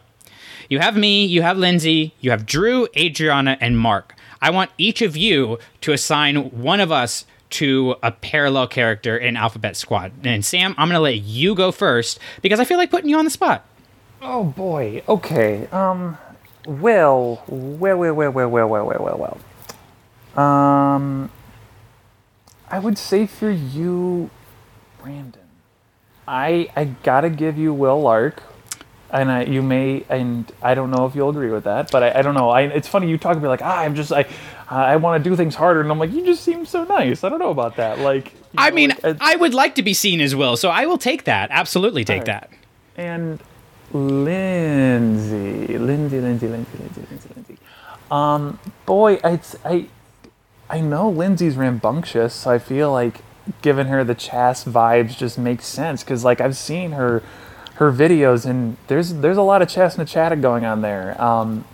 [0.70, 4.16] you have me, you have Lindsay, you have Drew, Adriana, and Mark.
[4.42, 9.38] I want each of you to assign one of us to a parallel character in
[9.38, 10.12] Alphabet Squad.
[10.24, 13.18] And Sam, I'm going to let you go first because I feel like putting you
[13.18, 13.64] on the spot.
[14.22, 15.04] Oh boy.
[15.08, 15.68] Okay.
[15.68, 16.18] Um.
[16.66, 17.44] Well.
[17.48, 17.98] Well.
[17.98, 18.14] Well.
[18.14, 18.32] Well.
[18.32, 18.50] Well.
[18.50, 18.68] Well.
[18.68, 19.00] Well.
[19.00, 19.38] Well.
[20.36, 20.44] Well.
[20.44, 21.30] Um.
[22.70, 24.30] I would say for you,
[25.02, 25.42] Brandon.
[26.28, 28.42] I I gotta give you Wyl Lark,
[29.12, 32.20] and I you may and I don't know if you'll agree with that, but I,
[32.20, 32.50] I don't know.
[32.50, 34.26] I it's funny you talk to me like ah I'm just I
[34.70, 37.24] I want to do things harder, and I'm like you just seem so nice.
[37.24, 38.00] I don't know about that.
[38.00, 41.26] Like I mean, I would like to be seen as Wyl, so I will take
[41.26, 41.50] that.
[41.52, 42.50] Absolutely take Alright.
[42.50, 42.50] that.
[42.98, 43.40] and
[43.92, 47.58] Lindsay, Lindsay, Lindsay, Lindsay, Lindsay, Lindsay, Lindsay.
[48.10, 49.88] Um, boy, it's I,
[50.70, 52.34] I know Lindsay's rambunctious.
[52.34, 53.22] So I feel like
[53.62, 57.22] giving her the Chass vibes just makes sense because like I've seen her,
[57.76, 61.22] her videos and there's there's a lot of Chass and Chatta going on there.
[61.22, 61.66] Um,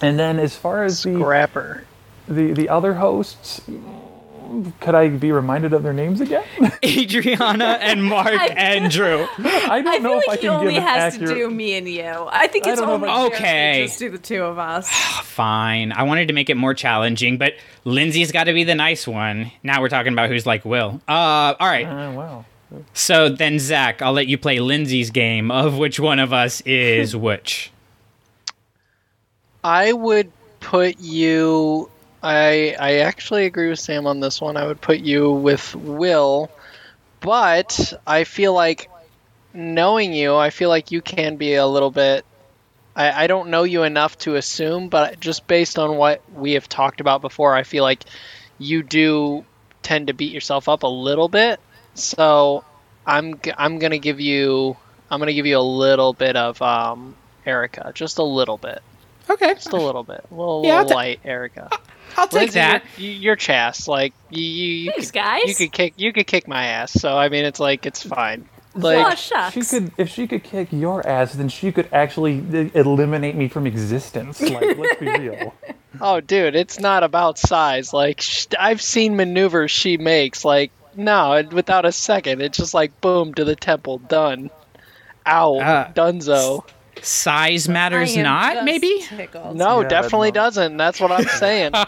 [0.00, 1.84] and then as far as the Scrapper.
[2.28, 3.60] the the other hosts,
[4.80, 6.44] could I be reminded of their names again?
[6.84, 9.26] Adriana and Mark and Drew.
[9.38, 11.28] I don't I know feel if like I he can only give an has accurate.
[11.30, 12.04] to do me and you.
[12.30, 13.86] I think it's don't know only if I- fair Okay.
[13.86, 14.88] Just do the two of us.
[15.24, 15.92] Fine.
[15.92, 17.54] I wanted to make it more challenging, but
[17.84, 19.50] Lindsay's got to be the nice one.
[19.62, 21.00] Now we're talking about who's like Wyl.
[21.08, 21.12] Uh,
[21.58, 21.86] all right.
[21.86, 22.44] Oh, wow.
[22.94, 27.14] So then, Zach, I'll let you play Lindsay's game of which one of us is
[27.16, 27.70] which.
[29.62, 31.90] I would put you.
[32.26, 34.56] I I actually agree with Sam on this one.
[34.56, 36.50] I would put you with Wyl,
[37.20, 38.90] but I feel like
[39.54, 42.24] knowing you, I feel like you can be a little bit.
[42.96, 46.68] I, I don't know you enough to assume, but just based on what we have
[46.68, 48.02] talked about before, I feel like
[48.58, 49.44] you do
[49.82, 51.60] tend to beat yourself up a little bit.
[51.94, 52.64] So
[53.06, 54.76] I'm I'm gonna give you
[55.10, 57.14] I'm gonna give you a little bit of um,
[57.46, 58.82] Yrica, just a little bit.
[59.28, 59.54] Okay.
[59.54, 60.24] Just a little bit.
[60.30, 61.70] A little, Yeah, little ta- light, Yrica.
[62.16, 62.84] I'll take Lindsay, that.
[62.96, 63.88] You're, you're Chass.
[63.88, 65.42] Like you, you, you Thanks, could, guys.
[65.46, 65.94] You could kick.
[65.96, 66.92] You could kick my ass.
[66.92, 68.48] So I mean, it's like it's fine.
[68.74, 69.52] oh, Like shucks.
[69.54, 73.48] She could, if she could kick your ass, then she could actually e- eliminate me
[73.48, 74.40] from existence.
[74.40, 75.54] Like, let's be real.
[76.00, 77.92] oh, dude, it's not about size.
[77.92, 80.44] Like sh- I've seen maneuvers she makes.
[80.44, 84.48] Like no, it- without a second, it's just like boom to the temple, done.
[85.26, 86.64] Ow, Uh, Dunzo.
[87.02, 88.98] Size matters not, maybe?
[89.00, 89.56] tickled.
[89.56, 90.34] No, Yeah, definitely no.
[90.34, 90.76] doesn't.
[90.76, 91.72] That's what I'm saying.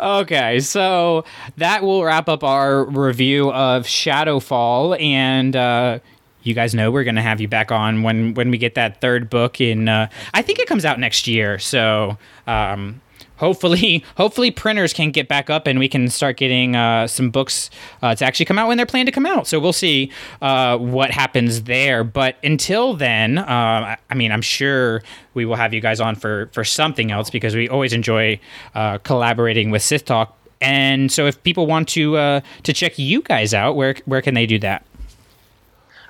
[0.00, 1.24] Okay, so
[1.56, 5.98] that will wrap up our review of Shadowfall, and uh,
[6.42, 9.00] you guys know we're going to have you back on when when we get that
[9.00, 9.88] third book in.
[9.88, 12.16] Uh, I think it comes out next year, so
[12.46, 13.00] um,
[13.36, 17.70] hopefully, hopefully printers can get back up and we can start getting uh, some books
[18.02, 19.46] uh, to actually come out when they're planned to come out.
[19.46, 20.10] So we'll see
[20.42, 22.04] uh, what happens there.
[22.04, 25.02] But until then, uh, I- I mean, I'm sure
[25.34, 28.38] we will have you guys on for for something else because we always enjoy
[28.74, 30.36] uh, collaborating with Sith Talk.
[30.60, 34.34] And so, if people want to uh, to check you guys out, where where can
[34.34, 34.84] they do that?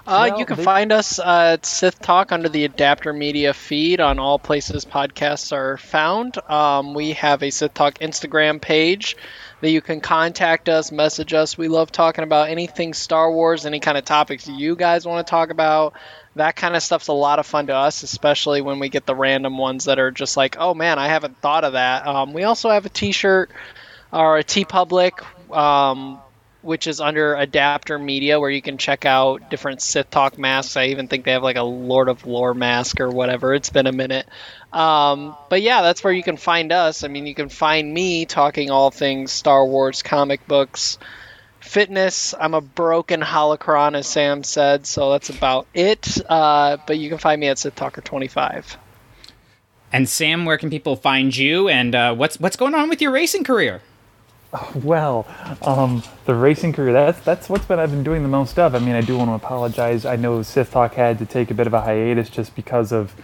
[0.06, 3.54] Uh, Well, you can they- find us uh, at Sith Talk under the Adapter Media
[3.54, 6.36] feed on all places podcasts are found.
[6.50, 9.16] Um, we have a Sith Talk Instagram page
[9.62, 11.56] that you can contact us, message us.
[11.56, 15.30] We love talking about anything Star Wars, any kind of topics you guys want to
[15.30, 15.94] talk about.
[16.36, 19.14] That kind of stuff's a lot of fun to us, especially when we get the
[19.14, 22.06] random ones that are just like, oh man, I haven't thought of that.
[22.06, 23.50] Um, we also have a t shirt
[24.12, 25.24] or a TeePublic.
[25.56, 26.18] Um,
[26.64, 30.76] which is under Adapter Media, where you can check out different Sith Talk masks.
[30.76, 33.54] I even think they have like a Lord of Lore mask or whatever.
[33.54, 34.26] It's been a minute.
[34.72, 37.04] Um, but yeah, that's where you can find us.
[37.04, 40.98] I mean, you can find me talking all things Star Wars, comic books,
[41.60, 42.34] fitness.
[42.38, 46.18] I'm a broken holocron, as Sam said, so that's about it.
[46.28, 48.78] Uh, but you can find me at Sith Talker 25.
[49.92, 51.68] And Sam, where can people find you?
[51.68, 53.80] And uh, what's what's going on with your racing career?
[54.82, 55.26] Well,
[55.62, 58.74] um, the racing career, that's, that's what's been I've been doing the most of.
[58.74, 60.04] I mean, I do want to apologize.
[60.04, 63.14] I know Sith Talk had to take a bit of a hiatus just because of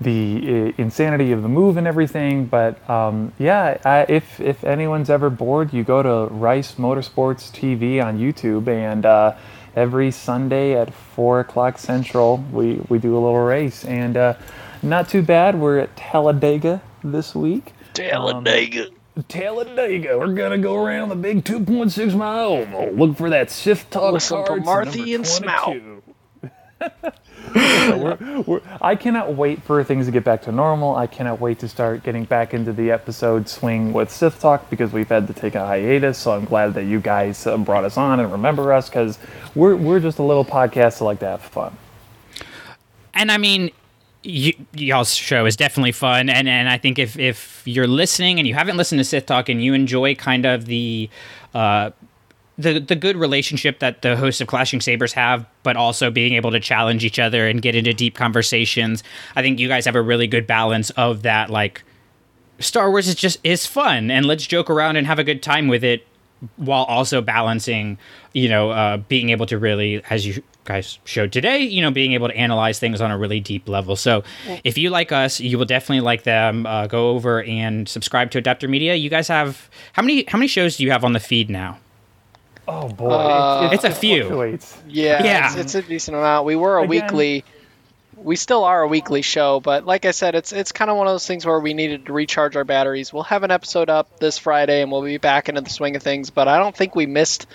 [0.00, 2.46] the uh, insanity of the move and everything.
[2.46, 8.04] But um, yeah, I, if, if anyone's ever bored, you go to Rice Motorsports TV
[8.04, 9.36] on YouTube, and uh,
[9.76, 13.84] every Sunday at 4 o'clock Central, we, we do a little race.
[13.84, 14.34] And uh,
[14.82, 15.58] not too bad.
[15.58, 17.72] We're at Talladega this week.
[17.94, 18.88] Talladega.
[19.28, 20.18] Talladega.
[20.18, 22.90] We're gonna go around the big 2.6 mile oval.
[22.92, 25.64] Look for that Sith Talk Listen for cards, Marthy and Smout.
[25.64, 26.02] 22.
[27.54, 30.96] we're, we're, I cannot wait for things to get back to normal.
[30.96, 34.92] I cannot wait to start getting back into the episode swing with Sith Talk because
[34.92, 36.18] we've had to take a hiatus.
[36.18, 39.18] So I'm glad that you guys uh, brought us on and remember us because
[39.54, 41.76] we're, we're just a little podcast that like to have fun.
[43.14, 43.70] and I mean,
[44.24, 48.48] y- y'all's show is definitely fun, and and I think if if you're listening and
[48.48, 51.08] you haven't listened to Sith Talk and you enjoy kind of the
[51.54, 51.90] uh,
[52.58, 56.50] the the good relationship that the hosts of Clashing Sabers have, but also being able
[56.50, 59.02] to challenge each other and get into deep conversations.
[59.36, 61.50] I think you guys have a really good balance of that.
[61.50, 61.82] Like
[62.58, 65.68] Star Wars is just is fun, and let's joke around and have a good time
[65.68, 66.06] with it,
[66.56, 67.98] while also balancing,
[68.32, 72.12] you know, uh, being able to really, as you guys showed today, you know, being
[72.12, 73.96] able to analyze things on a really deep level.
[73.96, 74.24] So,
[74.64, 76.66] if you like us, you will definitely like them.
[76.66, 78.94] Uh, go over and subscribe to Adapter Media.
[78.94, 81.78] You guys have how many how many shows do you have on the feed now?
[82.66, 84.22] Oh boy, Uh, It's a few.
[84.22, 84.78] fluctuates.
[84.88, 85.46] Yeah, Yeah.
[85.48, 86.46] It's, it's a decent amount.
[86.46, 87.44] We were a Again- weekly.
[88.16, 91.06] We still are a weekly show, but like I said, it's it's kind of one
[91.08, 93.12] of those things where we needed to recharge our batteries.
[93.12, 96.02] We'll have an episode up this Friday, and we'll be back into the swing of
[96.02, 96.30] things.
[96.30, 97.46] But I don't think we missed,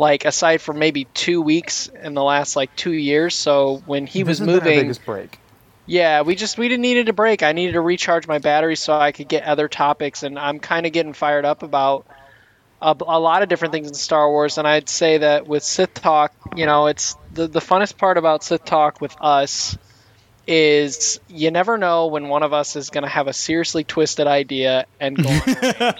[0.00, 3.36] like, aside from maybe two weeks in the last like two years.
[3.36, 5.40] So when he This was has been our moving, biggest break.
[5.86, 7.42] yeah, we just we didn't needed a break.
[7.42, 10.86] I needed to recharge my battery so I could get other topics, and I'm kind
[10.86, 12.06] of getting fired up about
[12.82, 14.58] a, a lot of different things in Star Wars.
[14.58, 18.44] And I'd say that with Sith Talk, you know, it's the the funnest part about
[18.44, 19.78] Sith Talk with us
[20.50, 24.26] is you never know when one of us is going to have a seriously twisted
[24.26, 25.28] idea and go.
[25.28, 25.96] on a rant.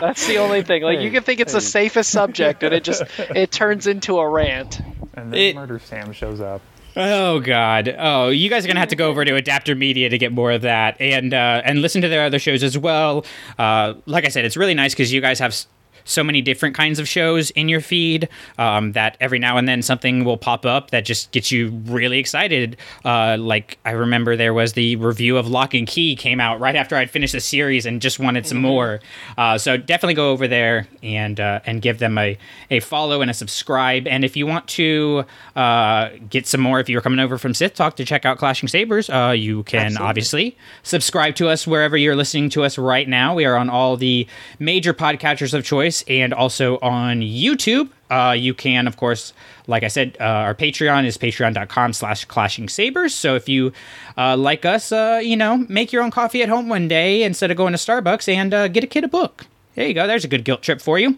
[0.00, 0.82] That's the only thing.
[0.82, 1.64] Like you can think it's the Hey.
[1.88, 4.80] safest subject, and it just it turns into a rant.
[5.14, 6.60] And then It- Murder Sam shows up.
[6.96, 7.94] Oh God!
[7.98, 10.52] Oh, you guys are gonna have to go over to Adapter Media to get more
[10.52, 13.24] of that, and uh, and listen to their other shows as well.
[13.58, 15.66] Uh, like I said, it's really nice because you guys have s-
[16.04, 18.28] so many different kinds of shows in your feed
[18.58, 22.18] um, that every now and then something will pop up that just gets you really
[22.18, 22.76] excited.
[23.04, 26.76] Uh, like I remember there was the review of Locke and Key came out right
[26.76, 29.00] after I'd finished the series and just wanted some more.
[29.38, 32.36] Uh, so definitely go over there and uh, and give them a,
[32.70, 34.06] a follow and a subscribe.
[34.06, 35.24] And if you want to
[35.56, 38.68] uh, get some more, if you're coming over from Sith Talk to check out Clashing
[38.68, 43.34] Sabers, uh, you can obviously subscribe to us wherever you're listening to us right now.
[43.34, 44.26] We are on all the
[44.58, 47.90] major podcatchers of choice and also on YouTube.
[48.10, 49.32] Uh, you can, of course,
[49.66, 53.14] like I said, uh, our Patreon is patreon.com slash clashing sabers.
[53.14, 53.72] So if you
[54.16, 57.50] uh, like us, uh, you know, make your own coffee at home one day instead
[57.50, 59.46] of going to Starbucks and uh, get a kid a book.
[59.74, 60.06] There you go.
[60.06, 61.16] There's a good guilt trip for you.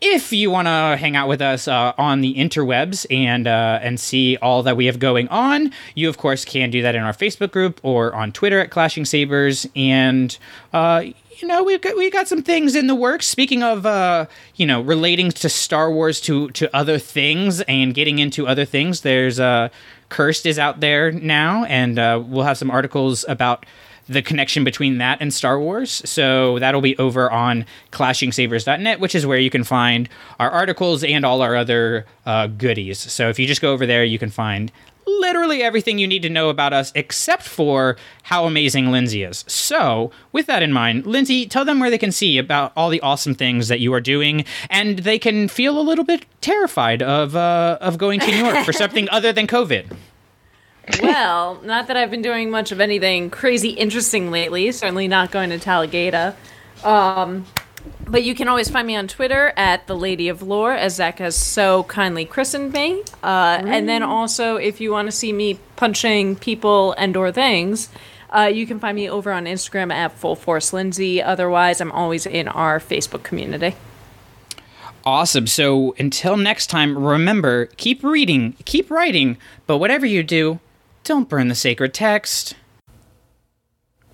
[0.00, 3.98] If you want to hang out with us uh, on the interwebs and uh, and
[3.98, 7.12] see all that we have going on, you of course can do that in our
[7.12, 9.66] Facebook group or on Twitter at Clashing Sabers.
[9.74, 10.36] And
[10.72, 11.06] uh,
[11.38, 13.26] you know we've got we got some things in the works.
[13.26, 18.20] Speaking of uh, you know relating to Star Wars to to other things and getting
[18.20, 19.70] into other things, there's uh,
[20.08, 23.66] Cursed is out there now, and uh, we'll have some articles about
[24.08, 26.02] the connection between that and Star Wars.
[26.04, 30.08] So that'll be over on clashingsabers.net, which is where you can find
[30.40, 32.98] our articles and all our other uh, goodies.
[32.98, 34.72] So if you just go over there, you can find
[35.08, 39.44] literally everything you need to know about us except for how amazing Lindsay is.
[39.48, 43.00] So, with that in mind, Lindsay, tell them where they can see about all the
[43.00, 47.34] awesome things that you are doing and they can feel a little bit terrified of
[47.34, 49.96] uh, of going to New York for something other than COVID.
[51.02, 54.70] Well, not that I've been doing much of anything crazy interesting lately.
[54.72, 56.36] Certainly not going to Talladega.
[56.84, 57.46] Um,
[58.06, 61.18] but you can always find me on Twitter at the Lady of Lore, as Zach
[61.18, 63.02] has so kindly christened me.
[63.22, 67.88] Uh, and then also, if you want to see me punching people and/or things,
[68.30, 71.22] uh, you can find me over on Instagram at Full Force Lindsay.
[71.22, 73.74] Otherwise, I'm always in our Facebook community.
[75.04, 75.46] Awesome.
[75.46, 80.60] So until next time, remember keep reading, keep writing, but whatever you do,
[81.08, 82.54] don't burn the sacred text.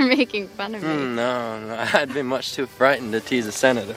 [0.08, 0.88] You're making fun of me.
[0.88, 3.96] Mm, no, no, I'd be much too frightened to tease a senator.